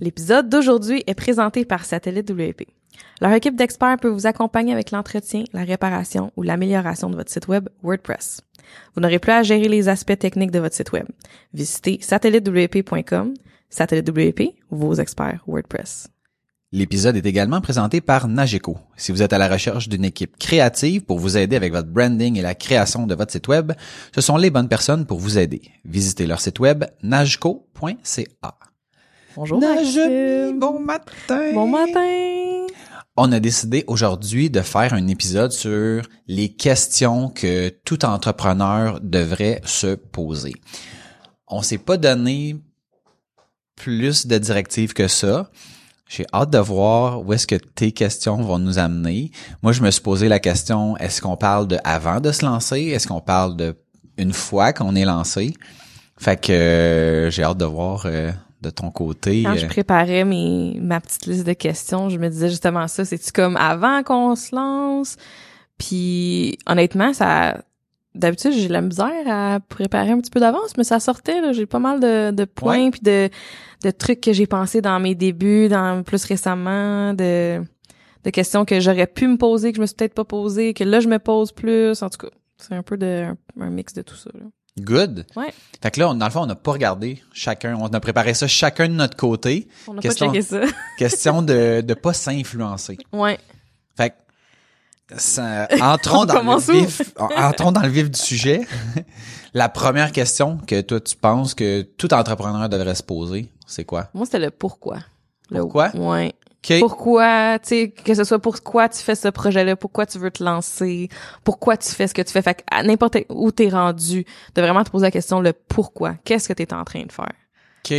[0.00, 2.62] L'épisode d'aujourd'hui est présenté par Satellite WP.
[3.20, 7.48] Leur équipe d'experts peut vous accompagner avec l'entretien, la réparation ou l'amélioration de votre site
[7.48, 8.40] web WordPress.
[8.94, 11.06] Vous n'aurez plus à gérer les aspects techniques de votre site web.
[11.52, 13.34] Visitez satellitewp.com.
[13.68, 16.08] Satellite WP, vos experts WordPress.
[16.72, 18.78] L'épisode est également présenté par Nageco.
[18.96, 22.38] Si vous êtes à la recherche d'une équipe créative pour vous aider avec votre branding
[22.38, 23.72] et la création de votre site web,
[24.14, 25.62] ce sont les bonnes personnes pour vous aider.
[25.84, 28.69] Visitez leur site web nageco.ca.
[29.36, 31.52] Bonjour bon matin.
[31.54, 32.66] Bon matin.
[33.16, 39.60] On a décidé aujourd'hui de faire un épisode sur les questions que tout entrepreneur devrait
[39.64, 40.54] se poser.
[41.46, 42.56] On s'est pas donné
[43.76, 45.48] plus de directives que ça.
[46.08, 49.30] J'ai hâte de voir où est-ce que tes questions vont nous amener.
[49.62, 52.80] Moi, je me suis posé la question, est-ce qu'on parle de avant de se lancer?
[52.86, 53.76] Est-ce qu'on parle de
[54.16, 55.54] une fois qu'on est lancé?
[56.18, 59.42] Fait que euh, j'ai hâte de voir euh, de ton côté.
[59.44, 63.04] Quand euh, je préparais mes, ma petite liste de questions, je me disais justement ça.
[63.04, 65.16] C'est-tu comme avant qu'on se lance?
[65.78, 67.62] Puis honnêtement, ça...
[68.12, 71.40] D'habitude, j'ai la misère à préparer un petit peu d'avance, mais ça sortait.
[71.40, 71.52] là.
[71.52, 73.28] J'ai pas mal de, de points puis de,
[73.84, 77.62] de trucs que j'ai pensé dans mes débuts, dans plus récemment, de,
[78.24, 80.82] de questions que j'aurais pu me poser, que je me suis peut-être pas posé, que
[80.82, 82.02] là, je me pose plus.
[82.02, 84.30] En tout cas, c'est un peu de un, un mix de tout ça.
[84.34, 84.46] là.
[84.78, 85.26] Good.
[85.36, 85.52] Ouais.
[85.82, 88.34] Fait que là, on- dans le fond, on n'a pas regardé chacun, on a préparé
[88.34, 89.68] ça chacun de notre côté.
[89.88, 90.60] On n'a pas Question- checké ça.
[90.98, 92.98] Question de de pas s'influencer.
[93.12, 93.38] ouais.
[93.96, 94.10] Fait
[95.08, 97.02] que ça, entrons On dans le vif,
[97.36, 98.60] entrons dans le vif du sujet.
[99.54, 104.08] La première question que toi tu penses que tout entrepreneur devrait se poser, c'est quoi?
[104.14, 104.98] Moi, c'était le pourquoi.
[105.50, 105.90] Le- Pourquoi?
[105.96, 106.32] Ouais.
[106.80, 110.44] Pourquoi, tu sais, que ce soit pourquoi tu fais ce projet-là, pourquoi tu veux te
[110.44, 111.08] lancer,
[111.42, 112.42] pourquoi tu fais ce que tu fais.
[112.42, 116.14] Fait que à n'importe où t'es rendu, de vraiment te poser la question le pourquoi.
[116.24, 117.32] Qu'est-ce que t'es en train de faire?
[117.84, 117.94] OK.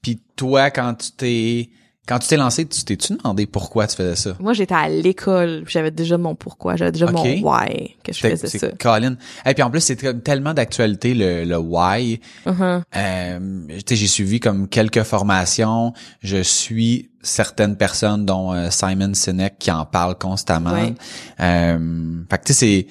[0.00, 1.70] Puis toi quand tu t'es
[2.08, 4.36] quand tu t'es lancé, tu t'es-tu demandé pourquoi tu faisais ça?
[4.40, 8.58] Moi, j'étais à l'école, j'avais déjà mon pourquoi, j'avais déjà mon why que je faisais
[8.58, 8.68] ça.
[8.78, 9.16] Colin.
[9.46, 12.20] Et puis en plus, c'est tellement d'actualité le, le why.
[12.44, 12.82] Mhm.
[12.96, 15.92] Euh, tu sais, j'ai suivi comme quelques formations.
[16.22, 20.72] Je suis certaines personnes, dont euh, Simon Sinek, qui en parle constamment.
[20.72, 20.94] Ouais.
[21.40, 22.86] Euh, fait que tu sais, c'est,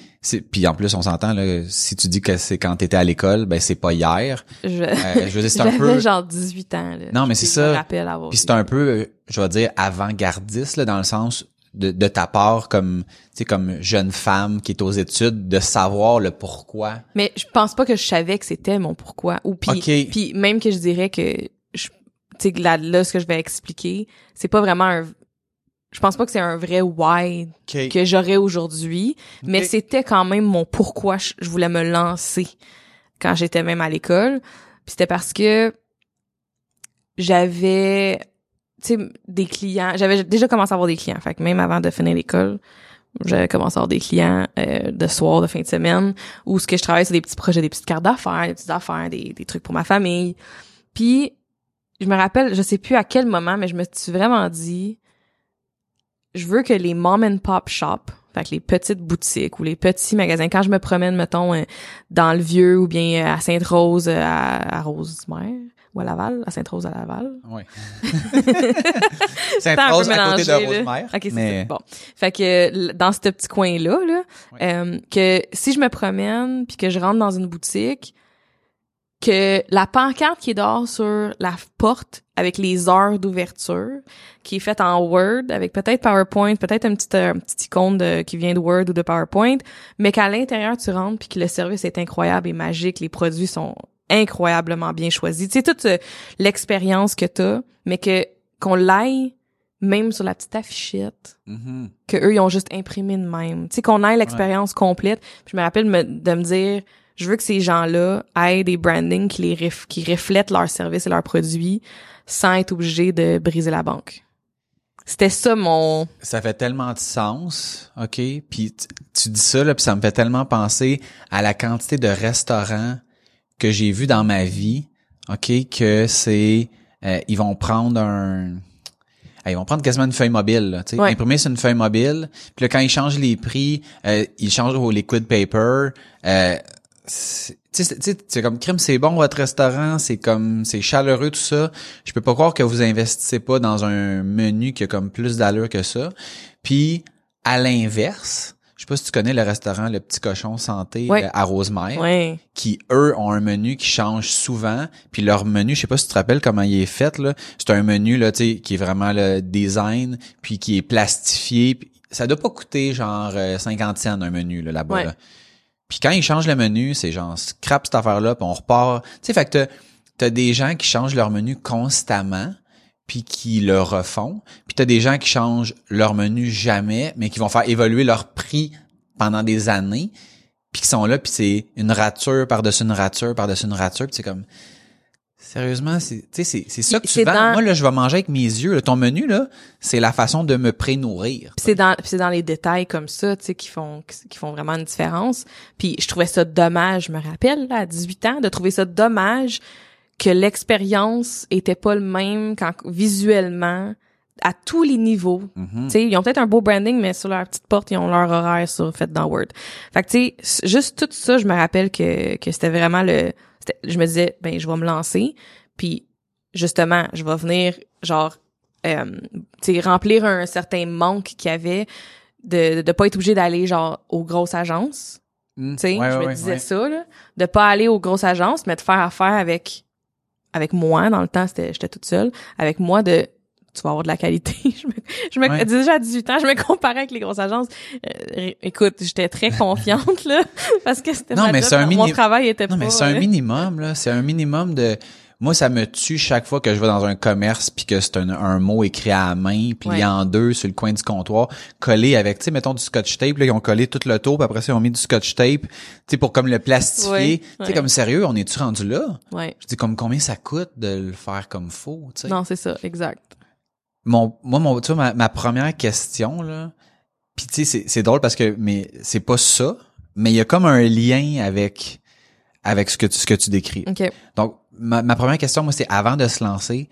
[0.50, 1.62] puis en plus, on s'entend là.
[1.68, 4.44] Si tu dis que c'est quand t'étais à l'école, ben c'est pas hier.
[4.64, 5.98] Je, Euh, je veux dire, c'est un j'avais peu.
[6.00, 7.06] genre 18 ans, là.
[7.12, 7.84] Non, mais c'est ça.
[7.88, 12.26] Puis c'est un peu, je vais dire, avant-gardiste là, dans le sens de, de ta
[12.26, 16.96] part comme, tu sais, comme jeune femme qui est aux études, de savoir le pourquoi.
[17.14, 19.40] Mais je pense pas que je savais que c'était mon pourquoi.
[19.44, 20.10] Ou puis, Ok.
[20.10, 21.34] puis même que je dirais que,
[21.74, 21.88] je-
[22.38, 25.06] tu sais, là, là, ce que je vais expliquer, c'est pas vraiment un,
[25.92, 30.44] je pense pas que c'est un vrai why que j'aurais aujourd'hui, mais c'était quand même
[30.44, 32.48] mon pourquoi je, voulais me lancer
[33.20, 34.40] quand j'étais même à l'école.
[34.40, 35.74] Puis c'était parce que
[37.18, 38.18] j'avais,
[38.82, 38.98] tu sais,
[39.28, 39.92] des clients.
[39.96, 41.20] J'avais déjà commencé à avoir des clients.
[41.20, 42.58] Fait que même avant de finir l'école,
[43.26, 46.14] j'avais commencé à avoir des clients euh, de soir, de fin de semaine,
[46.46, 48.70] où ce que je travaille, c'est des petits projets, des petites cartes d'affaires, des petites
[48.70, 50.36] affaires, des, des trucs pour ma famille.
[50.94, 51.32] Puis,
[52.00, 54.98] je me rappelle, je sais plus à quel moment, mais je me suis vraiment dit,
[56.34, 59.76] je veux que les mom and pop shops, fait que les petites boutiques ou les
[59.76, 61.62] petits magasins, quand je me promène, mettons, euh,
[62.10, 65.50] dans le Vieux ou bien euh, à Sainte-Rose, euh, à, à Rosemère,
[65.94, 67.32] ou à Laval, à Sainte-Rose à Laval.
[67.44, 67.60] Un
[69.60, 70.66] Sainte-Rose à côté de.
[70.66, 71.04] Rosemère.
[71.12, 71.64] OK, c'est mais...
[71.66, 71.78] Bon.
[72.16, 74.22] Fait que dans ce petit coin-là, là,
[74.62, 78.14] euh, que si je me promène puis que je rentre dans une boutique,
[79.22, 84.00] que la pancarte qui est dehors sur la porte avec les heures d'ouverture,
[84.42, 87.98] qui est faite en Word, avec peut-être PowerPoint, peut-être un petit, euh, un petit icône
[87.98, 89.58] de, qui vient de Word ou de PowerPoint,
[89.98, 93.46] mais qu'à l'intérieur, tu rentres puis que le service est incroyable et magique, les produits
[93.46, 93.74] sont
[94.10, 95.48] incroyablement bien choisis.
[95.48, 95.98] Tu sais, toute euh,
[96.38, 98.26] l'expérience que t'as, mais que
[98.60, 99.34] qu'on l'aille
[99.80, 101.90] même sur la petite affichette, Mhm.
[102.06, 103.68] que eux ils ont juste imprimé de même.
[103.68, 105.20] Tu sais qu'on ait l'expérience complète.
[105.44, 106.82] Puis je me rappelle me- de me dire
[107.16, 111.06] je veux que ces gens-là aient des brandings qui les ref- qui reflètent leurs services
[111.06, 111.82] et leurs produits
[112.26, 114.24] sans être obligés de briser la banque.
[115.04, 118.20] C'était ça mon Ça fait tellement de sens, OK?
[118.48, 118.74] Puis
[119.12, 121.00] tu, dis ça, là, puis ça me fait tellement penser
[121.30, 122.98] à la quantité de restaurants
[123.58, 124.86] que j'ai vu dans ma vie,
[125.28, 125.50] OK?
[125.70, 126.68] Que c'est...
[127.04, 128.52] euh, ils vont prendre un...
[129.44, 131.10] ah, Ils vont prendre quasiment une feuille mobile, là, tu sais, Ouais.
[131.10, 132.30] imprimer sur une feuille mobile.
[132.54, 135.88] Puis là, quand ils changent les prix, euh, ils changent au liquid paper.
[136.24, 136.56] Euh,
[137.06, 141.70] c'est- comme crime, c'est bon votre restaurant, c'est comme c'est chaleureux tout ça.
[142.04, 145.36] Je peux pas croire que vous investissez pas dans un menu qui a comme plus
[145.36, 146.10] d'allure que ça.
[146.62, 147.04] Puis
[147.44, 151.28] à l'inverse, je sais pas si tu connais le restaurant Le Petit Cochon Santé euh,
[151.34, 152.00] à Rosemère
[152.54, 156.06] qui eux ont un menu qui change souvent puis leur menu je sais pas si
[156.06, 158.74] tu te rappelles comment il est fait là c'est un menu là tu sais qui
[158.74, 163.56] est vraiment le design puis qui est plastifié puis ça doit pas coûter genre euh,
[163.58, 165.14] 50 cents un menu là là-bas là.
[165.92, 169.04] Puis quand ils changent le menu c'est genre scrap cette affaire là puis on repart.
[169.04, 169.68] Tu sais fait
[170.16, 172.54] t'as des gens qui changent leur menu constamment
[173.06, 174.40] puis qui le refont.
[174.66, 178.32] Puis t'as des gens qui changent leur menu jamais mais qui vont faire évoluer leur
[178.32, 178.72] prix
[179.18, 180.10] pendant des années
[180.72, 184.14] puis qui sont là puis c'est une rature par-dessus une rature par-dessus une rature puis
[184.14, 184.46] c'est comme
[185.52, 187.90] sérieusement c'est tu sais c'est c'est ça que tu vends dans- moi là je vais
[187.90, 188.80] manger avec mes yeux là.
[188.80, 189.48] ton menu là
[189.80, 193.44] c'est la façon de me pré-nourrir c'est dans c'est dans les détails comme ça, tu
[193.44, 195.44] sais qui font qui font vraiment une différence.
[195.78, 198.84] Puis je trouvais ça dommage, je me rappelle là, à 18 ans de trouver ça
[198.84, 199.60] dommage
[200.18, 203.94] que l'expérience était pas le même quand visuellement
[204.42, 205.42] à tous les niveaux.
[205.54, 208.08] Tu sais, ils ont peut-être un beau branding mais sur leur petite porte, ils ont
[208.08, 209.46] leur horaire sur fait dans Word.
[209.92, 213.32] Fait que tu sais, juste tout ça, je me rappelle que que c'était vraiment le
[213.84, 215.34] je me disais ben je vais me lancer
[215.76, 216.06] puis
[216.54, 218.36] justement, je vais venir genre
[218.84, 219.04] euh,
[219.62, 221.86] tu sais, remplir un certain manque qu'il y avait
[222.44, 225.20] de de pas être obligé d'aller genre aux grosses agences.
[225.56, 225.76] Mm.
[225.76, 226.58] Tu sais, Ouais, je me ouais, disais ouais.
[226.58, 227.04] ça là,
[227.36, 229.84] de pas aller aux grosses agences, mais de faire affaire avec
[230.52, 233.26] avec moi dans le temps, c'était j'étais toute seule, avec moi de
[233.74, 234.54] tu vas avoir de la qualité.
[234.64, 234.92] je me,
[235.32, 235.64] je me Ouais.
[235.64, 237.68] déjà à 18 ans, je me comparais avec les grosses agences.
[238.36, 240.42] Euh, écoute, j'étais très confiante là
[240.84, 242.90] parce que c'était Non, ma mais job, c'est un mon travail était Non, pas mais
[242.90, 243.94] c'est un euh, minimum, là.
[243.94, 244.96] C'est un minimum de.
[245.40, 248.16] Moi, ça me tue chaque fois que je vais dans un commerce puis que c'est
[248.16, 250.04] un, un mot écrit à la main, plié Ouais.
[250.04, 251.48] en deux sur le coin du comptoir,
[251.80, 254.38] collé avec, tu sais, mettons du scotch tape, là, ils ont collé tout le tour,
[254.38, 255.68] puis après ça, ils ont mis du scotch tape, tu
[256.06, 257.10] sais, pour comme le plastifier.
[257.10, 257.72] Ouais, Tu sais, ouais.
[257.74, 259.18] comme sérieux, on est-tu rendu là?
[259.32, 259.56] ouais.
[259.58, 262.28] Je dis, comme combien ça coûte de le faire comme faux, tu sais?
[262.28, 263.18] Non, c'est ça, exact.
[264.04, 266.72] Mon, moi, mon, tu vois, ma, ma première question, là,
[267.36, 269.76] puis tu sais, c'est, drôle parce que, mais c'est pas ça,
[270.14, 272.00] mais il y a comme un lien avec,
[272.62, 273.84] avec ce que tu, ce que tu décris.
[273.86, 274.02] OK.
[274.36, 276.88] Donc, ma, ma première question, moi, c'est avant de se lancer,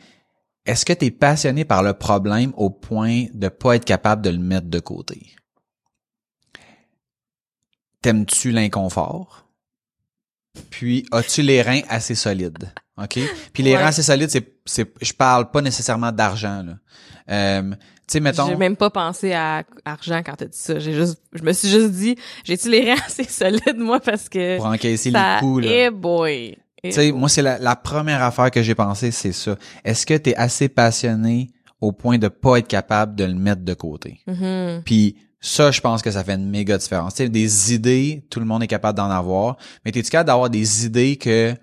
[0.67, 4.31] est-ce que tu es passionné par le problème au point de pas être capable de
[4.31, 5.35] le mettre de côté?
[8.03, 9.50] T'aimes-tu l'inconfort?
[10.71, 12.73] Puis, as-tu les reins assez solides?
[12.97, 13.19] OK?
[13.53, 13.77] Puis les Ouais.
[13.79, 16.73] reins assez solides, c'est, c'est, je parle pas nécessairement d'argent, là.
[17.31, 18.49] Euh, tu sais, mettons.
[18.49, 20.79] J'ai même pas pensé à argent quand t'as dit ça.
[20.81, 24.57] J'ai juste, je me suis juste dit, j'ai-tu les reins assez solides, moi, parce que
[24.57, 25.71] pour encaisser ça, les coups, là?
[25.73, 26.57] eh boy.
[26.83, 29.57] Tu sais, moi, c'est la, la première affaire que j'ai pensé, c'est ça.
[29.85, 31.51] Est-ce que tu es assez passionné
[31.81, 34.21] au point de pas être capable de le mettre de côté?
[34.27, 34.83] Mhm.
[34.85, 37.15] Puis ça, je pense que ça fait une méga différence.
[37.15, 40.51] Tu sais, des idées, tout le monde est capable d'en avoir, mais t'es-tu capable d'avoir
[40.51, 41.55] des idées que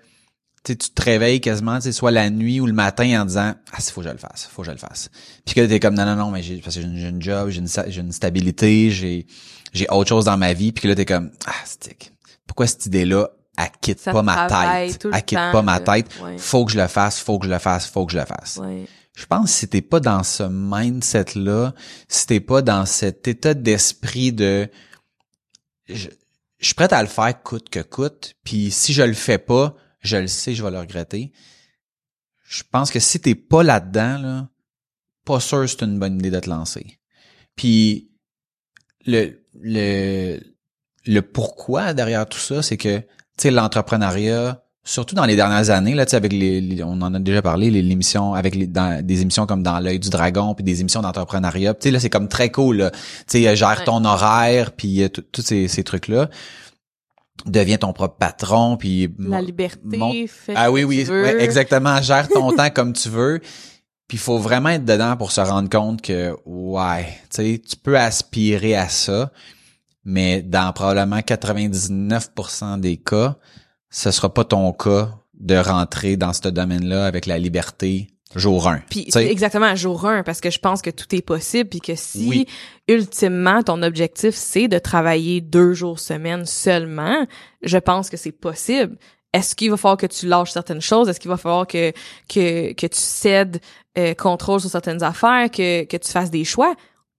[0.64, 4.00] tu te réveilles quasiment, soit la nuit ou le matin en disant «Ah, il faut
[4.00, 5.08] que je le fasse, faut que je le fasse.»
[5.46, 7.60] Puis que t'es comme «Non, non, non, mais j'ai, parce que j'ai une, job, j'ai
[7.60, 9.26] une, j'ai une stabilité, j'ai,
[9.72, 12.12] j'ai autre chose dans ma vie.» Puis que là, t'es comme «Ah, stick.
[12.46, 15.06] Pourquoi cette idée-là, elle quitte Ça pas ma tête?
[15.12, 16.06] Elle quitte temps, pas ma tête.
[16.22, 16.36] Ouais.
[16.36, 18.56] Faut que je le fasse, faut que je le fasse, faut que je le fasse.»
[18.62, 18.86] Ouais.
[19.18, 21.74] Je pense que si t'es pas dans ce mindset-là,
[22.06, 24.70] si t'es pas dans cet état d'esprit de
[25.88, 26.08] je,
[26.58, 29.74] je suis prêt à le faire coûte que coûte, puis si je le fais pas,
[29.98, 31.32] je le sais, je vais le regretter.
[32.44, 34.48] Je pense que si t'es pas là-dedans, là,
[35.24, 37.00] pas sûr que c'est une bonne idée de te lancer.
[37.56, 38.12] Puis
[39.04, 40.38] le le
[41.06, 43.06] le pourquoi derrière tout ça, c'est que tu
[43.38, 47.12] sais l'entrepreneuriat, surtout dans les dernières années là, tu sais avec les, les- on en
[47.14, 50.54] a déjà parlé les l'émission avec les dans des émissions comme dans l'œil du dragon
[50.54, 52.90] puis des émissions d'entrepreneuriat, tu sais là c'est comme très cool là.
[52.90, 52.98] Tu
[53.42, 53.84] sais gère Ouais.
[53.84, 56.28] ton horaire puis euh, tous ces ces trucs là.
[57.46, 62.00] Deviens ton propre patron puis La liberté, mon- fais ah oui, oui, ouais, exactement.
[62.02, 63.40] Gère ton temps comme tu veux.
[64.08, 67.76] Puis il faut vraiment être dedans pour se rendre compte que, ouais, tu sais, tu
[67.76, 69.30] peux aspirer à ça,
[70.02, 73.36] mais dans probablement 99% des cas,
[73.90, 78.82] ce sera pas ton cas de rentrer dans ce domaine-là avec la liberté jour 1.
[78.90, 82.28] Puis exactement jour 1 parce que je pense que tout est possible puis que si
[82.28, 82.46] Oui.
[82.86, 87.26] ultimement ton objectif c'est de travailler deux jours semaine seulement,
[87.62, 88.98] je pense que c'est possible.
[89.32, 91.08] Est-ce qu'il va falloir que tu lâches certaines choses?
[91.08, 91.92] Est-ce qu'il va falloir que
[92.28, 93.60] que que tu cèdes
[93.96, 96.74] euh, contrôle sur certaines affaires, que que tu fasses des choix?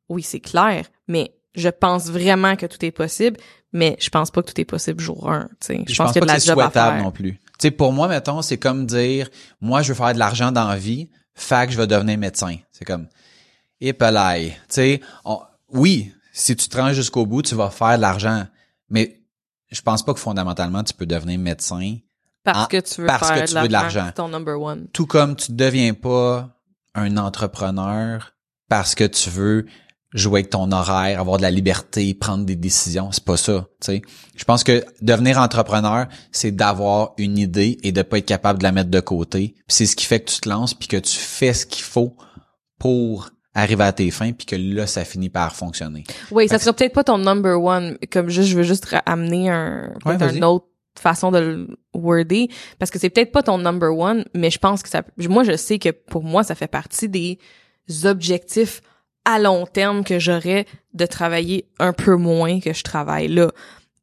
[0.09, 3.37] Oui, c'est clair, mais je pense vraiment que tout est possible,
[3.71, 5.83] mais je pense pas que tout est possible jour 1, tu sais.
[5.87, 7.03] Je pense qu'il y a de la job à souhaitable faire.
[7.03, 7.33] non plus.
[7.33, 9.29] Tu sais, pour moi, mettons, c'est comme dire,
[9.61, 12.55] moi, je veux faire de l'argent dans la vie, fait que je vais devenir médecin.
[12.71, 13.07] C'est comme,
[13.81, 14.51] épelaille.
[14.51, 15.01] Tu sais,
[15.69, 18.45] oui, si tu te rends jusqu'au bout, tu vas faire de l'argent.
[18.89, 19.19] Mais
[19.71, 21.97] je pense pas que fondamentalement, tu peux devenir médecin.
[22.43, 24.11] Parce que tu veux parce faire que tu veux de l'argent.
[24.15, 24.87] Ton number one.
[24.93, 26.49] Tout comme tu deviens pas
[26.95, 28.33] un entrepreneur
[28.67, 29.65] parce que tu veux
[30.13, 33.11] jouer avec ton horaire, avoir de la liberté, prendre des décisions.
[33.11, 34.01] C'est pas ça, tu sais.
[34.35, 38.63] Je pense que devenir entrepreneur, c'est d'avoir une idée et de pas être capable de
[38.63, 39.55] la mettre de côté.
[39.67, 42.15] C'est ce qui fait que tu te lances puis que tu fais ce qu'il faut
[42.79, 46.03] pour arriver à tes fins puis que là, ça finit par fonctionner.
[46.31, 49.93] Oui, ça serait peut-être pas ton number one, comme juste, je veux juste amener un,
[50.05, 50.65] Ouais, une autre
[50.97, 54.83] façon de le worder, parce que c'est peut-être pas ton number one, mais je pense
[54.83, 57.39] que ça, moi, je sais que pour moi, ça fait partie des
[58.03, 58.81] objectifs
[59.33, 63.51] à long terme que j'aurais de travailler un peu moins que je travaille là.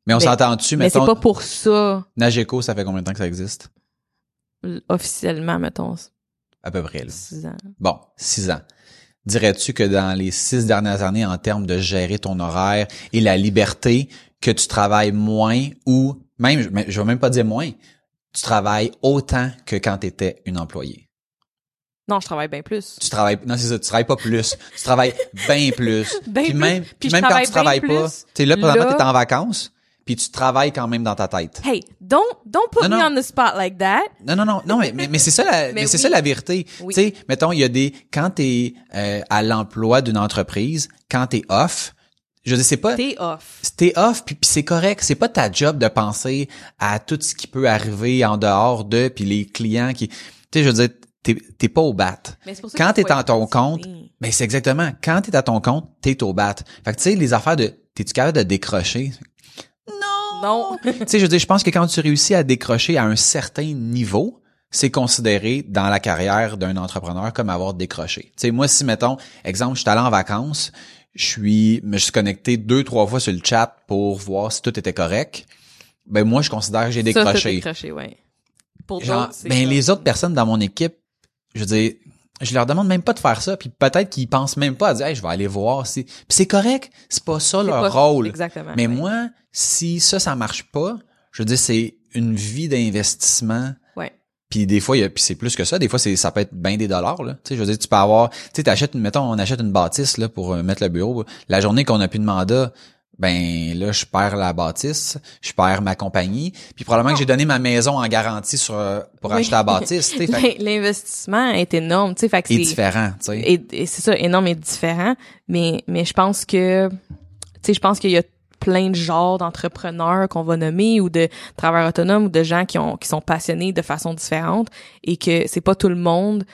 [0.06, 3.18] Mais on s'entend-tu, Mais c'est pas pour ça, Nageco, ça fait combien de temps que
[3.18, 3.70] ça existe?
[4.88, 5.94] officiellement, mettons,
[6.62, 7.10] À peu près, là.
[7.10, 7.56] six ans.
[7.78, 8.60] Bon, six ans.
[9.24, 13.36] Dirais-tu que dans les six dernières années, en termes de gérer ton horaire et la
[13.36, 14.08] liberté,
[14.40, 17.70] que tu travailles moins ou même, je vais même pas dire moins,
[18.32, 21.05] tu travailles autant que quand tu étais une employée?
[22.08, 22.96] Non, je travaille bien plus.
[23.00, 24.56] Tu travailles, non, c'est ça, tu travailles pas plus.
[24.76, 25.14] Tu travailles
[25.48, 26.06] bien plus.
[26.28, 28.96] Ben puis même, Puis même quand tu travailles pas, tu sais, là, pendant Là- que
[28.96, 29.72] t'es en vacances,
[30.04, 31.60] puis tu travailles quand même dans ta tête.
[31.64, 33.08] Hey, don't, don't put Non, me non.
[33.18, 34.02] on the spot like that.
[34.24, 36.02] Non, non, non, non, mais, mais, mais c'est ça la, mais, Mais c'est oui.
[36.04, 36.64] ça la vérité.
[36.80, 36.94] Oui.
[36.94, 41.26] Tu sais, mettons, il y a des, quand t'es euh, à l'emploi d'une entreprise, quand
[41.26, 41.92] t'es off,
[42.44, 43.60] je veux dire, c'est pas, T'es off.
[43.76, 45.00] t'es off, puis, puis c'est correct.
[45.02, 46.48] C'est pas ta job de penser
[46.78, 50.14] à tout ce qui peut arriver en dehors de, puis les clients qui, tu
[50.54, 50.88] sais, je veux dire,
[51.26, 52.18] t'es, t'es pas au bat.
[52.46, 53.82] Mais c'est pour ça Quand t'es être ton compte,
[54.20, 54.92] ben c'est exactement.
[55.02, 56.54] Quand t'es à ton compte, t'es au bat.
[56.84, 59.12] Fait que tu sais, les affaires de, t'es-tu capable de décrocher?
[59.88, 60.42] Non!
[60.42, 60.78] Non.
[60.82, 63.16] tu sais, je veux dire, je pense que quand tu réussis à décrocher à un
[63.16, 64.40] certain niveau,
[64.70, 68.22] c'est considéré dans la carrière d'un entrepreneur comme avoir décroché.
[68.22, 70.70] Tu sais, moi, si, mettons, exemple, je suis allé en vacances,
[71.14, 74.78] je suis, me suis connecté deux, trois fois sur le chat pour voir si tout
[74.78, 75.46] était correct,
[76.06, 77.54] ben moi, je considère que j'ai Ça, t'as décroché.
[77.56, 78.16] décroché, ouais.
[78.86, 80.94] Pour Genre, ben les autres personnes dans mon équipe,
[81.56, 81.92] je veux dire,
[82.40, 84.94] je leur demande même pas de faire ça, puis peut-être qu'ils pensent même pas à
[84.94, 86.04] dire, hey, je vais aller voir si.
[86.04, 88.26] Puis c'est correct, c'est pas ça leur pas- rôle.
[88.26, 88.72] Exactement.
[88.76, 88.94] Mais ouais.
[88.94, 90.96] moi, si ça, ça marche pas,
[91.32, 93.72] je veux dire, c'est une vie d'investissement.
[93.96, 94.12] Ouais.
[94.50, 95.78] Puis des fois, il y a, puis c'est plus que ça.
[95.78, 97.34] Des fois, c'est, ça peut être bien des dollars, là.
[97.34, 99.60] Tu sais, je veux dire, tu peux avoir, tu sais, t'achètes une, mettons, on achète
[99.60, 101.24] une bâtisse, là, pour euh, mettre le bureau.
[101.48, 102.72] La journée qu'on a plus de mandat,
[103.18, 106.52] ben, là, je perds la bâtisse, je perds ma compagnie.
[106.74, 109.38] Puis probablement que j'ai donné ma maison en garantie sur, euh, pour Oui.
[109.40, 110.14] acheter la bâtisse,
[110.58, 113.40] L'investissement est énorme, tu sais, fait que c'est c'est différent, tu sais.
[113.40, 115.14] et, et c'est ça énorme et différent,
[115.48, 116.96] mais mais je pense que tu
[117.62, 118.22] sais je pense qu'il y a
[118.60, 122.78] plein de genres d'entrepreneurs qu'on va nommer ou de travailleurs autonomes ou de gens qui
[122.78, 124.68] ont qui sont passionnés de façon différente
[125.04, 126.44] et que c'est pas tout le monde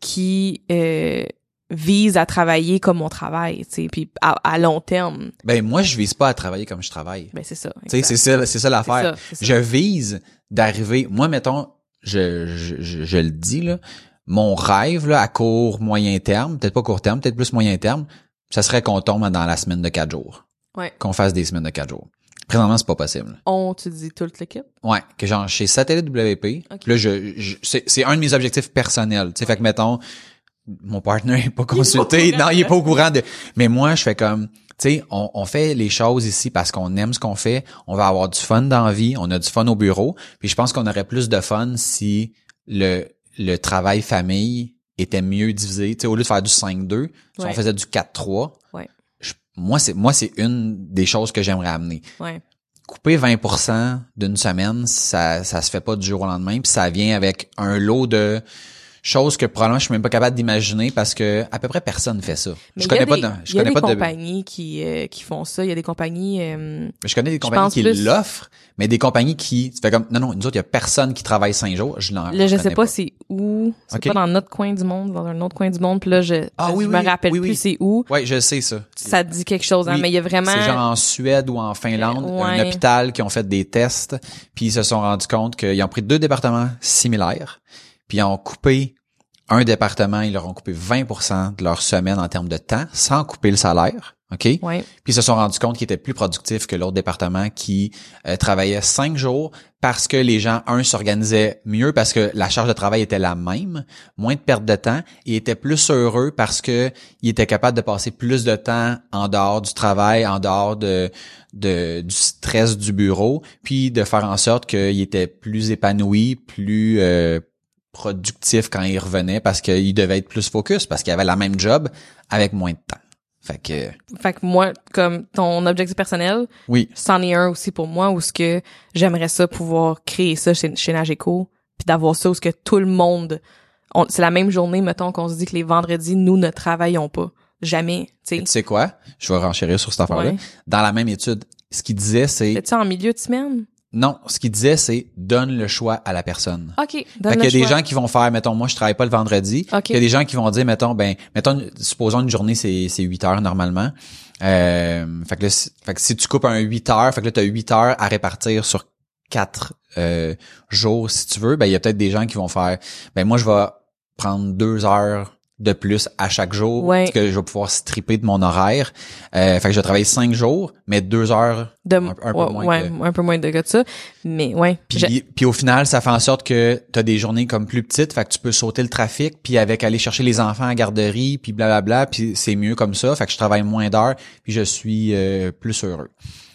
[0.00, 1.24] qui euh,
[1.72, 5.30] vise à travailler comme on travaille, tu sais, puis à, à long terme.
[5.44, 7.30] Ben, moi, je vise pas à travailler comme je travaille.
[7.32, 7.72] Ben c'est ça.
[7.84, 9.16] Tu sais, c'est ça, c'est ça l'affaire.
[9.40, 11.06] Je vise d'arriver.
[11.10, 11.68] Moi, mettons,
[12.02, 13.78] je, je, je, je le dis là,
[14.26, 18.06] mon rêve là, à court, moyen terme, peut-être pas court terme, peut-être plus moyen terme,
[18.50, 20.44] ça serait qu'on tombe dans la semaine de quatre jours,
[20.76, 20.92] Ouais.
[20.98, 22.08] qu'on fasse des semaines de quatre jours.
[22.48, 23.40] Présentement, c'est pas possible.
[23.46, 24.64] On tu dis toute l'équipe?
[24.82, 26.86] Ouais, que genre chez Satellite WP, Ok.
[26.86, 29.28] là, je, je- c'est, c'est un de mes objectifs personnels.
[29.32, 30.00] Tu sais, fait que mettons,
[30.66, 33.22] mon partner est pas consulté, non, il est pas au courant de.
[33.56, 36.96] Mais moi, je fais comme, tu sais, on, on fait les choses ici parce qu'on
[36.96, 37.64] aime ce qu'on fait.
[37.86, 40.16] On va avoir du fun dans la vie, on a du fun au bureau.
[40.38, 42.32] Puis je pense qu'on aurait plus de fun si
[42.66, 43.06] le
[43.38, 45.94] le travail famille était mieux divisé.
[45.96, 48.52] Tu sais, au lieu de faire du 5-2, si on faisait du 4-3.
[48.74, 48.88] Ouais.
[49.20, 52.40] je- moi, c'est moi, c'est une des choses que j'aimerais amener Ouais.
[52.86, 56.90] couper 20% d'une semaine, ça ça se fait pas du jour au lendemain, puis ça
[56.90, 58.40] vient avec un lot de
[59.04, 62.22] choses que probablement je suis même pas capable d'imaginer parce que à peu près personne
[62.22, 62.50] fait ça.
[62.76, 63.80] Mais je il y a connais pas des- de, je il y a connais des
[63.80, 67.14] pas de compagnies qui euh, qui font ça, il y a des compagnies euh, je
[67.14, 70.34] connais des compagnies qui plus- l'offrent, mais des compagnies qui tu fais comme non non,
[70.34, 72.62] nous autres il y a personne qui travaille cinq jours, je l'en Là, je connais
[72.70, 73.74] sais pas, c'est où.
[73.88, 74.06] C'est Ok.
[74.06, 76.00] pas dans notre coin du monde, dans un autre coin du monde.
[76.00, 77.56] Puis là, je, Ah je oui, me oui, rappelle oui, plus oui.
[77.56, 78.04] c'est où.
[78.08, 78.84] Ouais, je sais ça.
[78.94, 80.00] Ça te dit quelque chose, hein, Oui.
[80.02, 80.52] mais il y a vraiment.
[80.52, 84.16] C'est genre en Suède ou en Finlande, Euh, un hôpital qui ont fait des tests,
[84.54, 87.60] puis ils se sont rendus compte qu'ils ont pris deux départements similaires,
[88.12, 88.94] puis ils ont coupé
[89.48, 93.24] un département, ils leur ont coupé 20% de leur semaine en termes de temps sans
[93.24, 94.16] couper le salaire.
[94.30, 94.44] OK?
[94.60, 94.84] Ouais.
[95.02, 97.90] Puis ils se sont rendus compte qu'ils étaient plus productifs que l'autre département qui
[98.26, 99.50] euh, travaillait cinq jours
[99.80, 103.34] parce que les gens, un, s'organisaient mieux parce que la charge de travail était la
[103.34, 103.86] même,
[104.18, 106.90] moins de perte de temps, et étaient plus heureux parce que
[107.22, 111.10] ils étaient capables de passer plus de temps en dehors du travail, en dehors de,
[111.54, 117.00] de du stress du bureau, puis de faire en sorte qu'ils étaient plus épanouis, plus
[117.00, 117.40] euh,
[117.92, 121.58] productifs quand ils revenaient parce qu'ils devaient être plus focus parce qu'ils avaient la même
[121.60, 121.88] job
[122.30, 122.98] avec moins de temps.
[123.40, 127.88] Fait que Fait que moi, comme ton objectif personnel, oui, c'en est un aussi pour
[127.88, 128.60] moi où ce que
[128.94, 132.78] j'aimerais ça pouvoir créer ça chez, chez Nageco puis d'avoir ça où ce que tout
[132.78, 133.40] le monde
[133.94, 137.08] on- c'est la même journée mettons qu'on se dit que les vendredis nous ne travaillons
[137.08, 137.30] pas
[137.60, 138.92] jamais tu sais tu sais quoi?
[139.18, 140.30] Je vais renchérir sur cette affaire-là.
[140.30, 140.36] Ouais.
[140.66, 142.54] Dans la même étude, ce qu'il disait, c'est...
[142.54, 143.66] T'es-tu en milieu de semaine?
[143.94, 146.74] Non, ce qu'il disait, c'est donne le choix à la personne.
[146.78, 147.76] OK Fait donne qu'il y a des choix.
[147.78, 149.66] gens qui vont faire, mettons, moi, je travaille pas le vendredi.
[149.72, 149.90] OK.
[149.90, 152.88] Il y a des gens qui vont dire, mettons, ben, mettons, supposons une journée, c'est,
[152.88, 153.90] c'est 8 heures normalement.
[154.42, 157.26] Euh, fait que là, si- fait que si tu coupes un 8 heures, fait que
[157.26, 158.86] là, t'as 8 heures à répartir sur
[159.30, 160.34] quatre euh,
[160.70, 162.78] jours, si tu veux, ben, il y a peut-être des gens qui vont faire,
[163.14, 163.66] ben, moi, je vais
[164.16, 167.08] prendre deux heures de plus à chaque jour Ouais.
[167.14, 168.92] que je vais pouvoir stripper de mon horaire.
[169.36, 172.52] Euh, fait que je vais travailler cinq jours, mais deux heures de un- un peu
[172.52, 173.84] moins ouais, que- un peu moins de ça
[174.24, 177.46] mais ouais puis, puis au final, ça fait en sorte que tu as des journées
[177.46, 180.40] comme plus petites, fait que tu peux sauter le trafic, puis avec aller chercher les
[180.40, 183.62] enfants à la garderie, puis blablabla, puis c'est mieux comme ça, fait que je travaille
[183.62, 186.08] moins d'heures, puis je suis euh, plus heureux.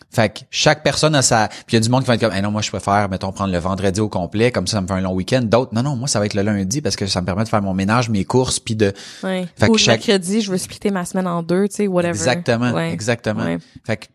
[0.10, 1.48] Fait que chaque personne a sa...
[1.50, 3.10] Puis il y a du monde qui va être comme, Eh non, moi je préfère,
[3.10, 5.42] mettons, prendre le vendredi au complet, comme ça, ça me fait un long week-end.
[5.44, 7.50] D'autres, non, non, moi ça va être le lundi parce que ça me permet de
[7.50, 8.94] faire mon ménage, mes courses, puis de...
[9.24, 9.48] ouais.
[9.58, 11.88] Fait que ou le chaque- mercredi je veux splitter ma semaine en deux tu sais
[11.88, 12.92] whatever Exactement, Ouais.
[12.94, 13.44] exactement.
[13.44, 13.58] Ouais.
[13.86, 14.06] Fait que...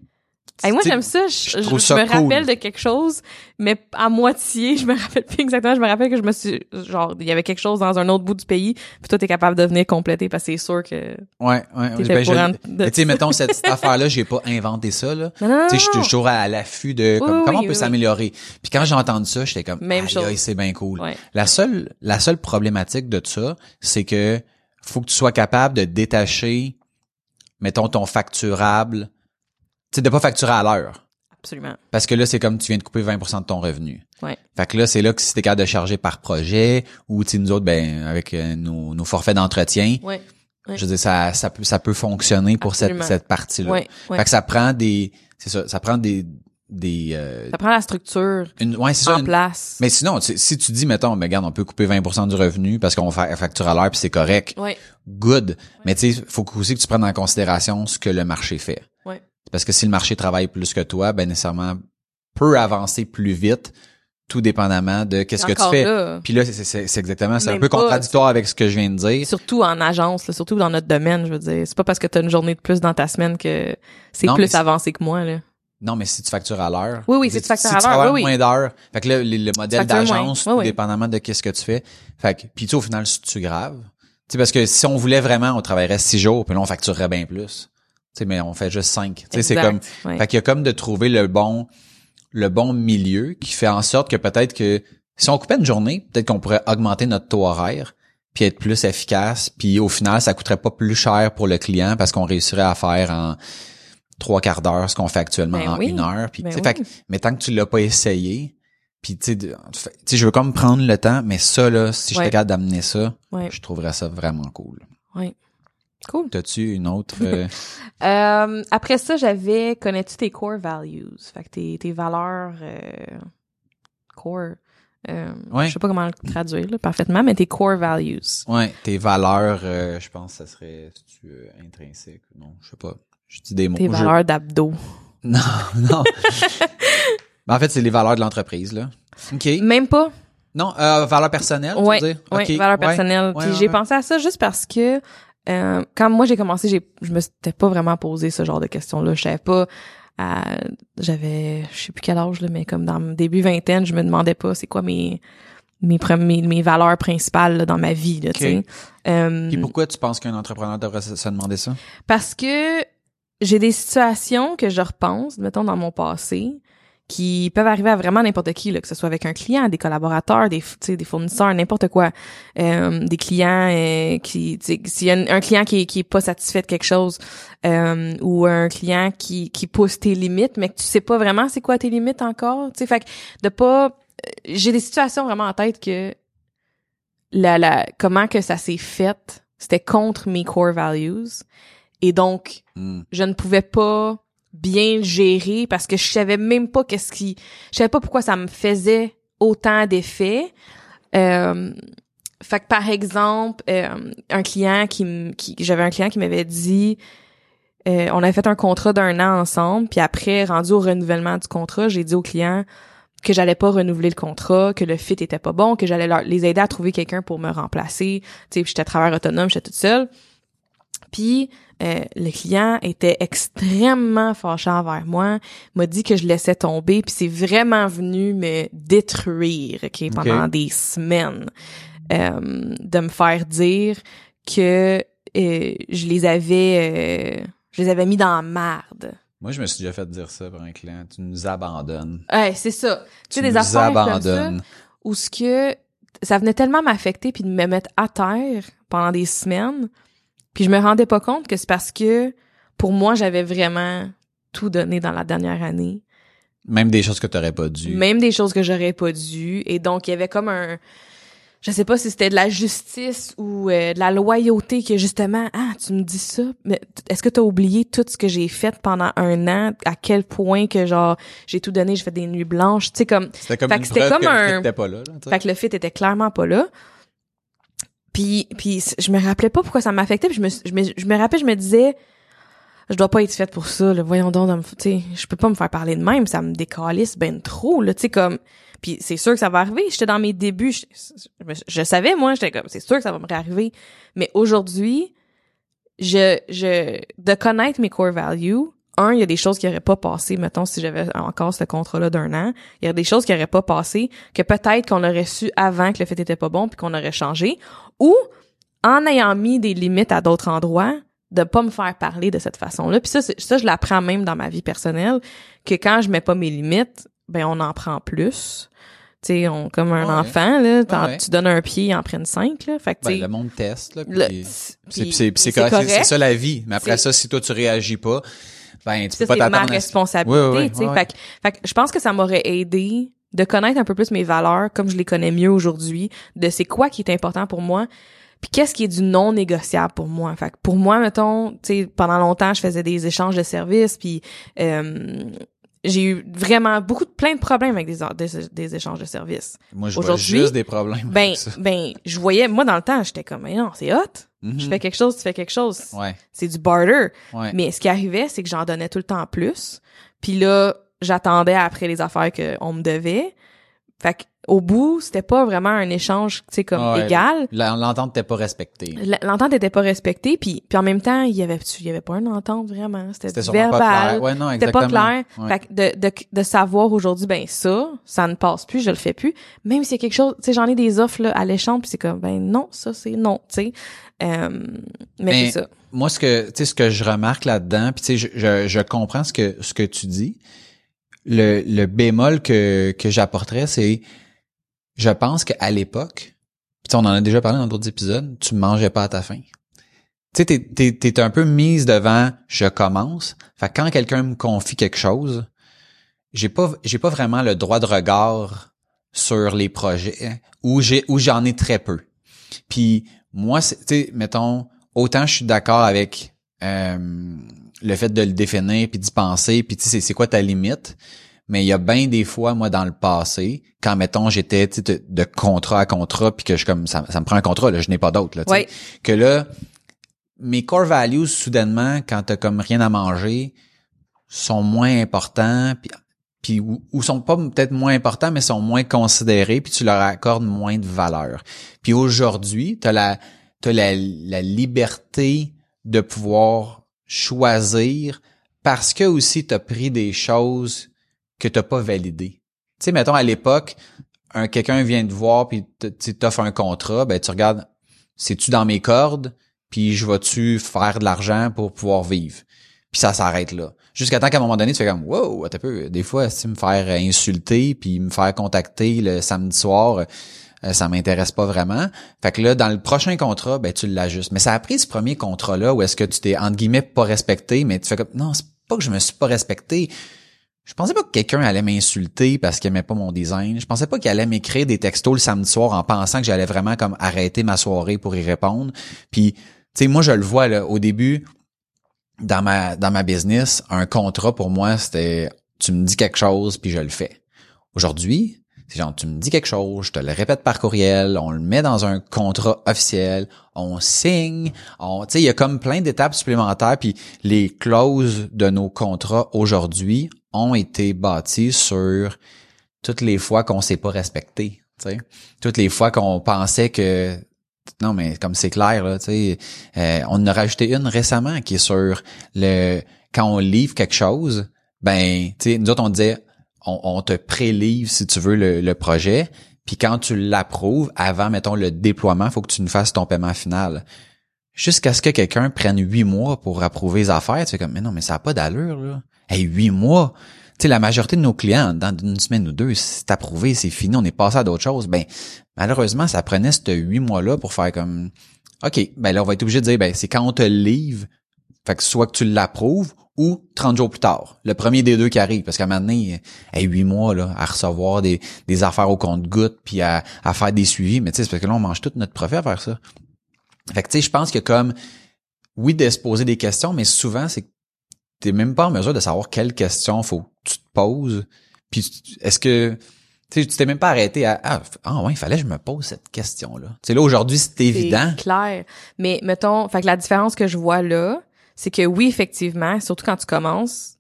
[0.65, 1.27] Hey, moi, j'aime ça.
[1.29, 2.23] Je, je trouve je ça me cool.
[2.23, 3.21] rappelle de quelque chose,
[3.59, 5.75] mais à moitié, je me rappelle plus exactement.
[5.75, 8.09] Je me rappelle que je me suis, genre, il y avait quelque chose dans un
[8.09, 10.83] autre bout du pays, puis toi, t'es capable de venir compléter parce que c'est sûr
[10.83, 11.95] que Ouais, ouais.
[11.97, 15.31] t'étais ben, je- tu sais, mettons, cette, cette affaire-là, j'ai pas inventé ça, là.
[15.39, 17.75] Tu sais, je suis toujours à l'affût de comme, Oui, comment oui, on peut oui,
[17.77, 18.31] s'améliorer?
[18.63, 20.25] Puis quand j'ai entendu ça, j'étais comme Même chose.
[20.37, 21.01] c'est bien cool.
[21.01, 21.17] Ouais.
[21.35, 24.41] La seule la seule problématique de ça, c'est que
[24.85, 26.77] faut que tu sois capable de détacher
[27.61, 29.22] mettons ton facturable, tu
[29.93, 31.07] sais de pas facturer à l'heure
[31.39, 31.75] Absolument.
[31.91, 34.03] parce que là c'est comme tu viens de couper 20% de ton revenu.
[34.23, 34.37] Ouais.
[34.57, 37.39] Fait que là c'est là que si t'es capable de charger par projet ou tu
[37.39, 40.23] nous autres ben avec euh, nos, nos forfaits d'entretien, Ouais.
[40.69, 40.77] Ouais.
[40.77, 43.07] je veux dire ça ça peut ça peut fonctionner pour cette Absolument.
[43.09, 43.71] cette partie-là.
[43.73, 43.89] Ouais.
[44.09, 44.17] Ouais.
[44.19, 46.25] Fait que ça prend des c'est ça, ça prend des
[46.71, 49.77] des euh, Ça prend la structure une ouais, c'est ça, en une- place.
[49.81, 52.79] mais sinon, tu- si tu dis, mettons, mais regarde, on peut couper 20% du revenu
[52.79, 54.57] parce qu'on fait facture à l'heure puis c'est correct,
[55.07, 55.57] good.
[55.85, 58.83] Mais tu sais, faut aussi que tu prennes en considération ce que le marché fait.
[59.53, 61.75] Parce que si le marché travaille plus que toi, ben nécessairement
[62.35, 63.73] peut avancer plus vite,
[64.29, 65.85] tout dépendamment de qu'est-ce que tu fais.
[65.85, 66.21] là.
[66.25, 68.79] Puis là, c'est- c'est c'est exactement, c'est un peu pas, contradictoire avec ce que je
[68.79, 69.27] viens de dire.
[69.27, 71.63] Surtout en agence, là, surtout dans notre domaine, je veux dire.
[71.67, 73.77] C'est pas parce que t'as une journée de plus dans ta semaine que
[74.13, 75.39] c'est plus avancé que moi, là.
[75.83, 77.03] Non, mais si tu factures à l'heure.
[77.09, 78.23] Oui, oui, si tu factures à Si l'heure, tu travailles oui, oui.
[78.23, 78.71] moins d'heures.
[78.95, 81.83] Fait que là, le, le modèle d'agence, Oui, dépendamment de qu'est-ce que tu fais.
[82.19, 83.77] Fait que, puis tu au final, c'est-tu grave?
[84.29, 86.67] Tu sais, parce que si on voulait vraiment, on travaillerait six jours, puis là, on
[86.67, 87.69] facturerait bien plus.
[88.15, 89.25] Sais, mais on fait juste cinq.
[89.31, 90.19] C'est comme, ouais.
[90.19, 91.67] fait qu'il y a comme de trouver le bon,
[92.31, 94.83] le bon milieu qui fait en sorte que peut-être que
[95.17, 97.95] si on coupait une journée, peut-être qu'on pourrait augmenter notre taux horaire
[98.35, 101.97] puis être plus efficace, puis au final, ça coûterait pas plus cher pour le client
[101.99, 103.37] parce qu'on réussirait à faire en
[104.19, 105.89] trois quarts d'heure ce qu'on fait actuellement Ben en oui.
[105.89, 106.31] une heure.
[106.31, 106.87] Puis, Ben fait oui.
[107.09, 108.57] mais tant que tu l'as pas essayé,
[109.03, 109.37] puis tu
[110.07, 112.25] sais, je veux comme prendre le temps, mais ça là, si Ouais.
[112.25, 113.49] j'étais capable d'amener ça, Ouais.
[113.51, 114.81] je trouverais ça vraiment cool.
[115.15, 115.35] Ouais.
[116.09, 116.29] Cool.
[116.31, 117.47] T'as-tu une autre euh,
[118.03, 121.07] Euh, après ça, j'avais connais-tu tes core values?
[121.33, 122.81] Fait que tes, tes valeurs euh,
[124.17, 124.55] core.
[125.09, 125.67] Ouais.
[125.69, 128.21] Je sais pas comment le traduire là, parfaitement, mais tes core values.
[128.49, 131.29] Ouais, tes valeurs, je pense que ça serait si tu,
[131.65, 132.23] intrinsèque.
[132.39, 132.95] Non, je sais pas.
[133.29, 133.77] Je dis des mots.
[133.79, 134.73] Tes Je- valeurs d'abdos.
[135.25, 135.39] Non,
[135.77, 136.03] non.
[137.47, 138.89] Ben, en fait, c'est les valeurs de l'entreprise, là.
[139.33, 139.47] OK.
[139.63, 140.11] Même pas.
[140.55, 142.17] Non, euh, valeurs personnelles, tu Ouais, veux dire?
[142.31, 142.87] ouais, OK, valeurs ouais.
[142.87, 143.33] personnelles.
[143.35, 145.01] Ouais, Puis ouais, j'ai pensé à ça juste parce que
[145.49, 148.67] euh, quand moi j'ai commencé, j'ai je me suis pas vraiment posé ce genre de
[148.67, 149.15] questions-là.
[149.15, 149.67] Je savais pas
[150.19, 150.59] à-
[150.99, 154.03] j'avais je sais plus quel âge là, mais comme dans mon début vingtaine, je me
[154.03, 155.21] demandais pas c'est quoi mes
[155.81, 158.51] mes premiers mes valeurs principales là, dans ma vie là, tu OK.
[158.51, 158.63] sais.
[159.09, 161.75] Euh, Puis pourquoi tu penses qu'un entrepreneur devrait se, se demander ça?
[162.07, 162.83] parce que
[163.41, 166.61] j'ai des situations que je repense, mettons dans mon passé,
[167.13, 169.79] qui peuvent arriver à vraiment n'importe qui, là, que ce soit avec un client, des
[169.79, 170.63] collaborateurs, des,
[170.97, 172.11] des fournisseurs, n'importe quoi,
[172.59, 174.59] Euh, des clients euh, qui,
[174.93, 177.19] s'il y a un, un client qui, qui est pas satisfait de quelque chose,
[177.65, 181.49] euh, ou un client qui, qui pousse tes limites, mais que tu sais pas vraiment
[181.49, 183.09] c'est quoi tes limites encore, tu sais, fait que
[183.43, 186.15] de pas, euh, j'ai des situations vraiment en tête que
[187.33, 191.45] la, la, comment que ça s'est fait, c'était contre mes core values.
[192.01, 193.03] Et donc, Hmm.
[193.13, 194.17] je ne pouvais pas
[194.53, 197.37] bien gérer parce que je savais même pas qu'est-ce qui,
[197.73, 200.53] je savais pas pourquoi ça me faisait autant d'effets.
[201.15, 201.73] Euh,
[202.43, 206.99] fait que par exemple, euh, un client qui, qui j'avais un client qui m'avait dit,
[207.89, 211.49] euh, on avait fait un contrat d'un an ensemble, puis après rendu au renouvellement du
[211.49, 212.65] contrat, j'ai dit au client
[213.23, 216.45] que j'allais pas renouveler le contrat, que le fit était pas bon, que j'allais les
[216.45, 218.23] aider à trouver quelqu'un pour me remplacer.
[218.51, 220.09] Tu sais, j'étais travailleur autonome, j'étais toute seule.
[221.13, 221.51] Puis
[221.83, 225.39] euh, le client était extrêmement fâché envers moi,
[225.75, 230.69] m'a dit que je laissais tomber, puis c'est vraiment venu me détruire, ok, pendant des
[230.69, 231.47] semaines,
[232.13, 232.41] euh,
[232.81, 233.97] de me faire dire
[234.47, 235.03] que
[235.37, 239.13] euh, je les avais, euh, je les avais mis dans la marde.
[239.41, 241.05] Moi, je me suis déjà fait dire ça par un client.
[241.13, 242.25] Tu nous abandonnes.
[242.33, 243.05] Ouais, c'est ça.
[243.29, 244.63] Tu sais, des nous affaires comme ça, abandonnes.
[245.05, 245.75] où ce que
[246.23, 249.89] ça venait tellement m'affecter puis de me mettre à terre pendant des semaines,
[250.55, 252.35] puis je me rendais pas compte que c'est parce que
[252.79, 254.09] pour moi j'avais vraiment
[254.53, 256.03] tout donné dans la dernière année,
[256.69, 257.95] Même des choses que tu n'aurais pas dû.
[257.95, 260.79] même des choses que j'aurais pas dû et donc il y avait comme un
[261.65, 265.49] je sais pas si c'était de la justice ou euh, de la loyauté que justement
[265.53, 268.75] ah tu me dis ça mais est-ce que t'as oublié tout ce que j'ai fait
[268.83, 269.73] pendant un an?
[269.85, 273.07] À quel point que genre j'ai tout donné j'ai fait des nuits blanches tu sais
[273.07, 274.99] comme C'était comme Fait une que c'était preuve comme que un- le pas là.
[275.07, 276.67] là, fait que le fit était clairement pas là.
[278.13, 280.29] Puis, puis je me rappelais pas pourquoi ça m'affectait.
[280.29, 281.97] Puis je me, je me, je me rappelais, je me disais,
[282.91, 283.95] je dois pas être faite pour ça.
[283.95, 284.03] Là.
[284.03, 286.27] Voyons donc, tu sais, je peux pas me faire parler de même.
[286.27, 287.83] Ça me décalisse ben trop.
[287.83, 288.39] Là, tu sais comme.
[288.83, 289.85] Puis c'est sûr que ça va arriver.
[289.91, 290.73] J'étais dans mes débuts.
[290.73, 290.87] Je,
[291.47, 293.73] je, je savais moi, j'étais comme, c'est sûr que ça va me réarriver.
[294.17, 295.15] Mais aujourd'hui,
[295.99, 298.67] je, je, de connaître mes core values.
[298.99, 301.65] Un, il y a des choses qui auraient pas passé, mettons, si j'avais encore ce
[301.65, 302.53] contrat-là d'un an.
[302.83, 305.93] Il y a des choses qui auraient pas passé, que peut-être qu'on aurait su avant
[305.93, 307.59] que le fait était pas bon puis qu'on aurait changé.
[308.01, 308.15] Ou,
[308.85, 310.95] en ayant mis des limites à d'autres endroits,
[311.31, 313.01] de pas me faire parler de cette façon-là.
[313.01, 315.21] Puis ça, ça, je l'apprends même dans ma vie personnelle,
[315.65, 318.69] que quand je mets pas mes limites, ben on en prend plus.
[319.25, 320.13] Tu sais, on, comme un Ouais.
[320.21, 321.17] enfant, là, Ouais.
[321.17, 322.79] tu donnes un pied, ils en prennent cinq, là.
[322.79, 324.03] Fait que, Ben, le monde teste, là.
[324.91, 326.65] c'est- ça la vie.
[326.67, 328.21] Mais après ça, si toi, tu réagis pas,
[328.87, 329.75] ben, tu ça, peux pas c'est ma t'attendre à...
[329.75, 330.87] responsabilité, Oui, oui, oui, tu sais.
[330.87, 333.95] ouais, Fait, que- fait que je pense que ça m'aurait aidé de connaître un peu
[333.95, 337.47] plus mes valeurs comme je les connais mieux aujourd'hui, de c'est quoi qui est important
[337.47, 337.87] pour moi,
[338.41, 340.35] puis qu'est-ce qui est du non négociable pour moi.
[340.37, 343.97] Fait que pour moi, mettons, tu sais, pendant longtemps, je faisais des échanges de services,
[343.97, 344.21] puis
[344.61, 345.23] euh,
[345.85, 349.57] j'ai eu vraiment beaucoup de plein de problèmes avec des, des, des échanges de services.
[349.73, 351.51] Moi, je vois juste des problèmes Ben, avec ça.
[351.59, 353.99] ben, je voyais, moi dans le temps, j'étais comme, mais non, c'est hot.
[354.45, 355.81] Je fais quelque chose, tu fais quelque chose.
[355.93, 357.09] Ouais, C'est du barter.
[357.33, 357.53] ouais.
[357.55, 359.81] Mais ce qui arrivait, c'est que j'en donnais tout le temps plus.
[360.21, 363.35] Puis là, j'attendais après les affaires qu'on me devait.
[364.03, 367.07] Fait que, au bout, c'était pas vraiment un échange, tu sais, comme Ouais.
[367.07, 367.47] égal.
[367.53, 368.95] L'entente n'était pas respectée.
[369.23, 372.01] L'entente était pas respectée, puis, puis en même temps, il y avait, il y avait
[372.01, 373.07] pas une entente vraiment.
[373.13, 373.81] C'était pas verbal.
[373.81, 374.23] clair.
[374.23, 375.23] Ouais, non, C'était pas clair.
[375.39, 375.49] Ouais.
[375.49, 378.97] Fait que de, de, de savoir aujourd'hui, ben ça, ça ne passe plus, je le
[378.97, 379.33] fais plus.
[379.65, 381.83] Même s'il y a quelque chose, tu sais, j'en ai des offres là, à l'échange,
[381.83, 383.73] puis c'est comme, ben non, ça c'est non, tu sais.
[384.25, 384.49] Euh,
[385.19, 385.69] mais Mais- c'est ça.
[385.91, 388.69] moi ce que tu sais ce que je remarque là-dedans puis tu sais je, je,
[388.69, 390.39] je comprends ce que ce que tu dis
[391.25, 394.01] le, le bémol que que j'apporterais c'est
[394.97, 396.37] je pense qu'à l'époque
[396.95, 399.41] on en a déjà parlé dans d'autres épisodes tu mangeais pas à ta faim.
[400.35, 403.37] Tu sais t'es t'es un peu mise devant je commence.
[403.57, 405.47] Fait que quand quelqu'un me confie quelque chose
[406.33, 408.75] j'ai pas j'ai pas vraiment le droit de regard
[409.13, 412.01] sur les projets où j'ai où j'en ai très peu.
[412.69, 417.37] Puis moi tu sais mettons autant je suis d'accord avec euh,
[417.83, 420.97] le fait de le définir puis d'y penser puis tu sais c'est quoi ta limite
[421.53, 424.83] mais il y a bien des fois moi dans le passé quand mettons j'étais tu
[424.83, 427.71] de, de contrat à contrat puis que je comme ça, ça me prend un contrat
[427.71, 429.47] là je n'ai pas d'autre là tu que là
[430.41, 433.55] mes core values soudainement quand t'as comme rien à manger
[434.29, 435.91] sont moins importants puis
[436.41, 440.01] puis ou, ou sont pas peut-être moins importants mais sont moins considérés puis tu leur
[440.01, 441.45] accordes moins de valeur.
[441.83, 443.19] Puis aujourd'hui t'as la
[443.61, 445.53] t'as la, la liberté
[445.85, 448.23] de pouvoir choisir
[448.63, 450.92] parce que aussi t'as pris des choses
[451.43, 452.41] que t'as pas validées
[452.81, 453.77] tu sais mettons à l'époque
[454.35, 457.67] un quelqu'un vient te voir puis t- tu t'offre un contrat ben tu regardes
[458.17, 459.35] c'est-tu dans mes cordes?
[459.71, 462.43] Puis je vais-tu faire de l'argent pour pouvoir vivre?
[462.91, 463.73] Puis ça s'arrête là.
[463.95, 465.89] Jusqu'à temps qu'à un moment donné, tu fais comme wow, un peu.
[465.89, 470.05] Des fois, si me faire insulter puis me faire contacter le samedi soir,
[470.65, 471.89] euh, ça m'intéresse pas vraiment.
[472.23, 474.31] Fait que là, dans le prochain contrat, ben tu l'ajustes.
[474.31, 476.83] Mais ça a pris ce premier contrat là où est-ce que tu t'es entre guillemets
[476.83, 479.91] pas respecté, mais tu fais comme non, c'est pas que je me suis pas respecté.
[480.65, 483.61] Je pensais pas que quelqu'un allait m'insulter parce qu'il aimait pas mon design.
[483.61, 486.47] Je pensais pas qu'il allait m'écrire des textos le samedi soir en pensant que j'allais
[486.47, 488.73] vraiment comme arrêter ma soirée pour y répondre.
[489.11, 489.41] Puis, tu
[489.75, 491.25] sais, moi, je le vois, là, au début,
[492.21, 496.59] dans ma, dans ma business, un contrat pour moi, c'était, tu me dis quelque chose,
[496.59, 497.23] puis je le fais.
[497.75, 498.42] Aujourd'hui,
[498.73, 501.41] c'est genre, tu me dis quelque chose, je te le répète par courriel, on le
[501.41, 505.83] met dans un contrat officiel, on signe, on, tu sais, il y a comme plein
[505.83, 512.17] d'étapes supplémentaires, puis les clauses de nos contrats aujourd'hui ont été bâties sur
[512.81, 514.99] toutes les fois qu'on s'est pas respecté, tu sais,
[515.43, 517.19] toutes les fois qu'on pensait que
[517.83, 519.37] non mais comme c'est clair là, tu
[519.77, 522.03] euh, on en a rajouté une récemment qui est sur
[522.35, 522.81] le
[523.13, 524.49] quand on livre quelque chose,
[524.81, 526.25] ben tu sais, nous autres on disait
[526.67, 529.31] on, te prélivre, si tu veux, le, projet.
[529.67, 533.35] Puis quand tu l'approuves, avant, mettons, le déploiement, faut que tu nous fasses ton paiement
[533.35, 533.85] final.
[534.53, 537.81] Jusqu'à ce que quelqu'un prenne huit mois pour approuver les affaires, tu fais comme, mais
[537.81, 539.03] non, mais ça n'a pas d'allure, là.
[539.31, 540.13] Huit mois!
[540.59, 543.71] Tu sais, la majorité de nos clients, dans une semaine ou deux, c'est approuvé, c'est
[543.71, 544.87] fini, on est passé à d'autres choses.
[544.87, 545.05] Ben,
[545.57, 548.11] malheureusement, ça prenait ces huit mois-là pour faire comme,
[548.63, 551.07] OK, ben là, on va être obligé de dire, ben, c'est quand on te livre,
[551.67, 554.41] fait que soit que tu l'approuves ou 30 jours plus tard.
[554.45, 556.23] Le premier des deux qui arrive, parce qu'à un moment donné,
[556.55, 560.65] huit mois là, à recevoir des, des affaires au compte-goutte, puis à, à faire des
[560.65, 562.61] suivis, mais tu sais, c'est parce que là, on mange tout notre profit à faire
[562.61, 562.79] ça.
[563.75, 564.73] Fait que tu sais, je pense que comme,
[565.57, 567.51] oui, de se poser des questions, mais souvent, c'est que
[568.21, 571.27] t'es même pas en mesure de savoir quelles questions faut que tu te poses,
[571.71, 572.79] puis est-ce que
[573.31, 575.87] tu t'es même pas arrêté à ah, ah ouais, il fallait que je me pose
[575.87, 576.69] cette question là.
[576.83, 578.13] Tu sais là aujourd'hui c'est évident.
[578.17, 578.65] clair.
[578.99, 581.23] Mais mettons, fait que la différence que je vois là,
[581.55, 583.99] c'est que oui, effectivement, surtout quand tu commences,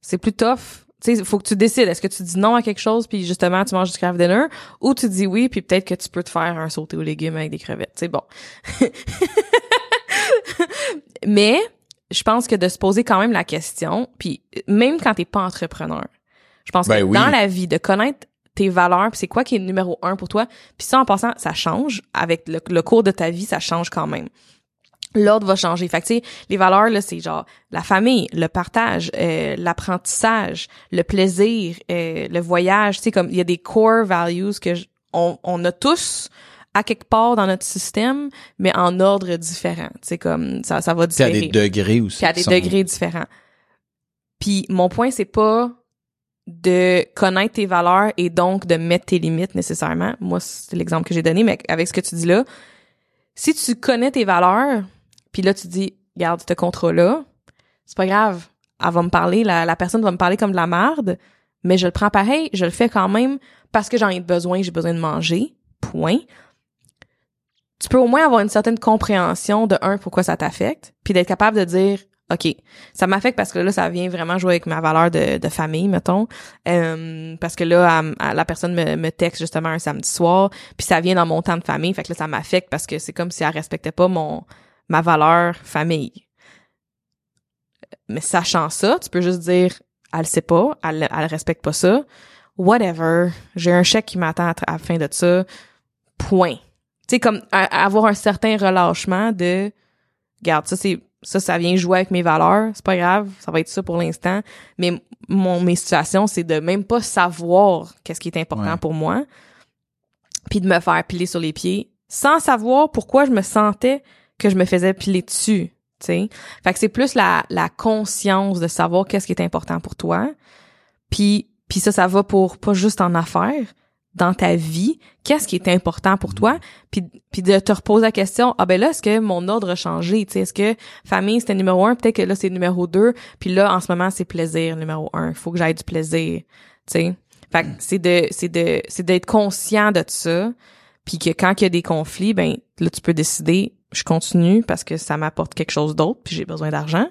[0.00, 0.86] c'est plus tough.
[1.02, 1.86] Tu sais, faut que tu décides.
[1.88, 4.46] Est-ce que tu dis non à quelque chose puis justement tu manges du craft dinner
[4.80, 7.36] ou tu dis oui puis peut-être que tu peux te faire un sauté aux légumes
[7.36, 7.92] avec des crevettes.
[7.94, 8.22] C'est bon.
[11.26, 11.58] Mais
[12.10, 15.44] je pense que de se poser quand même la question, puis même quand t'es pas
[15.44, 16.06] entrepreneur,
[16.64, 19.56] je pense ben que dans la vie, de connaître tes valeurs, puis c'est quoi qui
[19.56, 23.02] est le numéro un pour toi, puis ça en passant, ça change avec le cours
[23.02, 24.28] de ta vie, ça change quand même
[25.14, 25.88] l'ordre va changer.
[25.88, 30.68] Fait que, tu sais, les valeurs, là, c'est genre la famille, le partage, euh, l'apprentissage,
[30.92, 32.98] le plaisir, euh, le voyage.
[32.98, 34.74] Tu sais, comme il y a des core values que
[35.12, 36.28] on, on a tous
[36.74, 39.88] à quelque part dans notre système, mais en ordre différent.
[39.94, 41.30] Tu sais, comme ça, ça va différer.
[41.30, 42.18] Puis à des degrés aussi.
[42.18, 43.26] Puis à des degrés différents.
[44.38, 45.72] Puis mon point, c'est pas
[46.46, 50.14] de connaître tes valeurs et donc de mettre tes limites nécessairement.
[50.20, 52.44] Moi, c'est l'exemple que j'ai donné, mais avec ce que tu dis là,
[53.34, 54.82] si tu connais tes valeurs,
[55.32, 57.24] puis là, tu dis, garde ce contrat-là,
[57.84, 58.46] c'est pas grave.
[58.84, 61.18] Elle va me parler, la, la personne va me parler comme de la merde,
[61.64, 63.38] mais je le prends pareil, je le fais quand même
[63.72, 65.54] parce que j'en ai besoin, j'ai besoin de manger.
[65.80, 66.18] Point.
[67.80, 71.28] Tu peux au moins avoir une certaine compréhension de un pourquoi ça t'affecte, puis d'être
[71.28, 72.54] capable de dire OK,
[72.92, 76.26] ça m'affecte parce que là ça vient vraiment jouer avec ma valeur de, famille mettons.
[76.66, 81.00] Euh, parce que là la personne me, me texte justement un samedi soir, puis ça
[81.00, 83.30] vient dans mon temps de famille, fait que là ça m'affecte parce que c'est comme
[83.30, 84.44] si elle respectait pas mon
[84.88, 86.26] ma valeur famille.
[88.08, 89.72] Mais sachant ça, tu peux juste dire,
[90.12, 92.04] elle sait pas, elle, elle respecte pas ça.
[92.56, 93.30] Whatever.
[93.54, 95.44] J'ai un chèque qui m'attend à, la fin de ça.
[96.16, 96.56] Point.
[97.06, 99.70] Tu sais, comme avoir un certain relâchement de,
[100.40, 102.72] regarde, ça c'est, ça, ça vient jouer avec mes valeurs.
[102.74, 103.30] C'est pas grave.
[103.38, 104.40] Ça va être ça pour l'instant.
[104.78, 109.24] Mais mon, mes situations, c'est de même pas savoir qu'est-ce qui est important pour moi.
[110.50, 114.02] Puis de me faire piler sur les pieds sans savoir pourquoi je me sentais
[114.38, 116.28] que je me faisais piler dessus, tu sais.
[116.64, 120.30] Fait que c'est plus la, la conscience de savoir qu'est-ce qui est important pour toi.
[121.10, 123.66] Puis, puis ça, ça va pour pas juste en affaires,
[124.14, 126.58] dans ta vie, qu'est-ce qui est important pour toi,
[126.90, 129.74] puis, puis de te reposer la question, ah ben là, est-ce que mon ordre a
[129.74, 130.74] changé, tu sais, est-ce que
[131.04, 134.10] famille c'était numéro un, peut-être que là c'est numéro deux, puis là en ce moment
[134.10, 136.46] c'est plaisir numéro un, faut que j'aille du plaisir, tu
[136.86, 137.14] sais.
[137.50, 140.52] Fait que c'est de, c'est de, c'est d'être conscient de ça,
[141.04, 144.62] puis que quand il y a des conflits, ben là tu peux décider je continue
[144.62, 147.06] parce que ça m'apporte quelque chose d'autre puis j'ai besoin d'argent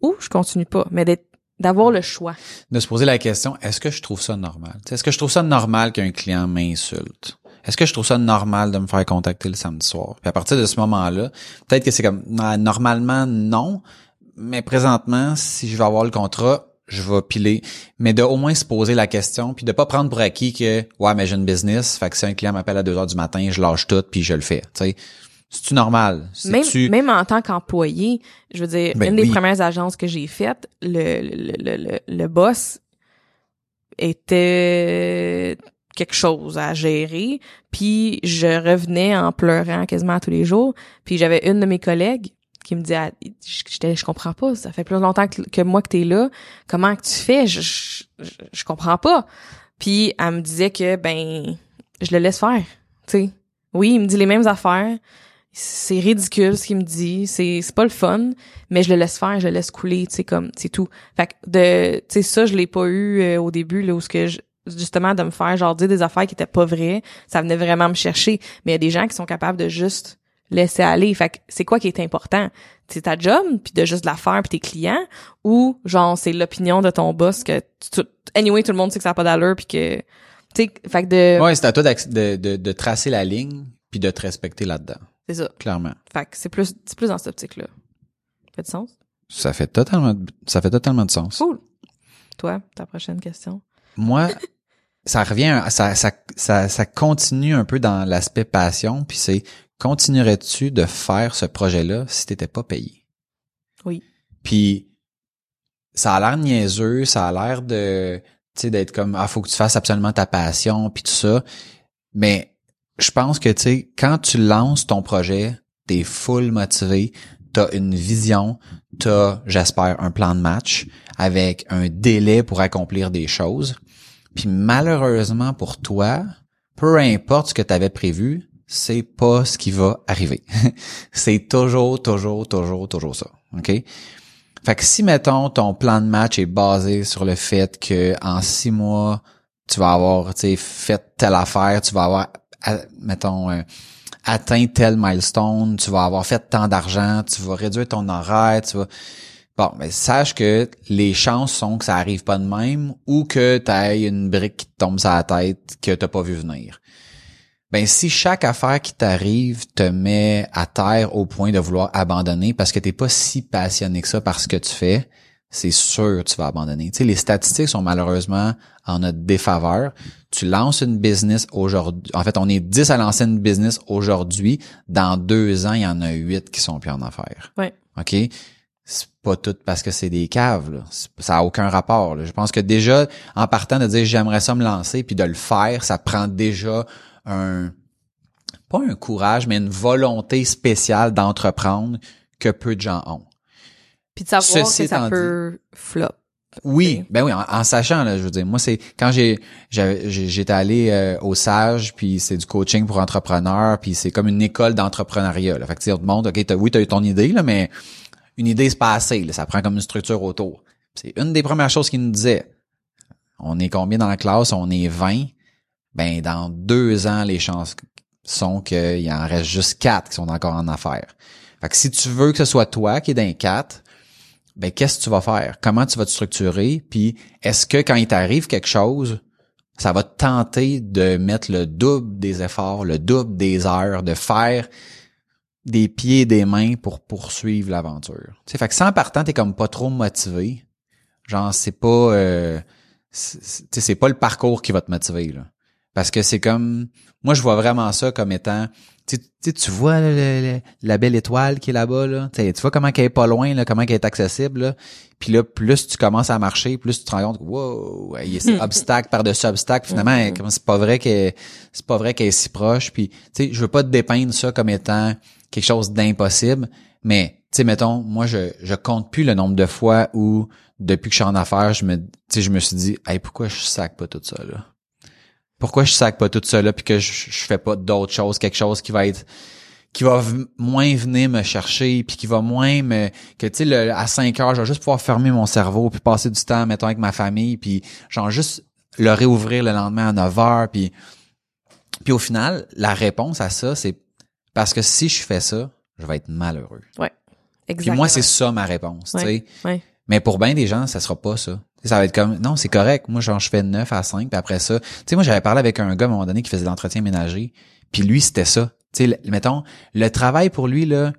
[0.00, 0.86] ou je continue pas.
[0.90, 1.26] Mais d'être
[1.58, 2.34] d'avoir le choix.
[2.70, 4.80] De se poser la question est-ce que je trouve ça normal?
[4.90, 7.38] Est-ce que je trouve ça normal qu'un client m'insulte?
[7.64, 10.16] Est-ce que je trouve ça normal de me faire contacter le samedi soir?
[10.22, 11.30] Puis à partir de ce moment-là
[11.68, 13.82] peut-être que c'est comme normalement non
[14.36, 17.62] mais présentement si je vais avoir le contrat je vais piler,
[17.98, 20.84] mais de au moins se poser la question, puis de pas prendre pour acquis que
[20.98, 23.14] ouais mais j'ai une business, fait que si un client m'appelle à 2 heures du
[23.14, 24.62] matin, je lâche tout puis je le fais.
[25.50, 26.28] C'est-tu normal?
[26.44, 28.22] Même, même en tant qu'employé,
[28.54, 32.28] je veux dire, ben une des premières agences que j'ai faites, le, le, le, le,
[32.28, 32.78] boss
[33.98, 35.58] était
[35.96, 37.40] quelque chose à gérer,
[37.72, 40.72] puis je revenais en pleurant quasiment tous les jours,
[41.04, 42.28] puis j'avais une de mes collègues
[42.64, 43.10] qui me dit ah,
[43.44, 46.30] je, je, comprends pas ça fait plus longtemps que, que moi que t'es là
[46.68, 47.46] comment que tu fais?
[47.46, 49.26] Je, je, je, je comprends pas.
[49.78, 51.56] Puis elle me disait que ben
[52.02, 52.62] je le laisse faire
[53.06, 53.30] tu sais.
[53.72, 54.98] Oui il me dit les mêmes affaires
[55.52, 57.26] c'est ridicule ce qu'il me dit.
[57.26, 58.30] C'est c'est pas le fun
[58.70, 60.88] mais je le laisse faire je le laisse couler tu comme c'est tout.
[61.16, 64.00] Fait que de tu sais ça je l'ai pas eu euh, au début là où
[64.00, 67.02] ce que je, justement de me faire genre dire des affaires qui étaient pas vraies
[67.26, 68.40] ça venait vraiment me chercher.
[68.64, 70.18] Mais il y a des gens qui sont capables de juste
[70.50, 71.12] laisser aller.
[71.14, 72.48] Fait que c'est quoi qui est important?
[72.88, 75.04] C'est ta job puis de juste la faire puis tes clients
[75.44, 77.60] ou genre c'est l'opinion de ton boss que
[77.92, 78.02] tu,
[78.34, 79.96] anyway tout le monde sait que ça a pas d'allure puis que
[80.54, 83.64] tu sais fait que de Ouais, c'est à toi de, de, de tracer la ligne
[83.90, 85.00] puis de te respecter là-dedans.
[85.28, 85.94] c'est ça Clairement.
[86.12, 87.66] fait que c'est plus c'est plus dans cette optique là
[88.54, 88.90] fait du sens?
[89.28, 91.38] Ça fait totalement de- ça fait totalement de sens.
[91.38, 91.60] cool
[92.36, 93.60] toi ta prochaine question?
[93.96, 94.28] Moi,
[95.06, 99.42] ça revient, ça, ça, ça, ça continue un peu dans l'aspect passion, puis c'est
[99.78, 103.06] continuerais-tu de faire ce projet-là si t'étais pas payé?
[103.84, 104.02] Oui.
[104.42, 104.88] Puis
[105.94, 108.20] ça a l'air niaiseux, ça a l'air de,
[108.54, 111.44] tu sais, d'être comme ah faut que tu fasses absolument ta passion puis tout ça,
[112.14, 112.49] mais
[113.00, 117.12] je pense que tu sais quand tu lances ton projet, t'es full motivé,
[117.52, 118.58] t'as une vision,
[118.98, 120.86] t'as j'espère un plan de match
[121.16, 123.76] avec un délai pour accomplir des choses.
[124.34, 126.24] Puis malheureusement pour toi,
[126.76, 130.44] peu importe ce que tu avais prévu, c'est pas ce qui va arriver.
[131.12, 133.26] c'est toujours, toujours, toujours, toujours ça.
[133.56, 133.82] OK?
[134.64, 138.40] Fait que si, mettons, ton plan de match est basé sur le fait que en
[138.42, 139.22] six mois,
[139.68, 142.28] tu vas avoir, tu sais, fait telle affaire, tu vas avoir,
[143.00, 143.62] mettons, euh,
[144.24, 148.76] atteint tel milestone, tu vas avoir fait tant d'argent, tu vas réduire ton horaire, tu
[148.76, 148.86] vas...
[149.56, 153.58] Bon, mais sache que les chances sont que ça arrive pas de même ou que
[153.58, 156.80] tu aies une brique qui te tombe sur la tête que t'as pas vu venir.
[157.70, 162.52] Ben si chaque affaire qui t'arrive te met à terre au point de vouloir abandonner
[162.52, 165.08] parce que t'es pas si passionné que ça par ce que tu fais,
[165.50, 166.90] c'est sûr que tu vas abandonner.
[166.90, 168.54] Tu sais, les statistiques sont malheureusement
[168.90, 169.92] en notre défaveur.
[170.30, 172.10] Tu lances une business aujourd'hui.
[172.14, 174.60] En fait, on est 10 à lancer une business aujourd'hui.
[174.88, 177.52] Dans deux ans, il y en a huit qui sont plus en affaires.
[177.56, 177.74] Ouais.
[177.98, 178.14] OK?
[178.84, 180.84] C'est pas tout parce que c'est des caves, là.
[181.18, 182.24] Ça a aucun rapport, là.
[182.24, 185.34] Je pense que déjà, en partant de dire j'aimerais ça me lancer puis de le
[185.34, 186.86] faire, ça prend déjà
[187.26, 187.72] un,
[188.68, 191.98] pas un courage, mais une volonté spéciale d'entreprendre
[192.38, 193.24] que peu de gens ont.
[194.14, 196.19] puis de savoir Ceci que ça peut flop
[196.64, 199.38] Oui, ben oui, en, en sachant là, je veux dire, moi c'est quand j'ai
[199.70, 204.42] j'étais allé euh, au Sage, puis c'est du coaching pour entrepreneurs, puis c'est comme une
[204.42, 205.58] école d'entrepreneuriat.
[205.58, 205.66] Là.
[205.66, 207.44] Fait que tu sais, on te montre, ok, t'as, oui, t'as eu ton idée là,
[207.44, 207.70] mais
[208.36, 210.64] une idée c'est pas assez, là, ça prend comme une structure autour.
[210.96, 212.50] C'est une des premières choses qu'il nous disait.
[213.38, 214.52] On est combien dans la classe?
[214.52, 215.26] On est 20.
[215.94, 217.76] Ben dans deux ans, les chances
[218.24, 221.16] sont qu'il y en reste juste quatre qui sont encore en affaires.
[221.60, 223.82] Fait que si tu veux que ce soit toi qui est dans quatre,
[224.56, 225.58] ben qu'est-ce que tu vas faire?
[225.60, 226.84] Comment tu vas te structurer?
[226.90, 229.20] Puis est-ce que quand il t'arrive quelque chose,
[229.78, 234.14] ça va te tenter de mettre le double des efforts, le double des heures, de
[234.14, 234.68] faire
[235.64, 238.42] des pieds et des mains pour poursuivre l'aventure?
[238.46, 240.64] Tu sais, fait que sans partant, t'es comme pas trop motivé.
[241.26, 242.60] Genre, c'est pas euh,
[243.10, 245.46] c'est- pas le parcours qui va te motiver, là.
[245.94, 246.88] Parce que c'est comme
[247.22, 248.66] moi je vois vraiment ça comme étant
[249.06, 252.70] tu sais, tu vois le- le- la belle étoile qui est là-bas là, tu vois
[252.70, 254.76] comment qu'elle est pas loin là, comment qu'elle est accessible là.
[255.18, 258.36] Puis là plus tu commences à marcher, plus tu te rends compte wow, il y
[258.36, 261.34] a ces obstacles par-dessus obstacles, finalement comme c'est pas vrai qu'elle
[261.72, 262.92] c'est pas vrai qu'elle est si proche.
[262.92, 265.14] Puis tu sais, je veux pas te dépeindre ça comme étant
[265.50, 266.68] quelque chose d'impossible,
[267.02, 270.46] mais tu sais mettons moi je je compte plus le nombre de fois où
[270.78, 273.18] depuis que je suis en affaires, je me tu sais je me suis dit "Hey,
[273.18, 274.66] pourquoi je sac pas tout ça là?
[275.60, 278.38] Pourquoi je sac pas tout ça là puis que je, je fais pas d'autres choses
[278.38, 279.24] quelque chose qui va être
[279.92, 280.22] qui va
[280.58, 284.38] moins venir me chercher puis qui va moins me que tu sais le- à 5
[284.40, 287.12] heures je vais juste pouvoir fermer mon cerveau puis passer du temps mettons avec ma
[287.12, 288.64] famille puis genre juste
[288.98, 290.92] le réouvrir le lendemain à 9 heures puis
[292.04, 293.96] puis au final la réponse à ça c'est
[294.54, 296.80] parce que si je fais ça je vais être malheureux.
[296.98, 297.12] Ouais.
[297.26, 297.36] Puis
[297.74, 297.96] exactement.
[297.96, 299.44] moi c'est ça ma réponse tu sais.
[299.64, 299.82] ouais.
[300.08, 301.60] Mais pour bien des gens, ça sera pas ça.
[301.84, 303.06] Ça va être comme, non, c'est correct.
[303.08, 304.80] Moi, genre, je fais 9 à 5, puis après ça.
[304.80, 306.68] Tu sais, moi, j'avais parlé avec un gars à un moment donné qui faisait de
[306.68, 307.52] l'entretien ménager,
[307.92, 308.70] puis lui, c'était ça.
[308.92, 309.62] Tu sais, mettons,
[309.94, 311.12] le travail pour lui, là,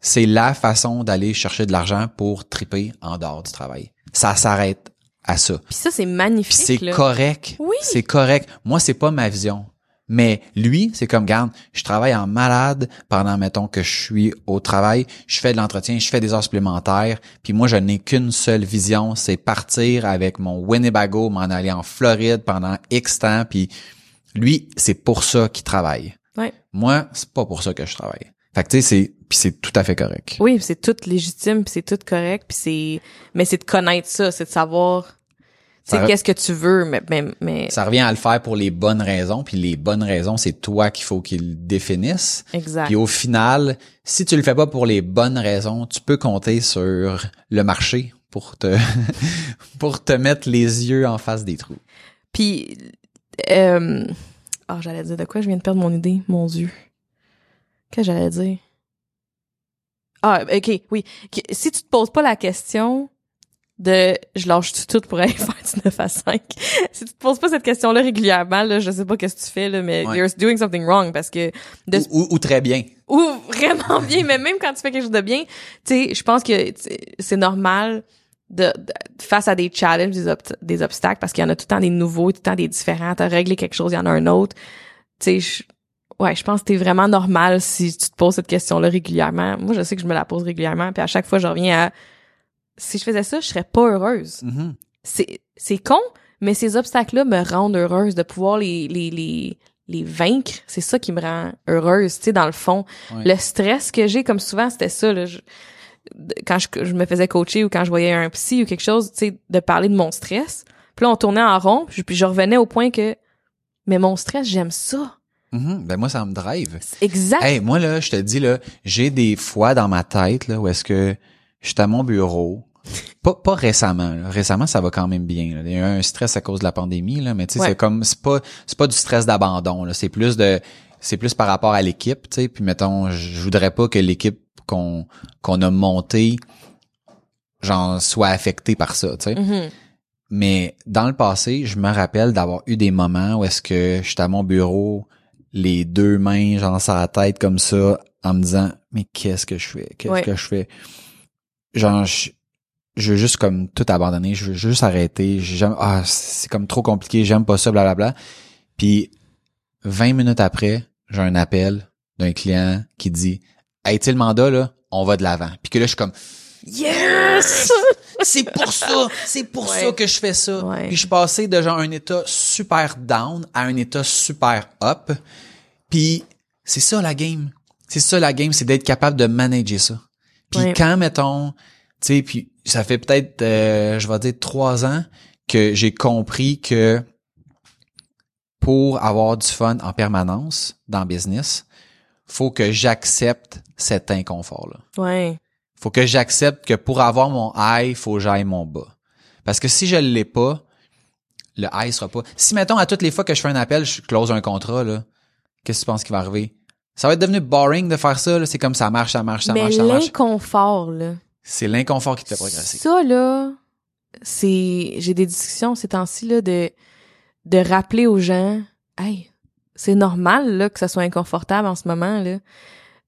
[0.00, 3.92] c'est la façon d'aller chercher de l'argent pour triper en dehors du travail.
[4.12, 4.92] Ça s'arrête
[5.24, 5.58] à ça.
[5.58, 7.56] puis ça c'est magnifique c'est correct.
[7.58, 7.76] Oui.
[7.82, 8.48] C'est correct.
[8.64, 9.66] Moi, c'est pas ma vision.
[10.08, 14.60] Mais lui, c'est comme, garde, je travaille en malade pendant, mettons, que je suis au
[14.60, 18.30] travail, je fais de l'entretien, je fais des heures supplémentaires, puis moi, je n'ai qu'une
[18.30, 23.68] seule vision, c'est partir avec mon Winnebago, m'en aller en Floride pendant X temps, puis
[24.34, 26.14] lui, c'est pour ça qu'il travaille.
[26.36, 26.52] Ouais.
[26.72, 28.32] Moi, c'est pas pour ça que je travaille.
[28.54, 30.36] Fait que tu sais, c'est puis c'est tout à fait correct.
[30.38, 33.00] Oui, c'est tout légitime, puis c'est tout correct, puis c'est
[33.34, 35.18] mais c'est de connaître ça, c'est de savoir
[35.88, 38.70] C'est qu'est-ce que tu veux mais mais, mais Ça revient à le faire pour les
[38.70, 42.44] bonnes raisons, puis les bonnes raisons, c'est toi qu'il faut qu'ils définissent.
[42.52, 42.86] exact.
[42.86, 46.60] Puis au final, si tu le fais pas pour les bonnes raisons, tu peux compter
[46.60, 48.76] sur le marché pour te
[49.78, 51.78] pour te mettre les yeux en face des trous.
[52.32, 52.76] Puis
[53.48, 54.04] euh
[54.68, 55.40] oh, j'allais dire de quoi?
[55.40, 56.70] Je viens de perdre mon idée, mon dieu.
[57.90, 58.58] Qu'est-ce que j'allais dire?
[60.22, 61.04] Ah, OK, oui.
[61.52, 63.08] Si tu te poses pas la question
[63.78, 66.40] de je lâche tout pour aller faire du 9 à 5.
[66.92, 69.50] si tu te poses pas cette question-là régulièrement, là, je sais pas qu'est-ce que tu
[69.50, 70.18] fais là, mais Ouais.
[70.18, 71.50] you're doing something wrong parce que
[71.86, 72.82] de Ou, ou- ou très bien.
[73.08, 75.44] ou vraiment bien, mais même quand tu fais quelque chose de bien,
[75.84, 76.52] tu sais, je pense que
[77.18, 78.02] c'est normal
[78.48, 81.56] de, de- face à des challenges, des, obst- des obstacles, parce qu'il y en a
[81.56, 83.14] tout le temps des nouveaux, tout le temps des différents.
[83.14, 84.56] T'as réglé quelque chose, il y en a un autre.
[85.20, 85.62] Tu sais, je-
[86.18, 89.56] ouais, je pense que t'es vraiment normal si tu te poses cette question-là régulièrement.
[89.58, 91.86] Moi, je sais que je me la pose régulièrement, puis à chaque fois, je reviens
[91.88, 91.90] à
[92.78, 94.74] si je faisais ça, je serais pas heureuse Mhm.
[95.02, 96.00] c'est c'est con,
[96.40, 99.58] mais ces obstacles-là me rendent heureuse de pouvoir les les les
[99.88, 100.52] les vaincre.
[100.66, 102.84] C'est ça qui me rend heureuse, tu sais, dans le fond.
[103.24, 105.12] Le stress que j'ai, comme souvent, c'était ça.
[105.12, 105.38] Là, je-
[106.44, 109.12] quand je, je me faisais coacher ou quand je voyais un psy ou quelque chose,
[109.12, 110.64] tu sais, de parler de mon stress.
[110.96, 113.14] Puis là, on tournait en rond, puis, puis je revenais au point que,
[113.86, 115.18] mais mon stress, j'aime ça.
[115.52, 115.84] Mhm.
[115.86, 116.80] Ben moi, ça me drive.
[117.00, 117.42] Exact.
[117.44, 120.66] Hey, moi là, je te dis là, j'ai des fois dans ma tête là où
[120.66, 121.14] est-ce que
[121.66, 122.64] je suis à mon bureau.
[123.22, 124.14] Pas, pas récemment.
[124.14, 124.30] là.
[124.30, 125.56] Récemment, ça va quand même bien.
[125.56, 125.62] là.
[125.64, 127.60] Il y a eu un stress à cause de la pandémie, là, mais tu sais,
[127.60, 127.68] Ouais.
[127.70, 129.84] c'est comme c'est pas c'est pas du stress d'abandon.
[129.84, 129.92] là.
[129.92, 130.60] C'est plus de
[131.00, 132.48] c'est plus par rapport à l'équipe, tu sais.
[132.48, 135.06] Puis mettons, je voudrais pas que l'équipe qu'on
[135.42, 136.36] qu'on a montée
[137.62, 139.34] genre soit affectée par ça, tu sais.
[139.34, 139.70] Mhm.
[140.30, 144.22] Mais dans le passé, je me rappelle d'avoir eu des moments où est-ce que j'étais
[144.22, 145.06] à mon bureau,
[145.52, 149.58] les deux mains genre sur la tête comme ça, en me disant mais qu'est-ce que
[149.58, 150.22] je fais, qu'est-ce Ouais.
[150.22, 150.68] que je fais,
[151.76, 152.30] genre je,
[152.96, 156.66] je veux juste comme tout abandonner, je veux juste arrêter, j'ai jamais ah c'est comme
[156.66, 158.14] trop compliqué, j'aime pas ça, blablabla.
[158.76, 159.10] Puis
[159.84, 163.40] 20 minutes après, j'ai un appel d'un client qui dit
[163.84, 165.50] hey tu le mandat là, on va de l'avant.
[165.62, 166.12] Puis que là je suis comme
[166.68, 167.70] Yes!
[168.22, 169.80] c'est pour ça, c'est pour Ouais.
[169.84, 170.64] ça que je fais ça.
[170.64, 170.86] Ouais.
[170.88, 175.12] Puis je suis passé de genre un état super down à un état super up.
[175.90, 176.24] Puis
[176.64, 177.50] c'est ça la game.
[177.88, 180.00] C'est ça la game, c'est d'être capable de manager ça.
[180.50, 180.72] Puis Ouais.
[180.74, 181.52] quand mettons,
[182.00, 185.04] tu sais, puis ça fait peut-être, euh, je vais dire trois ans
[185.48, 187.02] que j'ai compris que
[188.60, 191.66] pour avoir du fun en permanence dans le business,
[192.26, 195.38] faut que j'accepte cet inconfort-là Ouais.
[195.80, 198.96] faut que j'accepte que pour avoir mon high, faut que j'aille mon bas.
[199.44, 200.64] Parce que si je l'ai pas,
[201.56, 202.22] le high sera pas.
[202.36, 204.82] Si mettons à toutes les fois que je fais un appel, je close un contrat
[204.82, 205.04] là,
[205.64, 206.56] qu'est-ce que tu penses qui va arriver?
[206.96, 209.44] Ça va être devenu boring de faire ça là, c'est comme ça marche, ça marche,
[209.44, 210.04] ça mais marche, ça marche.
[210.06, 211.12] l'inconfort, là.
[211.42, 212.78] C'est l'inconfort qui te fait progresser.
[212.78, 213.52] Ça, là,
[214.22, 216.70] c'est, j'ai des discussions ces temps-ci, là, de,
[217.44, 218.60] de rappeler aux gens,
[218.98, 219.30] hey,
[219.74, 222.38] c'est normal, là, que ça soit inconfortable en ce moment, là.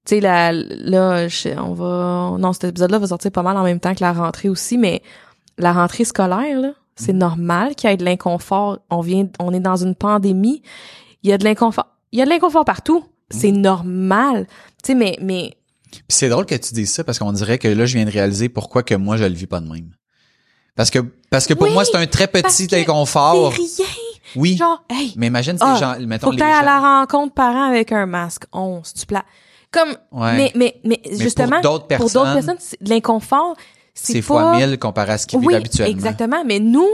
[0.07, 3.63] Tu sais, là, là, je- on va, non, cet épisode-là va sortir pas mal en
[3.65, 5.03] même temps que la rentrée aussi, mais
[5.57, 8.79] la rentrée scolaire, là, c'est normal qu'il y ait de l'inconfort.
[8.91, 10.63] On vient, on est dans une pandémie.
[11.23, 11.87] Il y a de l'inconfort.
[12.13, 13.05] Il y a de l'inconfort partout.
[13.31, 14.47] C'est normal.
[14.83, 15.55] Tu sais, mais, mais,
[16.09, 18.49] c'est drôle que tu dises ça parce qu'on dirait que là je viens de réaliser
[18.49, 19.91] pourquoi que moi je le vis pas de même.
[20.77, 20.99] Parce que
[21.31, 23.53] parce que pour Oui, moi c'est un très petit inconfort.
[23.55, 23.93] c'est rien.
[24.37, 24.57] Oui.
[24.57, 27.33] Genre, hey, Mais imagine si Ah, gens mettons faut que les gens à la rencontre
[27.35, 28.45] parents avec un masque.
[28.53, 29.25] On, tu plat.
[29.71, 30.37] Comme, Ouais.
[30.37, 33.57] mais, mais, mais, justement, pour d'autres pour d'autres personnes, personnes, l'inconfort,
[33.95, 35.95] c'est fois mille comparé à ce qu'ils oui, vivent habituellement.
[35.95, 36.45] exactement.
[36.47, 36.89] Mais nous,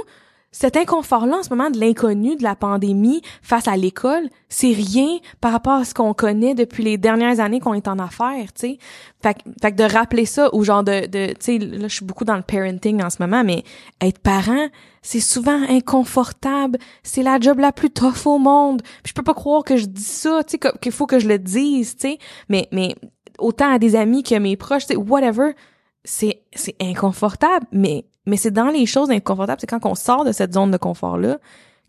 [0.55, 5.19] cet inconfort-là, en ce moment, de l'inconnu, de la pandémie, face à l'école, c'est rien
[5.41, 8.61] par rapport à ce qu'on connaît depuis les dernières années qu'on est en affaires, tu
[8.69, 8.79] sais.
[9.21, 12.05] Fait, fait que de rappeler ça, ou genre de, de tu sais, là, je suis
[12.05, 13.65] beaucoup dans le parenting en ce moment, mais
[14.01, 14.69] être parent,
[15.03, 16.79] c'est souvent inconfortable.
[17.03, 18.81] C'est la job la plus tough au monde.
[19.03, 21.27] Puis je peux pas croire que je dis ça, tu sais, qu'il faut que je
[21.27, 22.19] le dise, tu sais.
[22.49, 22.95] Mais, mais
[23.41, 25.51] autant à des amis que mes proches, tu sais, whatever,
[26.05, 30.33] c'est c'est inconfortable mais mais c'est dans les choses inconfortables c'est quand on sort de
[30.33, 31.39] cette zone de confort là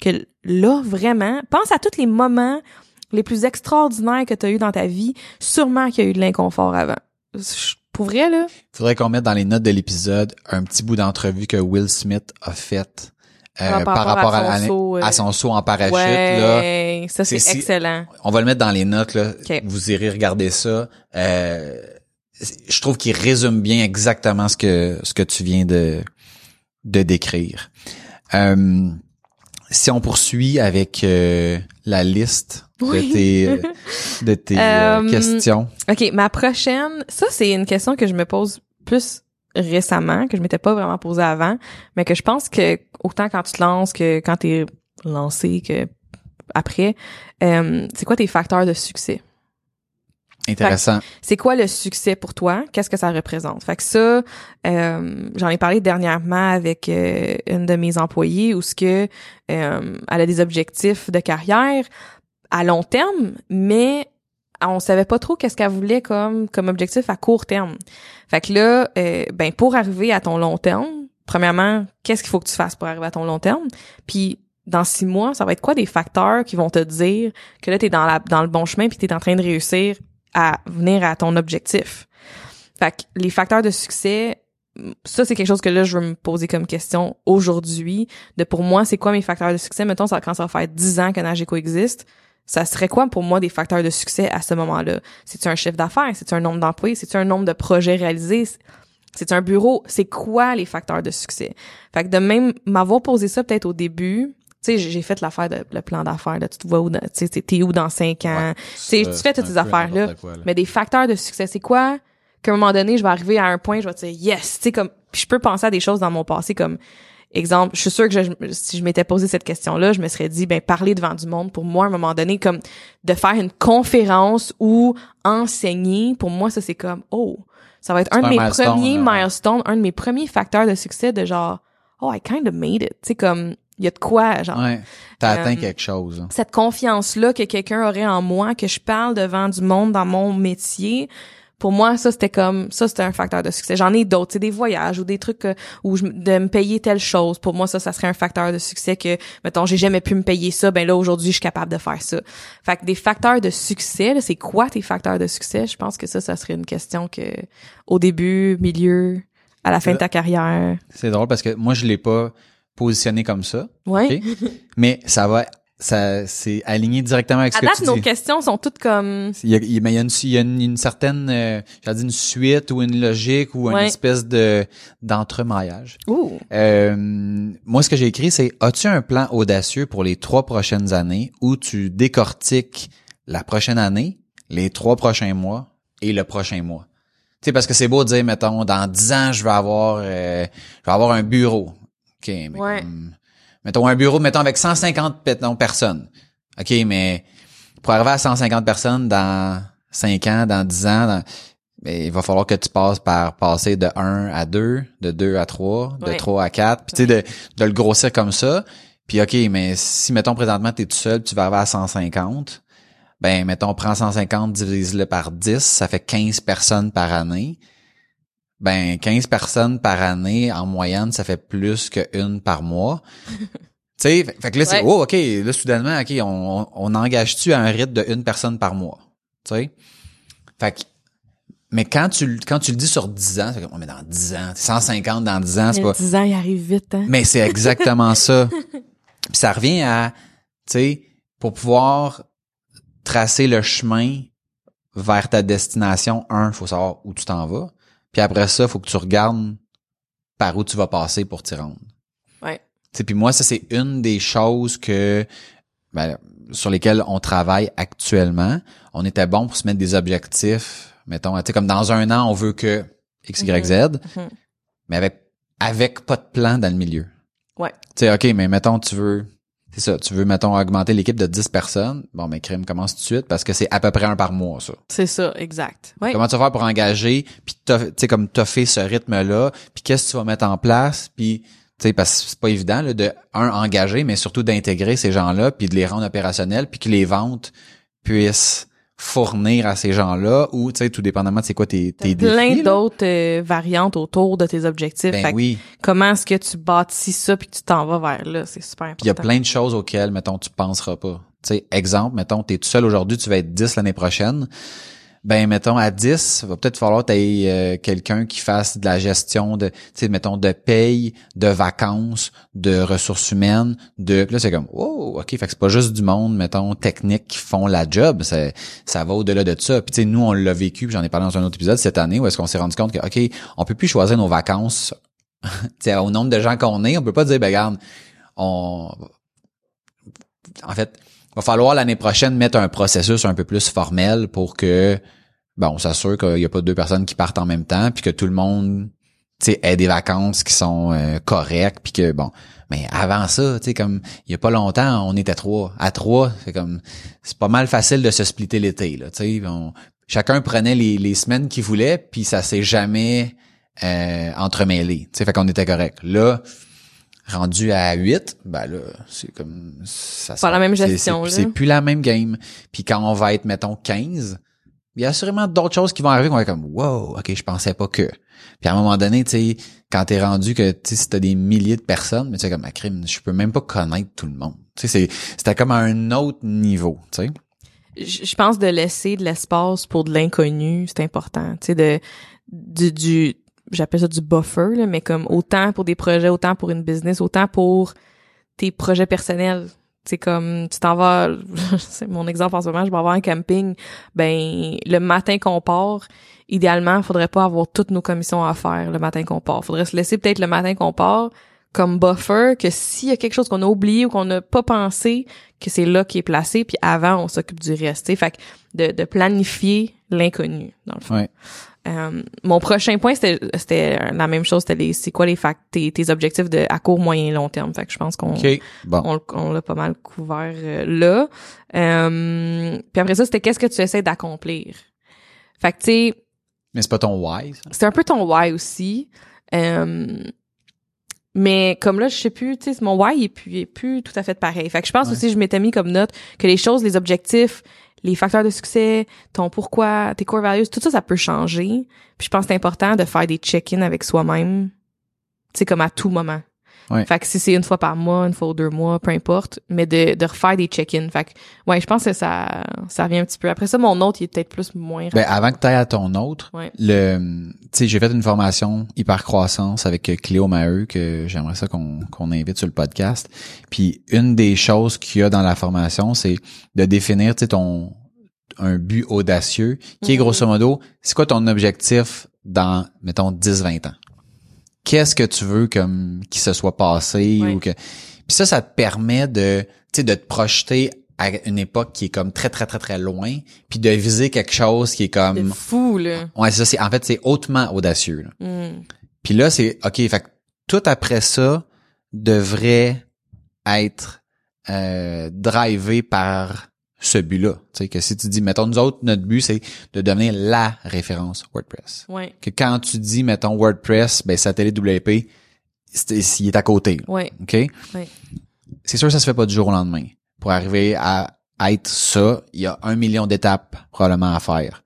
[0.01, 2.61] que là vraiment pense à tous les moments
[3.11, 6.13] les plus extraordinaires que tu as eu dans ta vie sûrement qu'il y a eu
[6.13, 6.95] de l'inconfort avant
[7.33, 10.97] Je- pour vrai là Faudrait qu'on mette dans les notes de l'épisode un petit bout
[10.97, 13.13] d'entrevue que Will Smith a fait
[13.61, 15.93] euh, par, rapport à, son saut, euh, à son saut en parachute.
[15.93, 17.07] Là.
[17.07, 19.13] ça c'est si- excellent On va le mettre dans les notes.
[19.13, 19.31] Là.
[19.63, 20.89] Vous irez regarder ça.
[21.15, 21.81] Euh,
[22.67, 26.03] je trouve qu'il résume bien exactement ce que ce que tu viens de
[26.85, 27.69] de décrire.
[28.33, 28.89] Euh,
[29.69, 33.07] si on poursuit avec euh, la liste Oui.
[33.07, 33.57] de tes, euh,
[34.21, 35.67] de tes euh, questions.
[35.89, 39.21] OK, ma prochaine, ça c'est une question que je me pose plus
[39.55, 41.57] récemment, que je m'étais pas vraiment posée avant,
[41.95, 44.65] mais que je pense que autant quand tu te lances que quand t'es
[45.03, 45.87] lancé que
[46.53, 46.95] après,
[47.43, 49.21] euh, c'est quoi tes facteurs de succès?
[50.47, 50.99] Intéressant.
[51.21, 52.65] C'est quoi le succès pour toi?
[52.71, 53.63] Qu'est-ce que ça représente?
[53.63, 54.21] Fait que ça,
[54.67, 59.07] euh, j'en ai parlé dernièrement avec euh, une de mes employées où ce que
[59.51, 61.85] euh, elle a des objectifs de carrière
[62.51, 64.07] à long terme, mais
[64.65, 67.75] on savait pas trop qu'est-ce qu'elle voulait comme comme objectif à court terme.
[68.27, 72.39] Fait que là, euh, ben pour arriver à ton long terme, premièrement, qu'est-ce qu'il faut
[72.39, 73.67] que tu fasses pour arriver à ton long terme?
[74.05, 77.31] Puis dans six mois, ça va être quoi des facteurs qui vont te dire
[77.61, 79.35] que là, tu es dans, la, dans le bon chemin puis tu es en train
[79.35, 79.97] de réussir
[80.35, 82.07] à venir à ton objectif.
[82.77, 84.43] Fait que les facteurs de succès,
[85.05, 88.07] ça, c'est quelque chose que là, je veux me poser comme question aujourd'hui.
[88.37, 89.85] De pour moi, c'est quoi mes facteurs de succès?
[89.85, 92.05] Mettons, ça, quand ça va faire 10 ans que Nageco existe,
[92.45, 94.99] ça serait quoi pour moi des facteurs de succès à ce moment-là?
[95.23, 96.11] C'est-tu un chiffre d'affaires?
[96.13, 96.95] C'est-tu un nombre d'employés?
[96.95, 98.47] C'est-tu un nombre de projets réalisés?
[99.15, 99.83] C'est un bureau?
[99.87, 101.55] C'est quoi les facteurs de succès?
[101.93, 105.49] Fait que de même m'avoir posé ça peut-être au début, tu sais, j'ai fait l'affaire
[105.49, 108.25] de le plan d'affaires, là, tu te vois où, tu sais, t'es où dans cinq
[108.25, 108.53] ans,
[109.05, 110.07] tu fais toutes ces affaires-là,
[110.45, 111.97] mais des facteurs de succès, c'est quoi?
[112.41, 114.57] Qu'à un moment donné, je vais arriver à un point, je vais te dire yes,
[114.57, 116.77] tu sais comme puis je peux penser à des choses dans mon passé comme
[117.31, 120.29] exemple, je suis sûre que je- si je m'étais posé cette question-là, je me serais
[120.29, 122.59] dit ben parler devant du monde pour moi à un moment donné comme
[123.03, 124.93] de faire une conférence ou
[125.23, 127.39] enseigner, pour moi ça c'est comme oh,
[127.81, 129.19] ça va être un de mes milestone, premiers là.
[129.19, 131.59] milestones, un de mes premiers facteurs de succès de genre
[132.01, 134.59] oh I kind of made it, tu sais comme il y a de quoi genre
[134.59, 134.81] Ouais.
[135.19, 136.21] T'as atteint Euh, quelque chose.
[136.21, 136.27] hein.
[136.31, 140.33] cette confiance-là que quelqu'un aurait en moi, que je parle devant du monde dans mon
[140.33, 141.09] métier,
[141.57, 143.77] pour moi, ça, c'était comme, ça, c'était un facteur de succès.
[143.77, 145.53] J'en ai d'autres, c'est des voyages ou des trucs euh,
[145.85, 147.39] où je, de me payer telle chose.
[147.39, 150.21] Pour moi, ça, ça serait un facteur de succès que, mettons, j'ai jamais pu me
[150.21, 152.19] payer ça, ben là, aujourd'hui, je suis capable de faire ça.
[152.65, 155.65] Fait que des facteurs de succès, c'est quoi tes facteurs de succès?
[155.65, 157.21] Je pense que ça, ça serait une question que,
[157.87, 159.21] au début, milieu,
[159.63, 160.77] à la fin de ta carrière.
[160.89, 162.33] C'est drôle parce que moi, je l'ai pas
[162.75, 163.67] positionné comme ça.
[163.85, 164.21] Ouais.
[164.23, 164.49] OK?
[164.77, 165.45] Mais ça va,
[165.79, 169.31] ça, c'est aligné directement avec ce À que date, tu nos questions sont toutes comme,
[169.43, 171.27] Il y a, il- mais il y a une, il y a une, une certaine,
[171.29, 174.65] euh, j'allais dire une suite ou une logique ou une espèce de
[175.01, 175.97] d'entremaillage.
[176.53, 176.95] Euh,
[177.65, 181.31] moi, ce que j'ai écrit, c'est as-tu un plan audacieux pour les trois prochaines années
[181.41, 182.89] où tu décortiques
[183.27, 184.19] la prochaine année,
[184.49, 186.87] les trois prochains mois et le prochain mois?
[187.41, 189.97] Tu sais, parce que c'est beau de dire, mettons, dans dix ans, je vais avoir,
[190.01, 191.71] euh, je vais avoir un bureau.
[192.27, 192.81] OK, mais Ouais.
[192.81, 193.15] comme-
[193.63, 196.09] mettons un bureau, mettons avec 150 mettons, personnes.
[196.59, 197.25] OK, mais
[197.81, 199.61] pour arriver à 150 personnes dans
[199.91, 201.23] 5 ans, dans 10 ans, dans-
[201.83, 205.37] ben, il va falloir que tu passes par passer de 1 à 2, de 2
[205.37, 206.17] à 3, de Ouais.
[206.17, 208.63] 3 à 4, puis tu sais, de, de le grossir comme ça.
[209.07, 212.63] Puis OK, mais si, mettons, présentement, tu es tout seul, tu vas arriver à 150,
[213.21, 217.59] ben, mettons, prends 150, divise-le par 10, ça fait 15 personnes par année.
[218.59, 223.01] Ben, 15 personnes par année, en moyenne, ça fait plus qu'une par mois.
[223.27, 223.37] tu
[223.97, 224.83] sais, fait, fait que là, c'est, Ouais.
[224.85, 228.73] oh, OK, là, soudainement, OK, on, on engage-tu à un rythme de une personne par
[228.73, 228.99] mois?
[229.43, 229.71] Tu sais?
[230.59, 230.81] Fait que,
[231.71, 234.01] mais quand tu, quand tu le dis sur 10 ans, c'est comme, oh, mais dans
[234.01, 237.05] 10 ans, 150 dans 10 ans, c'est pas, 10 ans, il arrive vite, hein?
[237.09, 238.47] mais c'est exactement ça.
[238.49, 240.13] Puis ça revient à,
[240.65, 241.01] tu sais,
[241.39, 242.23] pour pouvoir
[243.03, 244.21] tracer le chemin
[244.95, 247.71] vers ta destination, un, faut savoir où tu t'en vas.
[248.15, 249.57] Puis après ça, faut que tu regardes
[250.37, 251.75] par où tu vas passer pour t'y rendre.
[252.41, 252.61] Ouais.
[253.05, 255.25] Puis moi, ça, c'est une des choses que
[255.91, 256.17] ben,
[256.53, 258.61] sur lesquelles on travaille actuellement.
[258.93, 260.93] On était bon pour se mettre des objectifs.
[261.07, 262.85] Mettons, tu sais, comme dans un an, on veut que
[263.27, 263.71] X, Y, Z,
[264.15, 264.29] Mhm.
[264.87, 265.21] mais avec,
[265.59, 267.07] avec pas de plan dans le milieu.
[267.59, 267.73] Ouais.
[267.97, 269.25] Tu sais, OK, mais mettons, tu veux,
[269.75, 272.05] c'est ça, tu veux, mettons, augmenter l'équipe de 10 personnes?
[272.13, 274.31] Bon, mais crime commence tout de suite parce que c'est à peu près un par
[274.31, 274.73] mois, ça.
[274.87, 275.95] C'est ça, exact.
[275.99, 276.13] Ouais.
[276.13, 280.05] Comment tu vas faire pour engager, puis tu sais, comme fait ce rythme-là, puis qu'est-ce
[280.05, 281.49] que tu vas mettre en place, puis tu
[281.89, 285.51] sais, parce que c'est pas évident, là, de, un, engager, mais surtout d'intégrer ces gens-là,
[285.51, 287.51] puis de les rendre opérationnels, puis que les ventes
[288.01, 288.67] puissent
[288.97, 292.49] fournir à ces gens-là, ou, tu sais, tout dépendamment de c'est quoi tes, tes plein
[292.49, 292.55] défis.
[292.57, 292.63] là.
[292.63, 295.11] d'autres euh, variantes autour de tes objectifs.
[295.11, 295.57] Ben Fait que oui.
[295.81, 299.03] Comment est-ce que tu bâtis ça puis tu t'en vas vers là, c'est super important.
[299.03, 301.21] Il y a plein de choses auxquelles, mettons, tu penseras pas.
[301.43, 304.47] Tu sais, exemple, mettons, t'es tout seul aujourd'hui, tu vas être 10 l'année prochaine.
[305.25, 309.57] Ben, mettons, à 10, va peut-être falloir que euh, quelqu'un qui fasse de la gestion
[309.57, 314.67] de, tu sais, mettons, de paye, de vacances, de ressources humaines, de, là, c'est comme,
[314.71, 318.21] oh, OK, fait que c'est pas juste du monde, mettons, technique qui font la job,
[318.21, 318.51] ça,
[318.85, 319.81] ça va au-delà de ça.
[319.81, 321.97] Puis, tu sais, nous, on l'a vécu, j'en ai parlé dans un autre épisode cette
[321.97, 324.93] année, où est-ce qu'on s'est rendu compte que, OK, on peut plus choisir nos vacances,
[325.87, 327.77] au nombre de gens qu'on est, on peut pas dire, ben, regarde,
[328.37, 328.91] on,
[330.63, 330.99] en fait,
[331.35, 334.97] va falloir l'année prochaine mettre un processus un peu plus formel pour que
[335.57, 338.01] bon, on s'assure qu'il y a pas deux personnes qui partent en même temps puis
[338.03, 338.89] que tout le monde
[339.47, 342.31] ait des vacances qui sont euh, correctes puis que bon
[342.71, 345.73] mais avant ça tu sais comme il y a pas longtemps on était trois.
[345.77, 346.79] À trois c'est comme
[347.21, 349.07] c'est pas mal facile de se splitter l'été là
[349.49, 349.73] on-
[350.07, 353.35] chacun prenait les, les semaines qu'il voulait puis ça s'est jamais
[353.83, 355.97] euh, entremêlé tu sais fait qu'on était correct.
[356.01, 356.41] Là
[357.27, 361.35] rendu à 8, ben là, c'est comme ça Pas la même gestion, c'est- là.
[361.47, 362.37] C'est plus la même game.
[362.71, 364.37] Puis quand on va être mettons 15,
[364.95, 367.33] il y a sûrement d'autres choses qui vont arriver qu'on va être comme wow, OK,
[367.35, 368.09] je pensais pas que.
[368.61, 369.57] Puis à un moment donné, tu sais,
[369.91, 372.49] quand t'es rendu que tu sais si t'as des milliers de personnes, mais tu sais
[372.49, 374.55] comme à crime, je peux même pas connaître tout le monde.
[374.75, 377.29] Tu sais c'est c'était comme à un autre niveau, tu sais.
[377.97, 381.55] je je pense de laisser de l'espace pour de l'inconnu, c'est important.
[381.59, 381.99] Tu sais, de,
[382.51, 383.35] du, du
[383.71, 387.21] j'appelle ça du buffer, là, mais comme autant pour des projets, autant pour une business,
[387.21, 387.93] autant pour
[388.57, 389.67] tes projets personnels.
[390.07, 391.29] C'est comme tu t'en vas,
[391.79, 393.73] c'est mon exemple en ce moment, je vais avoir un camping.
[394.13, 396.07] Ben le matin qu'on part,
[396.47, 399.65] idéalement, faudrait pas avoir toutes nos commissions à faire le matin qu'on part.
[399.65, 401.31] Faudrait se laisser peut-être le matin qu'on part
[401.73, 404.63] comme buffer que s'il y a quelque chose qu'on a oublié ou qu'on n'a pas
[404.63, 405.25] pensé,
[405.59, 408.05] que c'est là qui est placé, puis avant on s'occupe du reste.
[408.05, 408.15] tu sais.
[408.15, 408.37] Fait que
[408.75, 411.15] de, de planifier l'inconnu dans le fond.
[411.15, 411.29] Ouais.
[411.87, 414.63] Euh, mon prochain point, c'était la même chose.
[414.63, 417.47] C'était les, c'est quoi les fac- tes, tes objectifs de à court, moyen et long
[417.49, 417.73] terme?
[417.75, 418.33] Fait que je pense qu'on.
[418.85, 419.01] Bon.
[419.05, 421.27] on, on l'a pas mal couvert euh, là.
[421.75, 424.75] Euh, puis après ça, c'était qu'est-ce que tu essaies d'accomplir?
[425.61, 426.13] Fait que tu sais,
[426.73, 427.53] Mais c'est pas ton why.
[427.53, 427.61] ça?
[427.71, 429.09] c'est un peu ton why aussi.
[431.37, 434.13] Mais comme là, je sais plus, tu sais, mon why est plus, est plus tout
[434.15, 434.69] à fait pareil.
[434.69, 435.13] Fait que je pense Ouais.
[435.13, 437.61] aussi, je m'étais mis comme note que les choses, les objectifs,
[438.05, 441.87] les facteurs de succès, ton pourquoi, tes core values, tout ça, ça peut changer.
[442.17, 444.69] Puis je pense que c'est important de faire des check-in avec soi-même,
[445.53, 446.41] sais, comme à tout moment.
[446.89, 447.05] Ouais.
[447.05, 449.59] Fait que si c'est une fois par mois, une fois ou deux mois, peu importe,
[449.69, 451.09] mais de, de refaire des check-in.
[451.09, 451.29] Fait que,
[451.67, 453.49] ouais, je pense que ça, ça revient un petit peu.
[453.49, 455.85] Après ça, mon autre, il est peut-être plus moins Ben avant que tu ailles à
[455.85, 456.71] ton autre, Ouais.
[456.77, 457.17] le
[457.71, 461.99] tu sais j'ai fait une formation hyper croissance avec Cléo Maheu que j'aimerais ça qu'on
[462.11, 463.29] qu'on invite sur le podcast.
[463.69, 466.37] Puis une des choses qu'il y a dans la formation, c'est
[466.75, 467.93] de définir tu sais ton
[468.57, 470.21] un but audacieux qui est Mhm.
[470.21, 473.93] grosso modo, c'est quoi ton objectif dans mettons 10 20 ans?
[474.85, 478.73] Qu'est-ce que tu veux comme qui se soit passé ou que puis ça ça te
[478.75, 482.65] permet de tu sais de te projeter à une époque qui est comme très très
[482.65, 483.37] très très loin
[483.69, 486.29] puis de viser quelque chose qui est comme fou, là.
[486.35, 488.23] Ouais, ça, c'est en fait c'est hautement audacieux.
[488.39, 488.47] là.
[488.69, 488.83] Mm.
[489.23, 490.27] Puis là c'est OK, fait que
[490.67, 491.65] tout après ça
[492.13, 493.05] devrait
[493.65, 494.21] être
[494.69, 496.69] euh, drivé par
[497.05, 497.53] ce but-là.
[497.53, 499.61] Tu sais que si tu dis mettons nous autres notre but c'est
[499.93, 502.05] de devenir la référence WordPress.
[502.09, 505.27] Ouais, Que quand tu dis mettons WordPress, ben satellite WP,
[505.93, 506.99] s'il est à côté.
[507.07, 507.53] ouais, OK?
[507.93, 508.07] Ouais.
[508.83, 510.03] C'est sûr que ça se fait pas du jour au lendemain.
[510.39, 511.37] Pour arriver à
[511.69, 514.83] être ça, il y a un million d'étapes probablement à faire.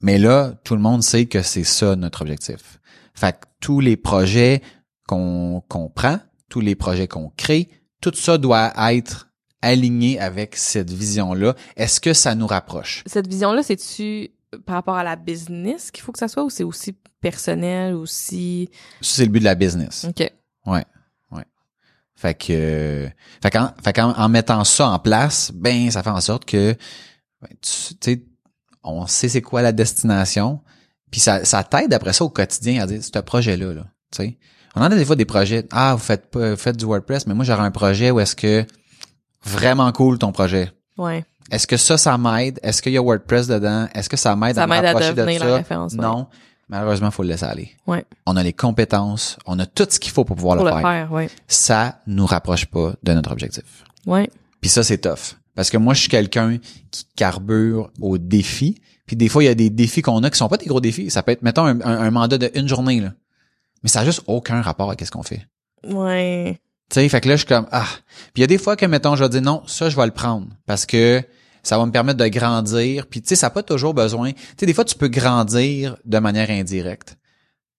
[0.00, 2.80] Mais là, tout le monde sait que c'est ça notre objectif.
[3.14, 4.62] Fait que tous les projets
[5.06, 7.68] qu'on qu'on prend, tous les projets qu'on crée,
[8.00, 9.27] tout ça doit être
[9.62, 11.54] aligné avec cette vision-là.
[11.76, 13.02] Est-ce que ça nous rapproche?
[13.06, 14.30] Cette vision-là, c'est-tu
[14.64, 18.70] par rapport à la business qu'il faut que ça soit ou c'est aussi personnel, aussi...
[19.00, 20.06] Ça, c'est le but de la business.
[20.08, 20.30] OK.
[20.66, 20.84] Ouais.
[21.30, 21.44] Ouais.
[22.14, 23.08] Fait que, euh,
[23.42, 26.74] fait qu'en, fait qu'en en mettant ça en place, ben, ça fait en sorte que,
[27.42, 28.24] ben, tu sais,
[28.82, 30.60] on sait c'est quoi la destination,
[31.10, 34.38] puis ça, ça t'aide après ça au quotidien à dire, ce projet-là, là, tu sais.
[34.74, 37.26] On en a des fois des projets, ah, vous faites pas, vous faites du WordPress,
[37.26, 38.64] mais moi, j'aurais un projet où est-ce que,
[39.48, 40.70] vraiment cool ton projet.
[40.96, 41.24] Ouais.
[41.50, 42.60] Est-ce que ça, ça m'aide?
[42.62, 43.88] Est-ce qu'il y a WordPress dedans?
[43.94, 45.46] Est-ce que ça m'aide à me m'aide à rapprocher de devenir ça?
[45.48, 46.00] la référence, ouais.
[46.02, 46.26] Non.
[46.68, 47.70] Malheureusement, faut le laisser aller.
[47.86, 48.04] Ouais.
[48.26, 50.76] On a les compétences, on a tout ce qu'il faut pour pouvoir Pour le le
[50.76, 51.30] faire faire, ouais.
[51.46, 53.84] ça nous rapproche pas de notre objectif.
[54.06, 54.28] Ouais.
[54.60, 55.36] Puis ça, c'est tough.
[55.54, 56.58] Parce que moi, je suis quelqu'un
[56.90, 58.80] qui carbure aux défis.
[59.06, 60.82] Puis des fois, il y a des défis qu'on a qui sont pas des gros
[60.82, 61.10] défis.
[61.10, 63.12] Ça peut être, mettons, un, un- un mandat de une journée, là.
[63.82, 65.46] Mais ça a juste aucun rapport avec ce qu'on fait.
[65.86, 66.60] Ouais.
[66.90, 67.86] Tu sais, fait que là, je suis comme, ah.
[68.32, 70.12] Puis il y a des fois que, mettons, je vais non, ça, je vais le
[70.12, 70.48] prendre.
[70.66, 71.22] Parce que
[71.62, 73.06] ça va me permettre de grandir.
[73.06, 74.32] Puis tu ça n'a pas toujours besoin.
[74.56, 77.18] Tu des fois, tu peux grandir de manière indirecte.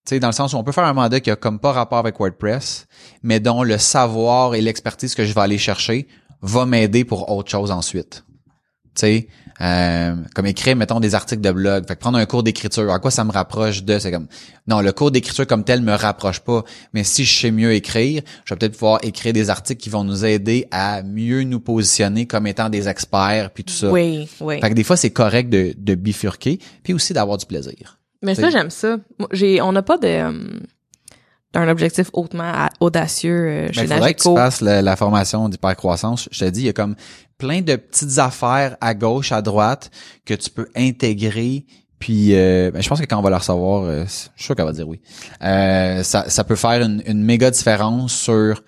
[0.06, 1.98] Tu dans le sens où on peut faire un mandat qui a comme pas rapport
[2.00, 2.88] avec WordPress,
[3.22, 6.08] mais dont le savoir et l'expertise que je vais aller chercher
[6.42, 8.24] va m'aider pour autre chose ensuite.
[8.96, 9.28] Tu
[9.62, 11.86] euh, comme écrire, mettons, des articles de blog.
[11.88, 14.28] Fait que prendre un cours d'écriture, à quoi ça me rapproche de, c'est comme,
[14.68, 16.64] non, le cours d'écriture comme tel me rapproche pas.
[16.94, 20.04] Mais si je sais mieux écrire, je vais peut-être pouvoir écrire des articles qui vont
[20.04, 23.90] nous aider à mieux nous positionner comme étant des experts, puis tout ça.
[23.92, 24.60] Oui, oui.
[24.62, 28.00] Fait que des fois, c'est correct de, de bifurquer, puis aussi d'avoir du plaisir.
[28.22, 28.98] Mais ça, j'aime ça.
[29.32, 30.60] J'ai, on n'a pas de, euh,
[31.52, 34.36] t'as un objectif hautement audacieux euh, Mais chez il faudrait que tu Nageco.
[34.36, 36.28] fasses la, la formation d'hypercroissance.
[36.32, 36.96] Je te dis, il y a comme
[37.40, 39.90] plein de petites affaires à gauche, à droite
[40.26, 41.66] que tu peux intégrer.
[41.98, 44.56] Puis, euh, ben, je pense que quand on va la recevoir, euh, je suis sûr
[44.56, 45.02] qu'elle va dire oui.
[45.42, 48.64] Euh, ça, ça peut faire une, une méga différence sur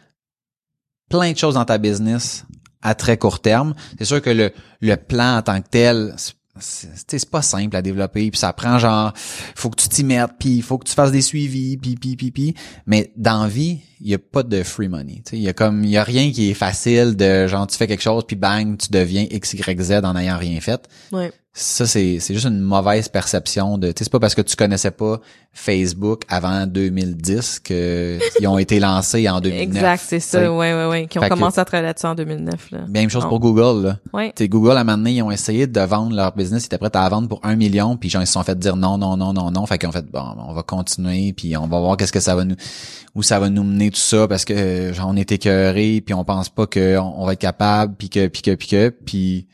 [1.09, 2.45] plein de choses dans ta business
[2.81, 3.75] à très court terme.
[3.99, 4.51] C'est sûr que le,
[4.81, 8.77] le plan en tant que tel, c'est- c'est pas simple à développer puis ça prend
[8.77, 9.13] genre
[9.55, 12.15] faut que tu t'y mettes puis il faut que tu fasses des suivis puis puis
[12.15, 12.55] puis puis.
[12.85, 15.85] Mais dans vie il y a pas de free money tu il y a comme
[15.85, 18.89] y a rien qui est facile de genre tu fais quelque chose puis bang tu
[18.91, 20.87] deviens x y z en n'ayant rien fait.
[21.11, 21.31] Ouais.
[21.53, 25.19] Ça c'est c'est juste une mauvaise perception de c'est pas parce que tu connaissais pas
[25.51, 30.85] Facebook avant 2010 que ils ont été lancés en 2009 Exact, c'est ça, ouais, ouais,
[30.87, 31.07] ouais.
[31.07, 32.79] Qui ont Fait que- commencé à travailler là-dessus en 2009, là.
[32.87, 34.31] même chose pour Google là Ouais.
[34.33, 36.65] tu sais, Google, à un moment donné, ils ont essayé de vendre leur business, ils
[36.67, 38.97] étaient prêts à vendre pour un million, puis genre, ils se sont fait dire non,
[38.97, 39.65] non, non, non, non.
[39.65, 42.33] Fait qu'ils ont fait, bon, on va continuer, puis on va voir qu'est-ce que ça
[42.35, 42.55] va nous,
[43.13, 46.23] où ça va nous mener tout ça, parce que, genre, on est écœuré, puis on
[46.23, 49.47] pense pas qu'on on va être capable, puis que, puis que, puis que, puis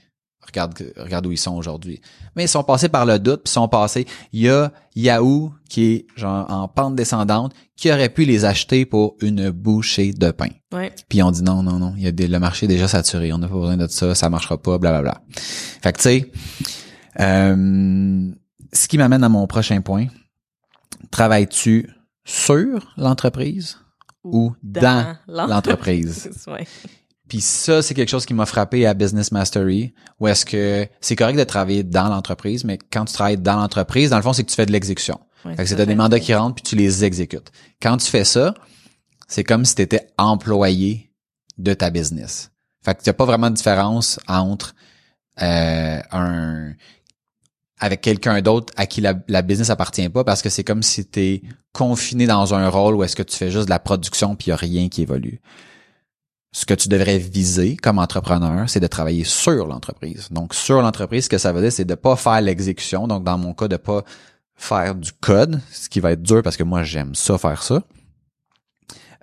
[0.47, 2.01] regarde, regarde où ils sont aujourd'hui.
[2.35, 4.05] Mais ils sont passés par le doute, puis ils sont passés.
[4.33, 8.85] Il y a Yahoo, qui est, genre, en pente descendante, qui aurait pu les acheter
[8.85, 10.49] pour une bouchée de pain.
[10.73, 10.91] Ouais.
[11.09, 13.31] Puis on dit non, non, non, il y a des, le marché est déjà saturé,
[13.33, 15.21] on n'a pas besoin de ça, ça marchera pas, blablabla.
[15.81, 16.31] Fait que tu sais,
[17.19, 18.31] euh,
[18.73, 20.07] ce qui m'amène à mon prochain point,
[21.11, 21.89] travailles-tu
[22.25, 23.77] sur l'entreprise
[24.23, 26.29] ou dans l'entreprise?
[26.47, 26.67] ouais.
[27.28, 31.15] Puis ça, c'est quelque chose qui m'a frappé à Business Mastery, où est-ce que c'est
[31.15, 34.43] correct de travailler dans l'entreprise, mais quand tu travailles dans l'entreprise, dans le fond, c'est
[34.43, 35.19] que tu fais de l'exécution.
[35.45, 37.51] Ouais, c'est des mandats qui rentrent puis tu les exécutes.
[37.82, 38.53] Quand tu fais ça,
[39.28, 41.11] c'est comme si tu étais employé
[41.57, 42.51] de ta business.
[42.84, 44.73] Fait que y a pas vraiment de différence entre
[45.41, 46.73] euh, un
[47.80, 51.07] avec quelqu'un d'autre à qui la, la business appartient pas parce que c'est comme si
[51.07, 51.41] tu es
[51.73, 54.49] confiné dans un rôle où est-ce que tu fais juste de la production puis il
[54.49, 55.39] y a rien qui évolue.
[56.51, 60.29] Ce que tu devrais viser comme entrepreneur, c'est de travailler sur l'entreprise.
[60.31, 63.07] Donc sur l'entreprise, ce que ça veut dire, c'est de pas faire l'exécution.
[63.07, 64.03] Donc dans mon cas, de pas
[64.55, 67.83] faire du code, ce qui va être dur parce que moi j'aime ça faire ça.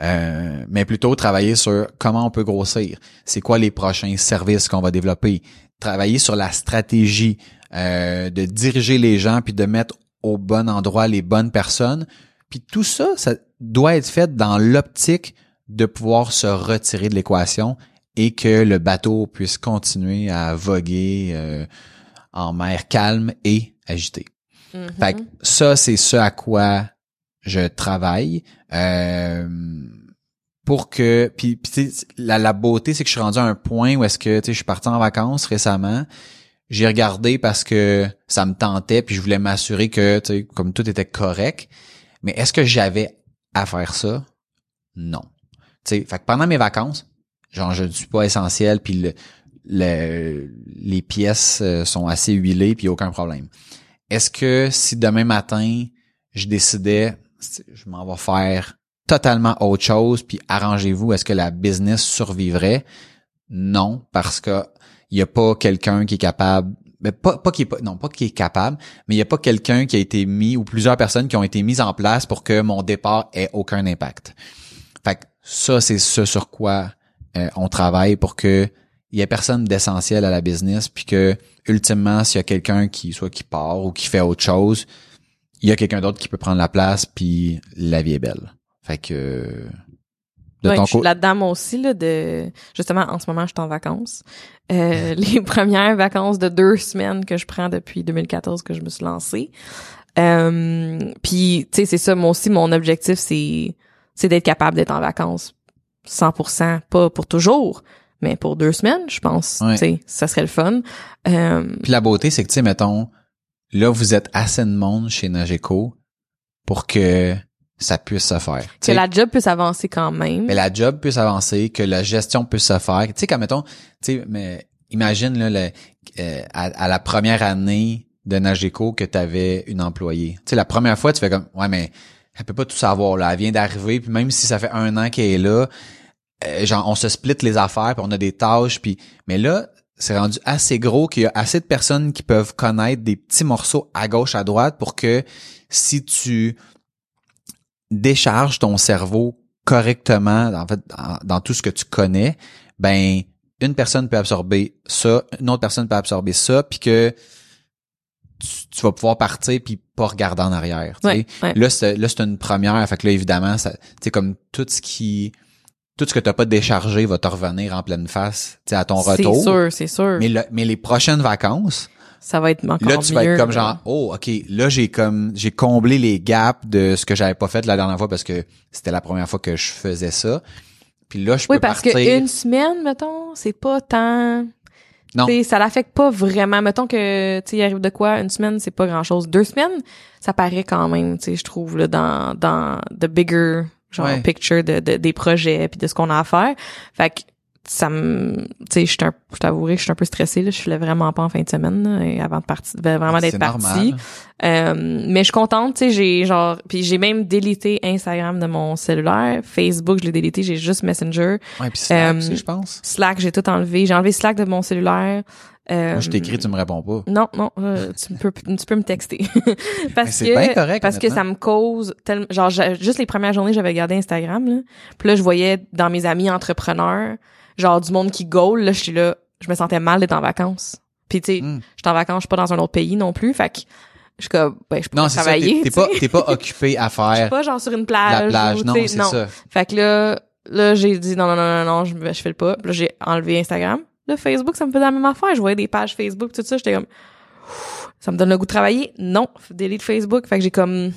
[0.02, 4.80] Euh, mais plutôt travailler sur comment on peut grossir, c'est quoi les prochains services qu'on
[4.80, 5.42] va développer,
[5.78, 7.38] travailler sur la stratégie,
[7.74, 12.06] euh, de diriger les gens puis de mettre au bon endroit les bonnes personnes.
[12.50, 15.34] Puis tout ça, ça doit être fait dans l'optique
[15.68, 17.76] de pouvoir se retirer de l'équation
[18.16, 21.66] et que le bateau puisse continuer à voguer euh,
[22.32, 24.26] en mer calme et agitée.
[24.72, 24.90] Mhm.
[24.98, 26.88] Fait que ça, c'est ce à quoi
[27.42, 28.42] je travaille.
[28.72, 29.48] Euh,
[30.64, 31.60] pour que puis,
[32.16, 34.46] la, la beauté c'est que je suis rendu à un point où est-ce que tu
[34.46, 36.06] sais je suis parti en vacances récemment
[36.70, 40.72] j'ai regardé parce que ça me tentait puis je voulais m'assurer que tu sais comme
[40.72, 41.68] tout était correct
[42.22, 43.18] mais est-ce que j'avais
[43.52, 44.24] à faire ça?
[44.96, 45.20] Non
[45.85, 47.07] tu sais fait que pendant mes vacances
[47.51, 49.12] genre je ne suis pas essentiel puis le,
[49.64, 53.49] le- les pièces euh, sont assez huilées puis aucun problème
[54.11, 55.85] est-ce que si demain matin
[56.32, 57.16] je décidais
[57.72, 62.85] je m'en vais faire totalement autre chose, puis arrangez-vous, est-ce que la business survivrait?
[63.51, 64.64] Non, parce que
[65.11, 67.99] il y a pas quelqu'un qui est capable, mais pas, pas qui est pas, non,
[67.99, 70.64] pas qui est capable, mais il y a pas quelqu'un qui a été mis ou
[70.64, 74.35] plusieurs personnes qui ont été mises en place pour que mon départ ait aucun impact.
[75.05, 76.92] Fait que ça, c'est ce sur quoi
[77.36, 78.68] euh, on travaille pour que
[79.12, 81.36] il y ait personne d'essentiel à la business, puis que
[81.68, 84.86] ultimement, s'il y a quelqu'un qui soit qui part ou qui fait autre chose,
[85.62, 88.53] il y a quelqu'un d'autre qui peut prendre la place, puis la vie est belle.
[88.82, 89.68] Fait que
[90.64, 93.53] de Ouais, ton je suis là-dedans moi aussi là de justement en ce moment je
[93.57, 94.22] suis en vacances.
[94.72, 98.88] Euh, les premières vacances de deux semaines que je prends depuis 2014 que je me
[98.88, 99.51] suis lancée.
[100.18, 103.76] Euh, puis tu sais c'est ça moi aussi mon objectif c'est
[104.14, 105.54] c'est d'être capable d'être en vacances
[106.08, 107.82] 100% pas pour toujours
[108.20, 109.72] mais pour deux semaines je pense Ouais.
[109.74, 110.80] tu sais ça serait le fun.
[111.28, 113.08] Euh, puis la beauté, c'est que tu sais, mettons,
[113.72, 115.94] là vous êtes assez de monde chez Nageco
[116.66, 117.34] pour que
[117.78, 118.64] ça puisse se faire.
[118.80, 120.46] Que la job puisse avancer quand même.
[120.46, 123.06] mais la job puisse avancer, que la gestion puisse se faire.
[123.08, 123.70] Tu sais, quand mettons, tu
[124.02, 125.70] sais, mais imagine là, le,
[126.20, 130.36] euh, à, à la première année de Nageco que tu avais une employée.
[130.46, 131.90] Tu sais, la première fois, tu fais comme, ouais, mais
[132.35, 133.32] elle peut pas tout savoir là.
[133.32, 135.68] Elle vient d'arriver, puis même si ça fait un an qu'elle est là,
[136.45, 139.68] euh, genre on se split les affaires, puis on a des tâches, puis mais là
[139.97, 143.45] c'est rendu assez gros qu'il y a assez de personnes qui peuvent connaître des petits
[143.45, 145.22] morceaux à gauche à droite pour que
[145.68, 146.57] si tu
[147.91, 152.37] décharges ton cerveau correctement en fait dans, dans tout ce que tu connais,
[152.78, 153.22] ben
[153.61, 157.14] une personne peut absorber ça, une autre personne peut absorber ça, puis que
[158.39, 160.99] tu, tu vas pouvoir partir puis pas regarder en arrière.
[161.05, 161.53] Ouais, ouais.
[161.55, 162.87] Là, c'est là, c'est une première.
[162.89, 163.72] Fait que là, évidemment, ça,
[164.12, 165.32] comme tout ce qui,
[165.97, 169.37] tout ce que t'as pas déchargé va te revenir en pleine face, à ton retour.
[169.37, 170.16] C'est sûr, c'est sûr.
[170.20, 171.89] Mais, le- mais les prochaines vacances,
[172.20, 175.30] ça va être encore là, tu vas être comme genre, oh, ok, là, j'ai comme,
[175.35, 178.45] j'ai comblé les gaps de ce que j'avais pas fait la dernière fois parce que
[178.72, 180.43] c'était la première fois que je faisais ça.
[181.09, 181.93] Puis là, je Oui, peux parce partir.
[181.93, 184.47] que une semaine, mettons, c'est pas tant.
[185.14, 185.26] Non.
[185.26, 186.60] T'sais, ça l'affecte pas vraiment.
[186.62, 189.28] Mettons que, tu arrive de quoi, une semaine, c'est pas grand chose.
[189.28, 189.80] Deux semaines,
[190.20, 194.20] ça paraît quand même, tu je trouve, là, dans, dans the bigger, genre, Ouais.
[194.20, 196.54] picture de, de- des projets puis de ce qu'on a à faire.
[196.94, 197.20] Fait que,
[197.66, 198.36] ça me,
[198.70, 198.96] tu sais, je
[199.38, 200.50] t'avouerai que je suis un peu stressée, là.
[200.50, 203.38] Je suis vraiment pas en fin de semaine, là, et avant de partir, vraiment d'être
[203.38, 203.94] partie.
[204.44, 204.74] Euh,
[205.08, 208.76] mais je suis contente, tu sais, j'ai genre puis j'ai même délité Instagram de mon
[208.76, 212.80] cellulaire, Facebook, je l'ai délité, j'ai juste Messenger, Ouais, puis Slack Euh, aussi, je pense.
[212.82, 215.22] Slack, j'ai tout enlevé, j'ai enlevé Slack de mon cellulaire.
[215.70, 217.04] Euh, Moi, je t'écris, tu me réponds pas.
[217.10, 219.26] non, non, euh, tu peux tu peux me texter.
[219.94, 223.54] Parce que bien correct, parce que ça me cause tellement genre juste les premières journées,
[223.54, 224.60] j'avais gardé Instagram là.
[224.98, 227.16] Puis là je voyais dans mes amis entrepreneurs,
[227.57, 230.20] genre du monde qui goal, là je suis là, je me sentais mal d'être en
[230.20, 230.76] vacances.
[231.09, 231.61] Puis tu sais, Hmm.
[231.76, 233.61] je suis en vacances, je suis pas dans un autre pays non plus, fait que
[234.18, 235.22] je suis comme ben je peux Non, c'est ça.
[235.22, 235.61] travailler.
[235.62, 238.32] T'es pas, t'es pas occupé à Je suis faire pas genre sur une plage.
[238.32, 238.61] la plage.
[238.61, 239.26] ou, Non, c'est ça.
[239.50, 242.34] Fait que là, là, j'ai dit non, non, non, non, non, je, je fais le
[242.34, 242.57] pas.
[242.57, 243.80] Puis là, j'ai enlevé Instagram.
[244.07, 245.34] Là, Facebook, ça me faisait la même affaire.
[245.34, 246.57] Je voyais des pages Facebook, tout ça.
[246.59, 246.86] J'étais comme,
[248.00, 248.92] ça me donne le goût de travailler?
[248.98, 250.26] Non, delete Facebook.
[250.26, 250.92] Fait que j'ai comme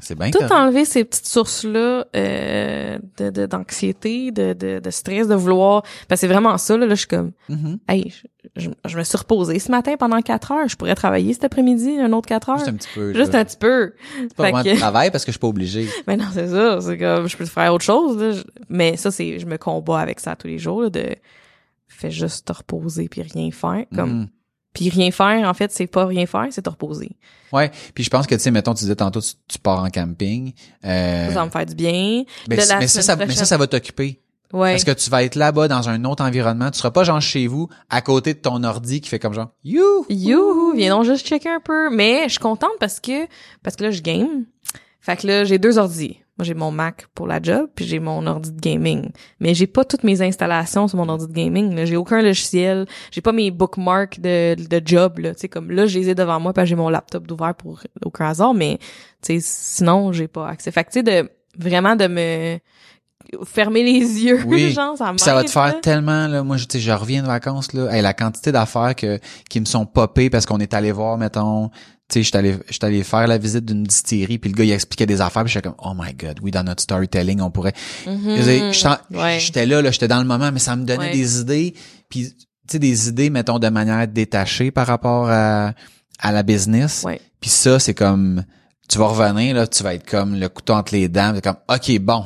[0.00, 0.52] C'est bien tout correct.
[0.52, 5.82] enlevé ces petites sources-là euh, de de- d'anxiété, de, de, de stress, de vouloir.
[6.08, 6.86] Parce que c'est vraiment ça, là.
[6.86, 7.78] Là, je suis comme, Mhm.
[7.88, 8.12] hey,
[8.56, 10.68] je, je, je me suis reposée ce matin pendant quatre heures.
[10.68, 12.58] Je pourrais travailler cet après-midi, un autre quatre heures.
[12.58, 13.12] Juste un petit peu.
[13.14, 13.40] Juste là.
[13.40, 13.92] un petit peu.
[14.20, 15.86] C'est pas vraiment que- de travail parce que je suis pas obligé.
[16.06, 16.80] mais non, c'est ça.
[16.80, 18.32] C'est comme, je peux faire autre chose, là.
[18.68, 21.14] Mais ça, c'est, je me combats avec ça tous les jours, là, de,
[21.88, 23.84] fais juste te reposer puis rien faire.
[23.94, 24.28] Comme, Mhm.
[24.78, 27.10] Puis rien faire, en fait, c'est pas rien faire, c'est te reposer.
[27.52, 27.70] Ouais.
[27.94, 30.52] Puis je pense que, tu sais, mettons, tu disais tantôt, tu, tu pars en camping.
[30.84, 32.24] Euh, Ça va me faire du bien.
[32.46, 34.20] ben, la mais, ça, ça, mais ça, ça va t'occuper.
[34.52, 34.72] Ouais.
[34.72, 36.70] Parce que tu vas être là-bas dans un autre environnement.
[36.70, 39.50] Tu seras pas genre chez vous, à côté de ton ordi qui fait comme genre,
[39.62, 40.06] you!
[40.08, 41.90] Youhou, viens donc juste checker un peu.
[41.90, 43.26] Mais je suis contente parce que,
[43.62, 44.44] parce que là, je game.
[45.00, 46.18] Fait que là, j'ai deux ordis.
[46.38, 49.10] Moi, j'ai mon Mac pour la job, puis j'ai mon ordi de gaming.
[49.40, 51.84] Mais j'ai pas toutes mes installations sur mon ordi de gaming.
[51.84, 52.86] J'ai aucun logiciel.
[53.10, 55.18] J'ai pas mes bookmarks de, de job.
[55.18, 55.34] Là.
[55.34, 57.80] Tu sais, comme là, je les ai devant moi, parce j'ai mon laptop d'ouvert pour
[58.04, 58.54] aucun hasard.
[58.54, 58.78] Mais
[59.22, 60.70] tu sais, sinon, j'ai pas accès.
[60.70, 61.28] Fait que tu sais, de
[61.58, 62.58] vraiment de me
[63.44, 64.70] fermer les yeux, Oui.
[64.70, 65.72] genre, ça ça va te faire là.
[65.74, 69.18] tellement là, moi je je reviens de vacances là, Hey, la quantité d'affaires que
[69.50, 71.70] qui me sont popées parce qu'on est allé voir mettons,
[72.08, 74.72] tu sais, j'étais allé j'étais allé faire la visite d'une distillerie puis le gars il
[74.72, 77.74] expliquait des affaires puis j'étais comme oh my god, oui dans notre storytelling on pourrait
[78.06, 78.72] Mhm.
[79.10, 79.38] Ouais.
[79.40, 81.12] J'étais là, là, j'étais dans le moment, mais ça me donnait Ouais.
[81.12, 81.74] des idées.
[82.08, 85.74] Puis, tu sais, des idées, mettons, de manière détachée par rapport à,
[86.20, 87.02] à la business.
[87.04, 87.20] Ouais.
[87.40, 88.44] Puis ça, c'est comme,
[88.88, 91.32] tu vas revenir, là, tu vas être comme le couteau entre les dents.
[91.34, 92.24] C'est comme, OK, bon,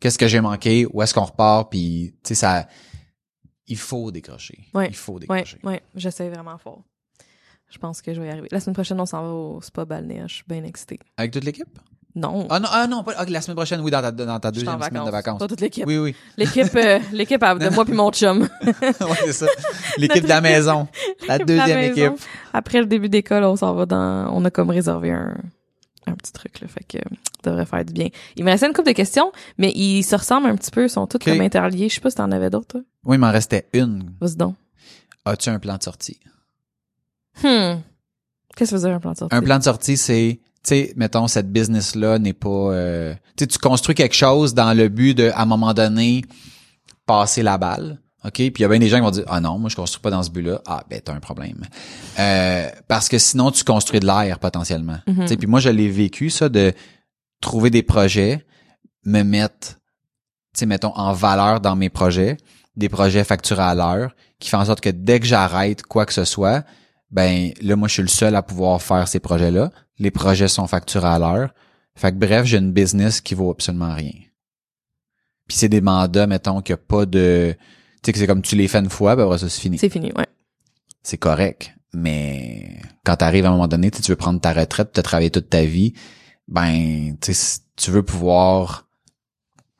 [0.00, 0.86] qu'est-ce que j'ai manqué?
[0.92, 1.70] Où est-ce qu'on repart?
[1.70, 2.66] Puis, tu sais, ça,
[3.66, 4.58] il faut décrocher.
[4.74, 5.58] Il faut Ouais, décrocher.
[5.64, 6.82] ouais, j'essaie vraiment fort.
[7.70, 8.48] Je pense que je vais y arriver.
[8.50, 10.28] La semaine prochaine, on s'en va au spa balnéaire.
[10.28, 10.98] Je suis bien excitée.
[11.16, 11.68] Avec toute l'équipe?
[12.14, 12.46] Non.
[12.50, 15.04] Ah non, ah non, pas, ok, la semaine prochaine, oui, dans ta, dans deuxième semaine
[15.04, 15.38] de vacances.
[15.38, 15.86] Pas toute l'équipe.
[15.86, 16.16] Oui, oui.
[16.36, 18.48] L'équipe, euh, l'équipe de moi puis mon chum.
[18.62, 19.46] ouais, c'est ça.
[19.98, 20.88] L'équipe de la maison.
[21.28, 22.14] La deuxième maison.
[22.14, 22.26] équipe.
[22.52, 25.36] Après le début d'école, on s'en va dans, on a comme réservé un,
[26.06, 26.66] un petit truc, là.
[26.66, 26.98] Fait que,
[27.44, 28.08] ça devrait faire du bien.
[28.36, 30.90] Il me restait une couple de questions, mais ils se ressemblent un petit peu, ils
[30.90, 31.88] sont tous comme interliés.
[31.88, 32.82] Je sais pas si t'en avais d'autres.
[33.04, 34.10] Oui, il m'en restait une.
[34.20, 34.56] Vas-y donc.
[35.24, 36.18] As-tu un plan de sortie?
[37.42, 37.80] Hmm.
[38.56, 39.34] Qu'est-ce que ça veut dire un plan de sortie?
[39.34, 42.48] Un plan de sortie, c'est, tu sais, mettons, cette business-là n'est pas...
[42.48, 46.22] euh, tu sais, tu construis quelque chose dans le but de, à un moment donné,
[47.06, 48.00] passer la balle.
[48.24, 48.32] OK?
[48.34, 50.02] Puis il y a bien des gens qui vont dire Ah non, moi je construis
[50.02, 50.60] pas dans ce but-là.
[50.66, 51.64] Ah ben t'as un problème.
[52.18, 54.98] Euh, parce que sinon, tu construis de l'air potentiellement.
[55.06, 55.20] Mhm.
[55.22, 56.72] Tu sais, Puis moi, je l'ai vécu, ça, de
[57.40, 58.44] trouver des projets,
[59.04, 59.76] me mettre,
[60.54, 62.36] tu sais, mettons, en valeur dans mes projets,
[62.76, 66.12] des projets facturés à l'heure, qui fait en sorte que dès que j'arrête quoi que
[66.12, 66.64] ce soit,
[67.10, 69.70] ben là, moi, je suis le seul à pouvoir faire ces projets-là.
[69.98, 71.54] Les projets sont facturés à l'heure.
[71.94, 74.12] Fait que bref, j'ai une business qui vaut absolument rien.
[75.46, 77.54] Puis c'est des mandats, mettons, qu'il n'y a pas de...
[77.56, 79.78] Tu sais, que c'est comme tu les fais une fois, ben après ça, c'est fini.
[79.78, 80.26] C'est fini, ouais.
[81.02, 81.74] C'est correct.
[81.94, 85.02] Mais quand tu arrives à un moment donné, tu veux prendre ta retraite, tu as
[85.02, 85.94] travaillé toute ta vie,
[86.46, 88.88] ben, tu sais, tu veux pouvoir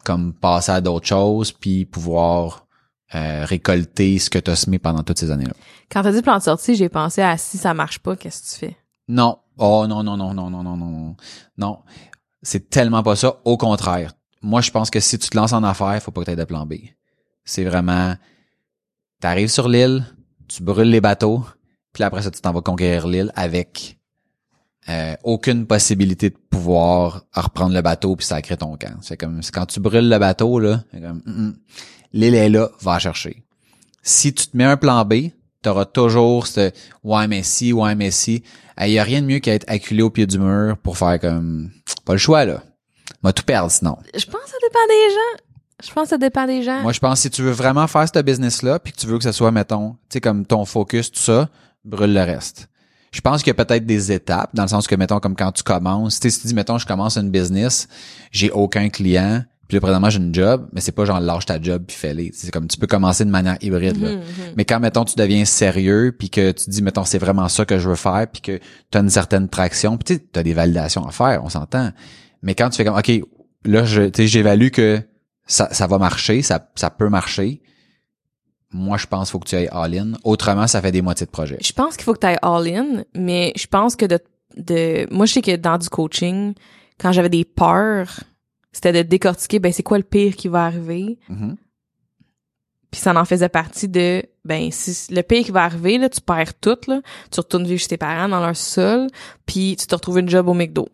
[0.04, 2.66] comme passer à d'autres choses, puis pouvoir
[3.14, 5.54] euh, récolter ce que tu as semé pendant toutes ces années-là.
[5.90, 8.48] Quand t'as dit plan de sortie, j'ai pensé à si ça marche pas, qu'est-ce que
[8.48, 8.76] tu fais?
[9.08, 9.38] Non.
[9.56, 11.16] Oh non, non, non, non, non, non, non, non.
[11.56, 11.78] Non.
[12.42, 13.40] C'est tellement pas ça.
[13.44, 14.12] Au contraire.
[14.42, 16.36] Moi, je pense que si tu te lances en affaires, faut pas que tu aies
[16.36, 16.74] de plan B.
[17.44, 18.14] C'est vraiment,
[19.20, 20.04] t'arrives sur l'île,
[20.46, 21.44] tu brûles les bateaux,
[21.92, 23.98] puis après ça, tu t'en vas conquérir l'île avec
[24.88, 28.96] euh, aucune possibilité de pouvoir reprendre le bateau puis sacrer ton camp.
[29.02, 31.56] C'est comme quand tu brûles le bateau là, comme mm, mm.
[32.12, 33.44] L'île est là, va la chercher.
[34.02, 35.30] Si tu te mets un plan B,
[35.62, 36.70] tu auras toujours ce
[37.04, 38.42] ouais mais si, ouais mais si.
[38.80, 41.18] Il y a rien de mieux qu'à être acculé au pied du mur pour faire
[41.20, 41.70] comme
[42.04, 42.62] pas le choix là.
[43.22, 43.96] Va tout perdre sinon.
[44.14, 45.44] Je pense que ça dépend des gens.
[45.84, 46.82] Je pense que ça dépend des gens.
[46.82, 49.06] Moi je pense que si tu veux vraiment faire ce business là puis que tu
[49.06, 51.48] veux que ça soit mettons, tu sais comme ton focus tout ça,
[51.84, 52.68] brûle le reste.
[53.10, 55.52] Je pense qu'il y a peut-être des étapes, dans le sens que, mettons, comme quand
[55.52, 57.88] tu commences, tu sais, si tu dis, mettons, je commence une business,
[58.30, 61.60] j'ai aucun client, puis là, présentement, j'ai une job, mais c'est pas genre lâche ta
[61.60, 62.30] job puis fais-les.
[62.32, 64.00] C'est comme tu peux commencer de manière hybride.
[64.00, 64.12] là.
[64.12, 64.22] Mhm, mhm.
[64.56, 67.78] Mais quand, mettons, tu deviens sérieux, puis que tu dis, mettons, c'est vraiment ça que
[67.78, 68.58] je veux faire, puis que
[68.90, 71.92] tu as une certaine traction, puis tu as des validations à faire, on s'entend.
[72.42, 73.10] Mais quand tu fais comme, OK,
[73.66, 75.02] là, je, j'évalue que
[75.46, 77.60] ça, ça va marcher, ça, ça peut marcher,
[78.70, 80.12] moi, je pense qu'il faut que tu ailles all-in.
[80.24, 81.58] Autrement, ça fait des moitiés de projet.
[81.62, 84.18] Je pense qu'il faut que tu ailles all-in, mais je pense que de,
[84.56, 86.54] de, moi, je sais que dans du coaching,
[86.98, 88.20] quand j'avais des peurs,
[88.72, 91.18] c'était de décortiquer, ben, c'est quoi le pire qui va arriver?
[91.28, 91.56] Mhm.
[92.90, 96.20] Puis ça en faisait partie de, ben, si le pire qui va arriver, là, tu
[96.22, 97.00] perds tout, là.
[97.30, 99.08] Tu retournes vivre chez tes parents dans leur sol,
[99.44, 100.88] puis tu te retrouves une job au McDo.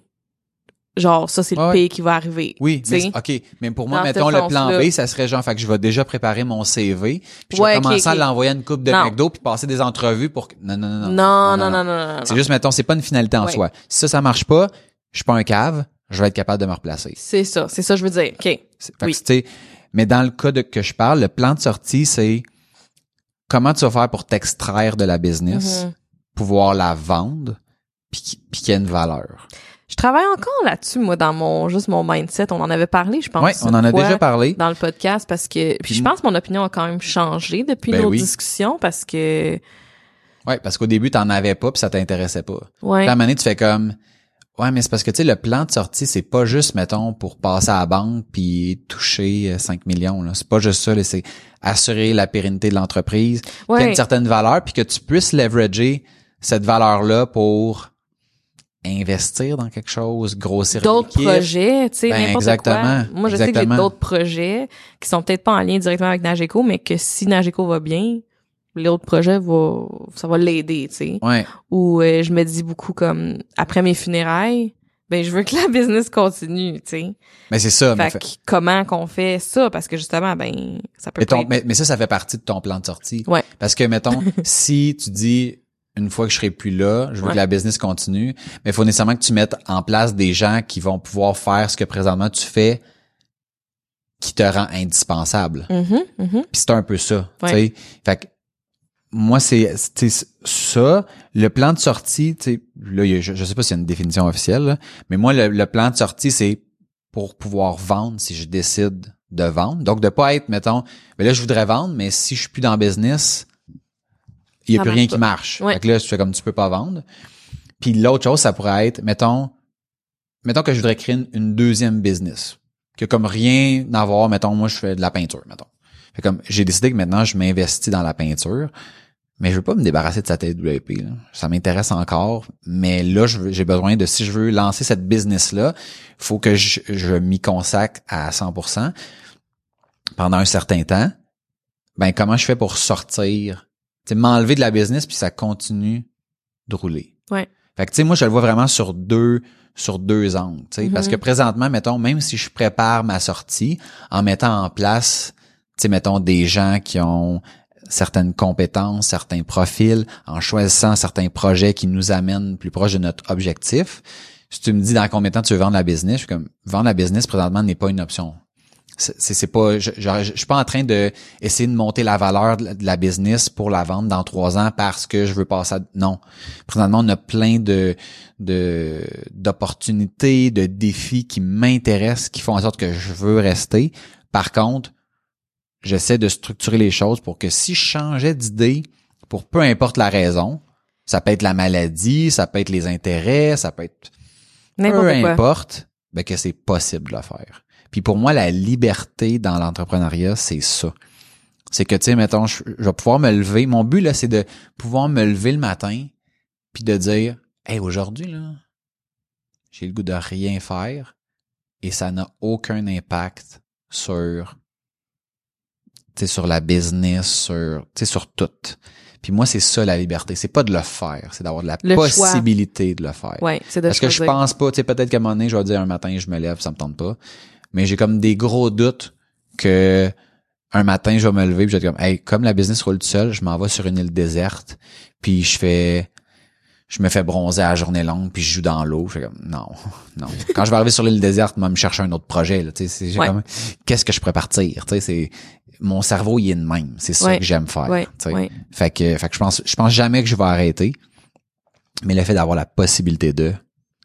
[0.97, 1.73] Genre, ça, c'est le Ouais.
[1.73, 2.55] pire qui va arriver.
[2.61, 3.07] Oui, mais.
[3.17, 3.43] OK.
[3.61, 4.79] Mais pour moi, Dans mettons, le plan.
[4.79, 7.75] B, ça serait genre, fait que je vais déjà préparer mon CV, puis je Ouais,
[7.77, 9.05] vais commencer à l'envoyer à une coupe de Non.
[9.05, 10.55] McDo, puis passer des entrevues pour que...
[10.63, 11.09] Non, non, non, non.
[11.09, 12.21] Non, non, non, non, non, non.
[12.25, 13.53] C'est juste, mettons, c'est pas une finalité en Ouais.
[13.53, 13.71] soi.
[13.89, 14.69] Si ça, ça marche pas,
[15.11, 17.15] je suis pas un cave, je vais être capable de me replacer.
[17.17, 18.33] C'est ça, c'est ça, je veux dire.
[18.35, 18.45] OK.
[18.47, 18.61] Oui.
[18.99, 19.45] que, tu sais,
[19.93, 22.43] mais dans le cas de que je parle, le plan de sortie, c'est
[23.49, 25.93] comment tu vas faire pour t'extraire de la business, Mhm.
[26.35, 27.57] pouvoir la vendre,
[28.11, 29.49] puis qui- puis qu'il y ait une valeur.
[29.87, 32.47] Je travaille encore là-dessus, moi, dans mon, juste mon mindset.
[32.53, 33.45] On en avait parlé, je pense.
[33.45, 34.55] Ouais, on en a déjà parlé.
[34.55, 37.65] Dans le podcast, parce que, puis je pense que mon opinion a quand même changé
[37.65, 38.19] depuis Ben nos oui.
[38.19, 39.59] discussions, parce que,
[40.47, 42.61] Ouais, parce qu'au début, t'en avais pas, puis ça t'intéressait pas.
[42.83, 43.01] ouais.
[43.03, 43.95] Puis à un moment donné, tu fais comme
[44.59, 47.13] Ouais, mais c'est parce que tu sais, le plan de sortie, c'est pas juste, mettons,
[47.13, 50.23] pour passer à la banque puis toucher euh, 5 millions.
[50.23, 50.31] Là.
[50.35, 51.25] C'est pas juste ça, là, c'est
[51.61, 53.89] assurer la pérennité de l'entreprise, qu'il y Ouais.
[53.89, 56.05] une certaine valeur, puis que tu puisses leverager
[56.41, 57.91] cette valeur-là pour
[58.87, 63.21] investir dans quelque chose, grossir d'autres projets, tu sais, Ben, n'importe exactement, quoi.
[63.21, 63.75] Moi, je sais que exactement.
[63.75, 64.69] j'ai d'autres projets
[65.01, 68.19] qui sont peut-être pas en lien directement avec Nageco, mais que si Nageco va bien,
[68.75, 71.19] l'autre projet va, ça va l'aider, tu sais.
[71.23, 74.75] Ouais, Ou euh, je me dis beaucoup comme, après mes funérailles,
[75.11, 77.15] ben, je veux que la business continue, tu sais.
[77.51, 77.95] mais c'est ça.
[77.95, 79.71] Mais, Fait que comment qu'on fait ça?
[79.71, 82.07] Parce que justement, ben, ça peut mais, pas ton- être- mais, mais ça, ça fait
[82.07, 83.23] partie de ton plan de sortie.
[83.27, 83.45] Ouais.
[83.59, 85.59] Parce que, mettons, si tu dis
[85.97, 87.33] une fois que je serai plus là, je veux Ouais.
[87.33, 90.61] que la business continue, mais il faut nécessairement que tu mettes en place des gens
[90.67, 92.81] qui vont pouvoir faire ce que présentement tu fais
[94.21, 95.67] qui te rend indispensable.
[95.71, 96.29] Mhm, mhm.
[96.31, 97.51] Puis c'est un peu ça, Ouais.
[97.51, 97.75] tu sais.
[98.05, 98.27] Fait que
[99.15, 103.63] moi c'est tu ça, le plan de sortie, tu sais, là je, je sais pas
[103.63, 106.61] s'il y a une définition officielle, là, mais moi le, le plan de sortie c'est
[107.13, 109.83] pour pouvoir vendre si je décide de vendre.
[109.85, 110.83] Donc de pas être mettons,
[111.19, 113.47] mais là je voudrais vendre mais si je suis plus dans le business,
[114.67, 115.13] il y a Ça plus rien pas.
[115.15, 115.61] qui marche.
[115.61, 115.75] Ouais.
[115.75, 117.03] Fait que là je fais comme tu peux pas vendre.
[117.81, 119.51] Puis l'autre chose ça pourrait être mettons
[120.45, 122.59] mettons que je voudrais créer une, une deuxième business
[122.97, 125.67] qui a comme rien à voir mettons moi je fais de la peinture mettons.
[126.15, 128.71] Fait comme j'ai décidé que maintenant je m'investis dans la peinture,
[129.45, 131.03] mais je veux pas me débarrasser de sa TWP.
[131.03, 131.11] Là.
[131.35, 135.75] Ça m'intéresse encore, mais là j'ai besoin de si je veux lancer cette business là,
[136.17, 138.95] faut que je, je m'y consacre à 100%
[140.17, 141.13] pendant un certain temps.
[141.99, 143.69] Ben comment je fais pour sortir,
[144.07, 146.09] tu m'enlever de la business puis ça continue
[146.69, 147.15] de rouler.
[147.31, 147.47] Ouais.
[147.77, 149.43] Fait que tu sais moi je le vois vraiment sur deux
[149.75, 151.13] sur deux angles, tu sais, parce Mhm.
[151.13, 153.77] que présentement mettons même si je prépare ma sortie
[154.11, 155.35] en mettant en place
[155.77, 157.43] tu sais, mettons des gens qui ont
[157.89, 163.31] certaines compétences, certains profils, en choisissant certains projets qui nous amènent plus proche de notre
[163.31, 164.03] objectif.
[164.51, 166.27] Si tu me dis dans combien de temps tu veux vendre la business, je suis
[166.27, 168.35] comme vendre la business présentement n'est pas une option.
[168.97, 171.11] C'est c'est- pas, je, je, suis pas en train de
[171.41, 174.57] essayer de monter la valeur de la, de la business pour la vendre dans trois
[174.57, 176.21] ans parce que je veux passer à, non.
[176.69, 177.97] Présentement, on a plein de,
[178.39, 183.91] de, d'opportunités, de défis qui m'intéressent, qui font en sorte que je veux rester.
[184.31, 184.93] Par contre,
[185.85, 188.83] j'essaie de structurer les choses pour que si je changeais d'idée,
[189.29, 190.61] pour peu importe la raison,
[191.07, 194.11] ça peut être la maladie, ça peut être les intérêts, ça peut être
[194.77, 197.65] peu importe, ben que c'est possible de le faire.
[197.91, 200.93] Puis pour moi, la liberté dans l'entrepreneuriat, c'est ça.
[201.71, 203.67] C'est que, tu sais, mettons, je, je vais pouvoir me lever.
[203.67, 204.45] Mon but, là, c'est de
[204.77, 206.07] pouvoir me lever le matin
[206.73, 208.53] puis de dire, hey, aujourd'hui, là,
[209.71, 211.17] j'ai le goût de rien faire
[211.83, 213.61] et ça n'a aucun impact
[213.91, 214.57] sur
[216.27, 218.49] sur la business, sur, tu sais, sur tout.
[219.23, 220.35] Puis moi, c'est ça la liberté.
[220.35, 222.07] C'est pas de le faire, c'est d'avoir de la Le choix.
[222.09, 223.39] possibilité de le faire.
[223.43, 225.49] Ouais, c'est de Parce que je pense pas, tu sais, peut-être qu'à un moment donné,
[225.49, 227.17] je vais dire un matin, je me lève, ça me tente pas.
[227.73, 229.15] Mais j'ai comme des gros doutes
[229.59, 230.11] que
[230.73, 232.83] un matin, je vais me lever puis je vais être comme, hey, comme la business
[232.83, 234.77] roule tout seul, je m'en vais sur une île déserte,
[235.23, 236.11] puis je fais,
[236.89, 239.07] je me fais bronzer à la journée longue, puis je joue dans l'eau.
[239.09, 239.69] Je fais comme, non,
[240.17, 240.27] non.
[240.55, 242.89] Quand je vais arriver sur l'île déserte, moi, me chercher un autre projet, là, tu
[242.89, 243.27] sais, c'est Ouais.
[243.29, 243.43] comme,
[243.87, 245.31] qu'est-ce que je pourrais partir, tu sais, c'est,
[245.81, 246.95] mon cerveau, il est de même.
[246.99, 247.39] C'est ça Ouais.
[247.39, 248.51] que j'aime faire, Ouais, ouais.
[248.73, 250.93] Fait que, fait que je pense, je pense jamais que je vais arrêter.
[252.05, 253.53] Mais le fait d'avoir la possibilité de,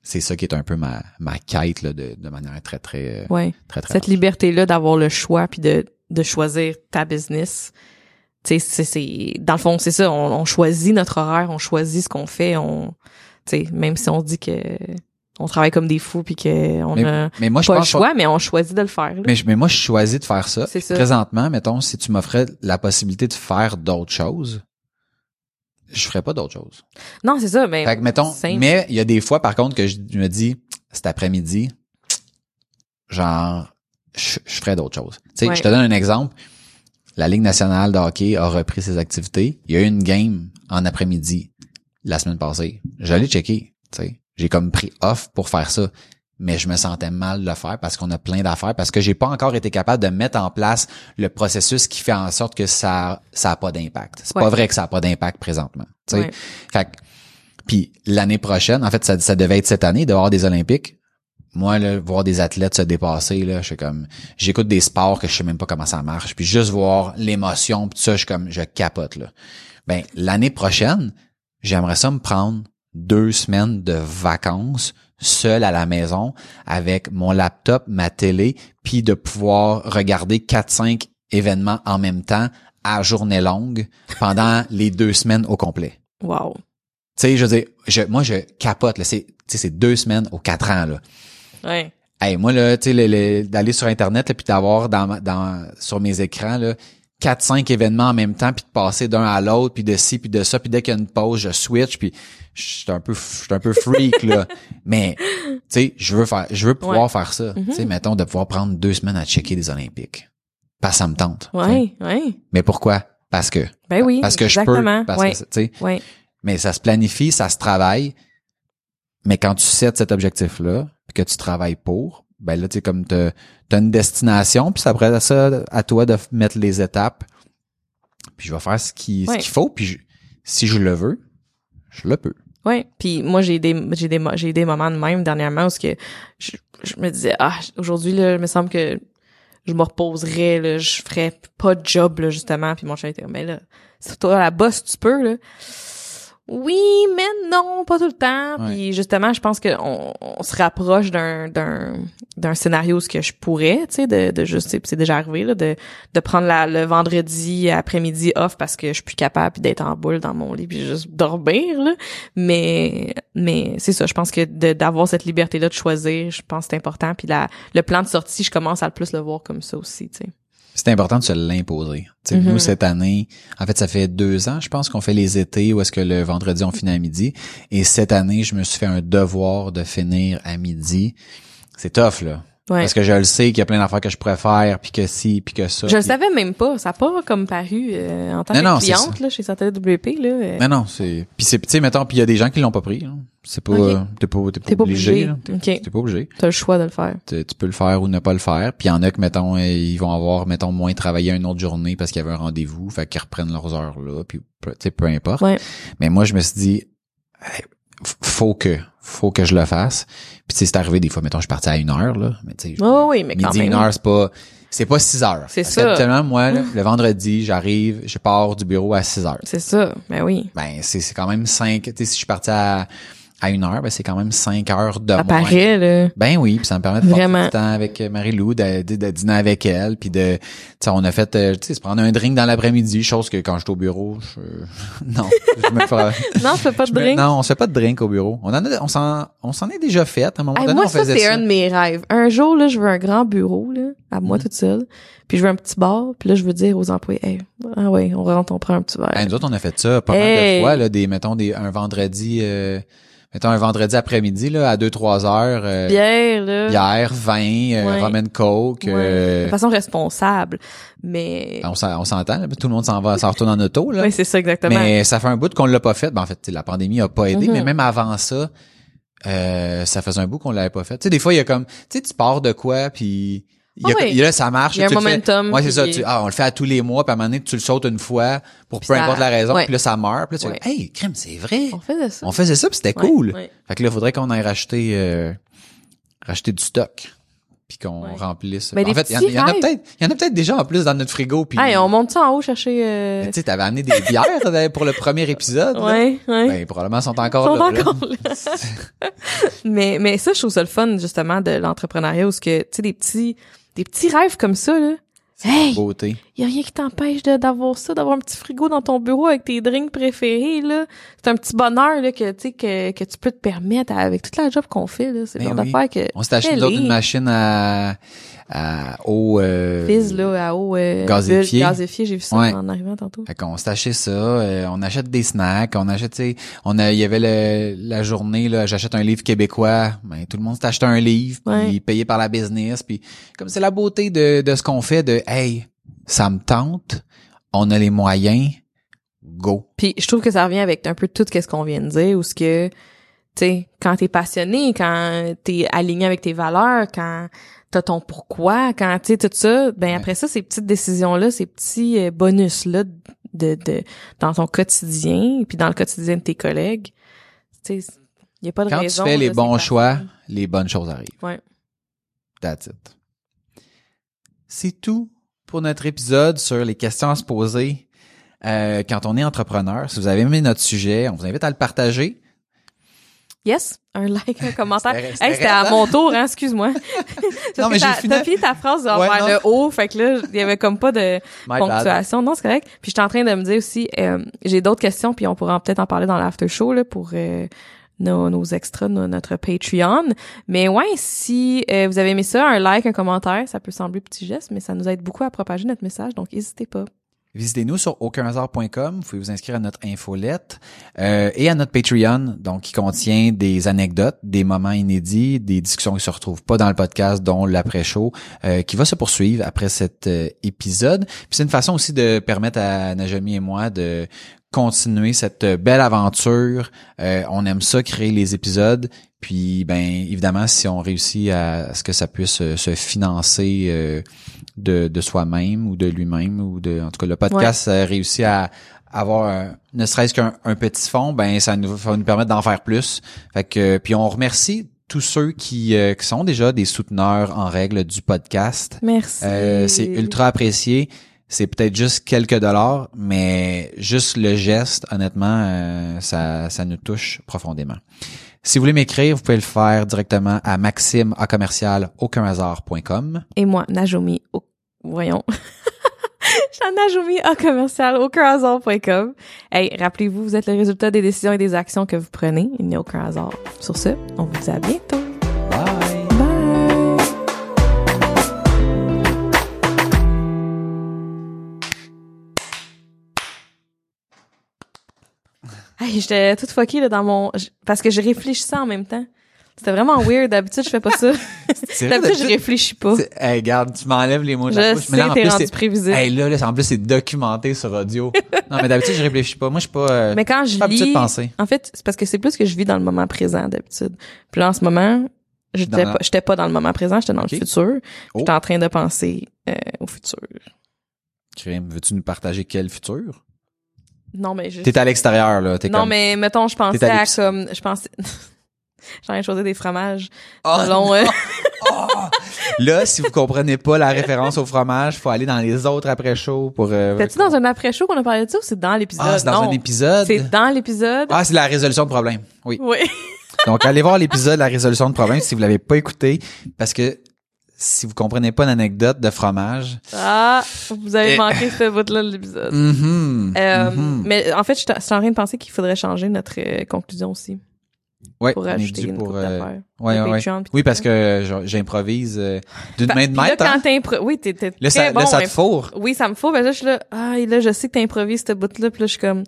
[0.04, 3.24] c'est ça qui est un peu ma, ma quête, là, de, de manière très, très,
[3.24, 3.54] euh, Ouais.
[3.68, 7.72] très, très, Cette liberté-là d'avoir le choix puis de, de choisir ta business.
[8.44, 10.12] Tu sais, c'est, c'est, dans le fond, c'est ça.
[10.12, 12.56] On, on choisit notre horaire, on choisit ce qu'on fait.
[12.58, 12.94] On,
[13.46, 14.52] tu sais, même si on dit que
[15.40, 17.80] on travaille comme des fous puis que on mais, a mais moi, je pas le
[17.80, 19.14] pense pas- choix, mais on choisit de le faire.
[19.16, 19.22] là.
[19.26, 20.68] mais, je- mais moi, je choisis de faire ça.
[20.68, 20.96] C'est ça.
[20.96, 24.62] Présentement, mettons, si tu m'offrais la possibilité de faire d'autres choses,
[25.92, 26.84] je ferais pas d'autres choses.
[27.24, 27.66] Non, c'est ça.
[27.68, 30.20] Mais Fait que, mettons, mais il y a des fois, par contre, que je, je
[30.20, 30.56] me dis,
[30.92, 31.70] cet après-midi,
[33.10, 33.74] genre,
[34.16, 35.18] je, je ferais d'autres choses.
[35.24, 35.56] Tu sais, Ouais.
[35.56, 36.36] je te donne un exemple.
[37.18, 39.60] La Ligue nationale de hockey a repris ses activités.
[39.68, 41.52] Il y a eu une game en après-midi
[42.04, 42.82] la semaine passée.
[43.00, 44.20] J'allais checker, tu sais.
[44.40, 45.90] J'ai comme pris off pour faire ça.
[46.42, 49.02] Mais je me sentais mal de le faire parce qu'on a plein d'affaires, parce que
[49.02, 50.88] j'ai pas encore été capable de mettre en place
[51.18, 54.22] le processus qui fait en sorte que ça, ça a pas d'impact.
[54.24, 54.44] C'est Ouais.
[54.44, 55.84] pas vrai que ça a pas d'impact présentement.
[56.14, 56.32] Ouais.
[56.72, 56.92] Fait que
[57.68, 60.96] puis l'année prochaine, en fait, ça, ça devait être cette année d'avoir des Olympiques.
[61.54, 65.28] Moi, là, voir des athlètes se dépasser, là, je suis comme, j'écoute des sports que
[65.28, 68.18] je sais même pas comment ça marche, puis juste voir l'émotion, puis tout ça, je
[68.20, 69.28] suis comme, je capote là.
[69.88, 71.12] Ben l'année prochaine,
[71.62, 72.64] j'aimerais ça me prendre
[73.00, 76.34] deux semaines de vacances seul à la maison
[76.66, 82.48] avec mon laptop, ma télé, puis de pouvoir regarder quatre cinq événements en même temps
[82.84, 83.88] à journée longue
[84.20, 86.00] pendant les deux semaines au complet.
[86.24, 86.56] Wow.
[86.56, 86.62] Tu
[87.18, 89.04] sais, je veux dire, je, moi, je capote, là.
[89.04, 91.02] C'est, tu sais, c'est deux semaines aux quatre ans, là.
[91.66, 91.92] Ouais.
[92.22, 95.68] Hey, moi, là, tu sais, le- le- d'aller sur Internet, là, puis d'avoir dans, dans,
[95.80, 96.76] sur mes écrans, là,
[97.20, 100.20] quatre, cinq événements en même temps, puis de passer d'un à l'autre, puis de ci,
[100.20, 102.14] puis de ça, puis dès qu'il y a une pause, je switch, puis
[102.54, 104.48] je suis un peu, je suis un peu freak, là.
[104.86, 107.10] Mais, tu sais, je veux faire, je veux pouvoir Ouais.
[107.10, 107.54] faire ça.
[107.54, 110.30] Tu sais, mettons, de pouvoir prendre deux semaines à checker des Olympiques.
[110.82, 111.50] Parce que ça me tente.
[111.54, 112.24] Ouais, ouais.
[112.54, 113.04] Mais pourquoi?
[113.30, 113.66] Parce que.
[113.90, 114.22] Ben oui.
[114.22, 114.78] Parce que exactement.
[114.78, 115.06] je peux.
[115.06, 115.32] Parce ouais.
[115.34, 116.02] que, tu sais, ouais.
[116.42, 118.16] mais ça se planifie, ça se travaille.
[119.26, 122.82] Mais quand tu sets cet objectif-là, puis que tu travailles pour, ben là, tu sais,
[122.82, 123.32] comme t'as
[123.72, 127.24] as une destination, puis après ça, à toi de mettre les étapes.
[128.38, 129.38] Puis je vais faire ce qui- ce Ouais.
[129.38, 129.98] qu'il faut, puis je-
[130.44, 131.20] si je le veux,
[131.90, 132.34] je le peux.
[132.66, 135.80] Ouais, puis moi j'ai des j'ai des j'ai des moments de même dernièrement où ce
[135.80, 135.96] que
[136.38, 136.52] je,
[136.84, 139.00] je me disais ah aujourd'hui là, il me semble que
[139.66, 143.26] je me reposerais là, je ferais pas de job là justement, puis mon chien était
[143.28, 143.60] mais là,
[144.00, 145.36] c'est toi la bosse tu peux là.
[146.52, 146.80] Oui,
[147.16, 148.58] mais non, pas tout le temps.
[148.60, 148.74] Ouais.
[148.74, 151.94] Puis justement, je pense qu'on on se rapproche d'un d'un
[152.38, 154.88] d'un scénario où ce que je pourrais, tu sais, de, de juste, tu sais, puis
[154.90, 155.76] c'est déjà arrivé là, de
[156.14, 159.96] de prendre la, le vendredi après-midi off parce que je suis plus capable d'être en
[159.96, 161.94] boule dans mon lit puis juste dormir là.
[162.36, 166.42] Mais mais c'est ça, je pense que de- d'avoir cette liberté là de choisir, je
[166.48, 167.14] pense que c'est important.
[167.16, 169.78] Puis la le plan de sortie, je commence à le plus le voir comme ça
[169.78, 170.30] aussi, tu sais.
[170.80, 172.08] C'est important de se l'imposer.
[172.24, 172.54] Tu sais, Mhm.
[172.54, 173.28] Nous, cette année,
[173.60, 176.00] en fait, ça fait deux ans, je pense, qu'on fait les étés où est-ce que
[176.00, 177.34] le vendredi, on finit à midi.
[177.70, 181.16] Et cette année, je me suis fait un devoir de finir à midi.
[181.78, 182.44] C'est tough, là.
[182.70, 182.82] Ouais.
[182.82, 184.92] Parce que je le sais qu'il y a plein d'affaires que je pourrais faire, puis
[184.92, 185.88] que si, puis que ça.
[185.88, 188.66] Je le savais même pas, ça a pas comme paru euh, en tant Non, que
[188.66, 190.30] non, c'est cliente là chez Santé WP là.
[190.30, 191.28] euh, Mais non, c'est.
[191.38, 193.00] Puis c'est, tu sais, mettons, puis il y a des gens qui l'ont pas pris.
[193.00, 193.10] là.
[193.44, 193.80] C'est pas, Ok.
[193.80, 195.12] euh, t'es pas, t'es pas, T'es pas obligé.
[195.12, 195.26] obligé.
[195.28, 195.36] là.
[195.56, 195.82] OK.
[195.84, 196.30] T'es pas obligé.
[196.38, 197.16] T'as le choix de le faire.
[197.26, 198.74] Tu tu peux le faire ou ne pas le faire.
[198.74, 201.46] Puis il y en a que, mettons, euh, ils vont avoir, mettons, moins travaillé une
[201.46, 204.24] autre journée parce qu'il y avait un rendez-vous, fait qu'ils reprennent leurs heures là.
[204.26, 205.42] Puis, peu- tu sais, peu importe.
[205.42, 205.58] Ouais.
[206.02, 206.84] Mais moi, je me suis dit,
[208.22, 210.06] faut que, faut que je le fasse.
[210.50, 212.34] Puis tu sais, c'est arrivé des fois, mettons, je suis parti à une heure là,
[212.44, 213.68] mais tu sais, Oh oui, mais quand midi même.
[213.68, 214.32] une heure, c'est pas,
[214.72, 215.46] c'est pas six heures.
[215.48, 215.84] C'est ça.
[215.84, 219.38] qu'habituellement, moi, là, le vendredi, j'arrive, je pars du bureau à six heures.
[219.44, 219.94] C'est ça.
[220.10, 220.50] Ben oui.
[220.56, 222.88] Ben, c'est, c'est quand même cinq, tu sais, si je suis parti à,
[223.42, 225.42] à une heure, ben, c'est quand même cinq heures de Ça moins.
[225.44, 226.10] paraît là.
[226.18, 227.44] Ben oui, puis ça me permet de passer Vraiment.
[227.46, 230.40] du temps avec euh, Marie-Lou, de, de, de dîner avec elle, puis de, tu
[230.82, 233.38] sais, on a fait, euh, tu sais, se prendre un drink dans l'après-midi, chose que
[233.38, 234.42] quand j'étais au bureau, je,
[235.06, 236.14] non, je me ferais-
[236.44, 237.18] Non, je fais pas de je me- drink?
[237.18, 238.40] non, on se fait pas de drink au bureau.
[238.44, 240.24] On en a, on s'en, on s'en est déjà fait.
[240.26, 242.02] À un moment Hey, donné, moi, on ça, c'est un de mes rêves.
[242.10, 244.44] Un jour, là, je veux un grand bureau, là, à moi Mhm.
[244.44, 244.86] toute seule.
[245.28, 246.08] Puis je veux un petit bar.
[246.18, 247.38] Puis là, je veux dire aux employés, hey,
[247.78, 249.16] ah ouais, on rentre, on prend un petit verre.
[249.16, 250.22] Hey, nous autres, on a fait ça pas mal
[250.56, 252.80] de fois, là, des, mettons, des, un vendredi, euh,
[253.34, 256.68] mettons un vendredi après-midi, là, à 2-3 heures, euh, Bière, là.
[256.70, 257.40] bière, vin,
[257.74, 258.02] euh, Ouais.
[258.02, 258.94] rum and coke, Ouais.
[258.96, 260.60] euh, De façon responsable.
[261.04, 264.04] Mais, on s'en- on s'entend, tout le monde s'en va, s'en retourne en auto, là.
[264.04, 264.80] oui, c'est ça exactement.
[264.80, 266.12] Mais ça fait un bout qu'on l'a pas fait.
[266.12, 267.54] Ben, en fait, la pandémie a pas aidé, Mhm.
[267.54, 268.50] mais même avant ça,
[269.28, 270.98] euh, ça faisait un bout qu'on l'avait pas fait.
[270.98, 273.46] Tu sais, des fois, il y a comme, tu sais, tu pars de quoi, puis
[273.78, 274.14] il y a, Ah oui.
[274.16, 274.76] là, ça marche.
[274.76, 275.88] Il y a un momentum Ouais, c'est ça.
[275.88, 277.56] Tu, ah, on le fait à tous les mois, puis à un moment donné, tu
[277.56, 279.64] le sautes une fois pour Puis peu ça- importe la raison, ouais.
[279.66, 280.30] puis là, ça meurt.
[280.30, 280.60] Puis là, tu Ouais.
[280.62, 281.70] fais, hey, crème, c'est vrai.
[281.74, 282.26] On faisait ça.
[282.28, 283.32] On faisait ça, puis c'était Ouais, cool.
[283.34, 283.52] ouais.
[283.68, 285.32] Fait que là, il faudrait qu'on aille racheter, euh,
[286.26, 287.14] racheter du stock.
[287.68, 288.16] Puis qu'on Ouais.
[288.18, 288.74] remplisse.
[288.74, 290.58] Mais en fait, il y en- y, a peut-être, il y en a peut-être déjà
[290.58, 291.46] en plus dans notre frigo.
[291.46, 293.26] Puis, Hey, on monte ça en haut chercher, euh...
[293.28, 294.26] Tu sais, t'avais amené des bières
[294.74, 295.78] pour le premier épisode.
[295.78, 295.84] là.
[295.86, 296.48] Ouais, ouais.
[296.48, 297.80] Ben, probablement sont encore Ils sont là.
[297.82, 298.18] encore là.
[299.66, 302.68] mais, mais ça, je trouve ça le fun, justement, de l'entrepreneuriat, où ce que, tu
[302.72, 303.36] sais, des petits,
[303.80, 304.96] des petits rêves comme ça, là.
[305.42, 305.74] Hey!
[305.74, 306.18] Beauté.
[306.38, 309.46] Y a rien qui t'empêche d'avoir ça, d'avoir un petit frigo dans ton bureau avec
[309.46, 310.86] tes drinks préférés, là.
[311.16, 314.36] C'est un petit bonheur, là, que, tu que, que tu peux te permettre avec toute
[314.36, 315.26] la job qu'on fait, là.
[315.26, 315.90] C'est Ben genre oui.
[315.90, 317.96] que, On s'est acheté une machine à,
[318.50, 319.40] à eau.
[319.40, 321.60] Euh, fizz, là, à eau, euh, Gazéfié.
[321.60, 322.52] bulle, gazéfié, j'ai vu ça Ouais.
[322.54, 323.24] en arrivant tantôt.
[323.26, 326.36] Fait qu'on s'est acheté ça, euh, on achète des snacks, on achète, tu sais,
[326.66, 330.38] on a, il y avait le, la journée, là, j'achète un livre québécois, ben, tout
[330.38, 331.80] le monde s'est acheté un livre, puis Ouais.
[331.80, 333.02] payé par la business, puis
[333.38, 335.68] comme c'est la beauté de, de ce qu'on fait, de, hey,
[336.08, 337.04] ça me tente,
[337.54, 338.50] on a les moyens,
[339.24, 339.68] go.
[339.78, 342.18] Puis je trouve que ça revient avec un peu tout ce qu'on vient de dire,
[342.18, 342.74] ou ce que, tu
[343.36, 347.28] sais, quand t'es passionné, quand t'es aligné avec tes valeurs, quand
[347.72, 349.94] t'as ton pourquoi, quand tu sais tout ça, ben Ouais.
[349.96, 352.84] après ça, ces petites décisions-là, ces petits euh, bonus-là
[353.34, 353.84] de, de
[354.20, 356.94] dans ton quotidien, puis dans le quotidien de tes collègues,
[357.64, 357.92] tu sais,
[358.42, 359.04] y a pas de Quand raison.
[359.04, 360.10] tu fais les là, bons choix, facile.
[360.30, 361.08] les bonnes choses arrivent.
[361.22, 361.40] Ouais.
[362.42, 362.96] That's it.
[364.48, 365.12] C'est tout
[365.46, 367.88] pour notre épisode sur les questions à se poser
[368.46, 369.90] euh, quand on est entrepreneur.
[369.90, 372.19] Si vous avez aimé notre sujet, on vous invite à le partager.
[373.46, 374.94] Yes, un like, un commentaire.
[375.14, 376.72] C'était- Hey, à mon tour, hein, excuse-moi.
[377.58, 379.28] Non, mais j'ai t'as, fini- t'as fini ta phrase Ouais, vers non.
[379.28, 381.16] le haut, fait que là, il y avait comme pas de
[381.48, 381.60] My bad.
[381.60, 382.22] ponctuation.
[382.22, 382.68] Non, c'est correct.
[382.82, 385.60] Puis j'étais en train de me dire aussi, euh, j'ai d'autres questions, puis on pourra
[385.62, 387.48] peut-être en parler dans l'after show là pour euh,
[388.00, 390.06] nos, nos extras, nos- notre Patreon.
[390.48, 394.00] Mais ouais, si euh, vous avez aimé ça, un like, un commentaire, ça peut sembler
[394.02, 396.86] petit geste, mais ça nous aide beaucoup à propager notre message, donc n'hésitez pas.
[397.36, 398.96] Visitez-nous sur aucunhasard.com.
[398.96, 400.60] Vous pouvez vous inscrire à notre infolette
[400.98, 405.94] euh, et à notre Patreon, donc qui contient des anecdotes, des moments inédits, des discussions
[405.94, 408.12] qui se retrouvent pas dans le podcast, dont l'après-show,
[408.46, 411.06] euh, qui va se poursuivre après cet euh, épisode.
[411.06, 414.08] Puis c'est une façon aussi de permettre à Najami et moi de
[414.52, 416.72] continuer cette belle aventure.
[417.00, 418.90] Euh, on aime ça, créer les épisodes.
[419.22, 424.02] Puis, ben, évidemment, si on réussit à, ce que ça puisse euh, se financer euh,
[424.58, 428.24] de, de soi-même ou de lui-même ou de, en tout cas, le podcast euh, réussit
[428.26, 428.50] à
[428.92, 432.42] avoir un- ne serait-ce qu'un un petit fond, ben, ça nous va nous permettre d'en
[432.42, 433.02] faire plus.
[433.34, 437.46] Fait que, puis on remercie tous ceux qui, euh, qui sont déjà des souteneurs en
[437.50, 438.80] règle du podcast.
[438.82, 439.26] Merci.
[439.26, 440.90] Euh, c'est ultra apprécié.
[441.28, 447.22] C'est peut-être juste quelques dollars, mais juste le geste, honnêtement, euh, ça, ça nous touche
[447.28, 447.76] profondément.
[448.44, 453.24] Si vous voulez m'écrire, vous pouvez le faire directement à maxime à commercial aucunhasard.com.
[453.36, 454.44] Et moi, Najomi, au...
[454.84, 455.24] voyons.
[456.76, 459.14] Najomi à commercial aucun hasard.com.
[459.52, 462.50] Hey, rappelez-vous, vous êtes le résultat des décisions et des actions que vous prenez.
[462.60, 463.34] Il n'y a aucun hasard.
[463.60, 464.99] Sur ce, on vous dit à bientôt.
[475.80, 477.32] Hey, j'étais toute fuckée là, dans mon...
[477.66, 479.06] Parce que je réfléchissais en même temps.
[479.58, 480.30] C'était vraiment weird.
[480.32, 481.12] D'habitude, je fais pas ça.
[481.82, 482.96] D'habitude, je réfléchis pas.
[483.18, 484.86] Hey, regarde, tu m'enlèves les mots de la Je bouche.
[484.88, 485.92] sais, là, en plus, rendu c'est- prévisible.
[485.92, 488.12] Hey, là, là, en plus, c'est documenté sur audio.
[488.50, 489.50] non, mais d'habitude, je réfléchis pas.
[489.50, 490.94] Moi, je suis pas, euh, Mais quand je pas lis...
[490.94, 491.32] penser.
[491.38, 493.96] En fait, c'est parce que c'est plus que je vis dans le moment présent d'habitude.
[494.32, 495.06] Puis là, en ce moment,
[495.54, 497.74] j'étais pas, j'étais pas dans le moment présent, j'étais dans le futur.
[498.14, 498.20] Oh.
[498.20, 500.20] J'étais en train de penser euh, au futur.
[501.36, 503.26] Crime, veux-tu nous partager quel futur?
[504.14, 504.62] Non, mais je...
[504.62, 505.58] T'es à l'extérieur, là.
[505.70, 505.90] Non, comme...
[505.90, 507.48] mais mettons, je pensais à comme...
[507.54, 507.90] Je pensais...
[509.04, 510.10] J'ai envie de choisir des fromages.
[510.44, 511.04] Oh, selon, euh,
[511.70, 511.88] Oh!
[512.60, 516.52] Là, si vous comprenez pas la référence au fromage, faut aller dans les autres après-show
[516.52, 516.70] pour...
[516.72, 519.06] Euh, T'es-tu dans un après-show qu'on a parlé de ça ou c'est dans l'épisode?
[519.08, 519.50] Ah, c'est dans Non.
[519.50, 520.08] un épisode?
[520.08, 521.08] C'est dans l'épisode.
[521.12, 522.22] Ah, c'est la résolution de problème.
[522.46, 522.58] Oui.
[522.62, 522.78] Oui.
[523.46, 526.20] Donc, allez voir l'épisode La résolution de problème si vous l'avez pas écouté,
[526.58, 527.00] parce que
[527.62, 529.80] si vous comprenez pas l'anecdote de fromage...
[529.94, 530.44] Ah,
[530.82, 531.18] vous avez Eh.
[531.18, 532.54] manqué ce bout-là de l'épisode.
[532.54, 534.04] mhm, Euh, mhm.
[534.06, 537.12] Mais en fait, je suis en train de penser qu'il faudrait changer notre euh, conclusion
[537.12, 537.38] aussi.
[538.22, 539.40] Ouais, Pour ajouter une pour, euh,
[539.82, 540.12] ouais, ouais.
[540.22, 542.40] Patreon, Oui, parce que j'improvise euh,
[542.78, 543.46] d'une main de puis là, maître.
[543.46, 543.60] hein.
[543.82, 543.98] quand.
[544.04, 545.02] Oui, t'es Là, très ça, bon.
[545.02, 545.72] là, ça te fourre.
[545.76, 546.32] Oui, ça me faut.
[546.32, 548.72] Ben là, je suis là, ah, et là, je sais que t'improvises ce bout-là.
[548.72, 549.24] Puis là, je suis comme,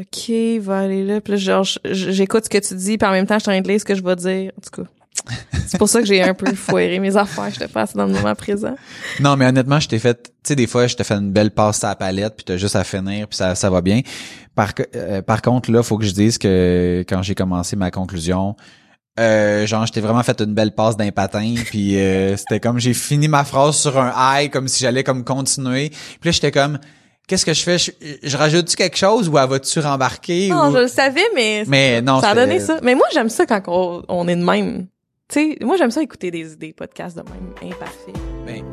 [0.00, 0.30] OK,
[0.60, 1.20] va aller là.
[1.20, 3.52] Puis là, genre, j'écoute ce que tu dis, puis en même temps, je suis en
[3.54, 4.50] train de lire ce que je vais dire.
[4.58, 4.88] En tout cas.
[5.66, 7.50] C'est pour ça que j'ai un peu foiré mes affaires.
[7.52, 8.74] Je te passe dans le moment présent.
[9.20, 11.50] Non, mais honnêtement, je t'ai fait, tu sais, des fois, je te fais une belle
[11.50, 14.00] passe à la palette, puis t'as juste à finir, puis ça, ça va bien.
[14.54, 18.56] Par, euh, par contre, là, faut que je dise que quand j'ai commencé ma conclusion,
[19.18, 22.78] euh, genre, je t'ai vraiment fait une belle passe d'un patin, puis euh, c'était comme,
[22.78, 25.90] j'ai fini ma phrase sur un high, comme si j'allais comme continuer.
[25.90, 26.78] Puis là, j'étais comme,
[27.28, 27.78] qu'est-ce que je fais?
[27.78, 27.90] Je,
[28.22, 30.48] je rajoute-tu quelque chose ou elle va-tu rembarquer?
[30.48, 30.72] Non, ou...
[30.72, 32.78] je le savais, mais, Mais non, ça a donné ça.
[32.82, 34.86] Mais moi, j'aime ça quand on, on est de même.
[35.30, 38.16] Tu sais, moi, j'aime ça écouter des, des podcasts de même imparfaits.
[38.44, 38.64] Ben,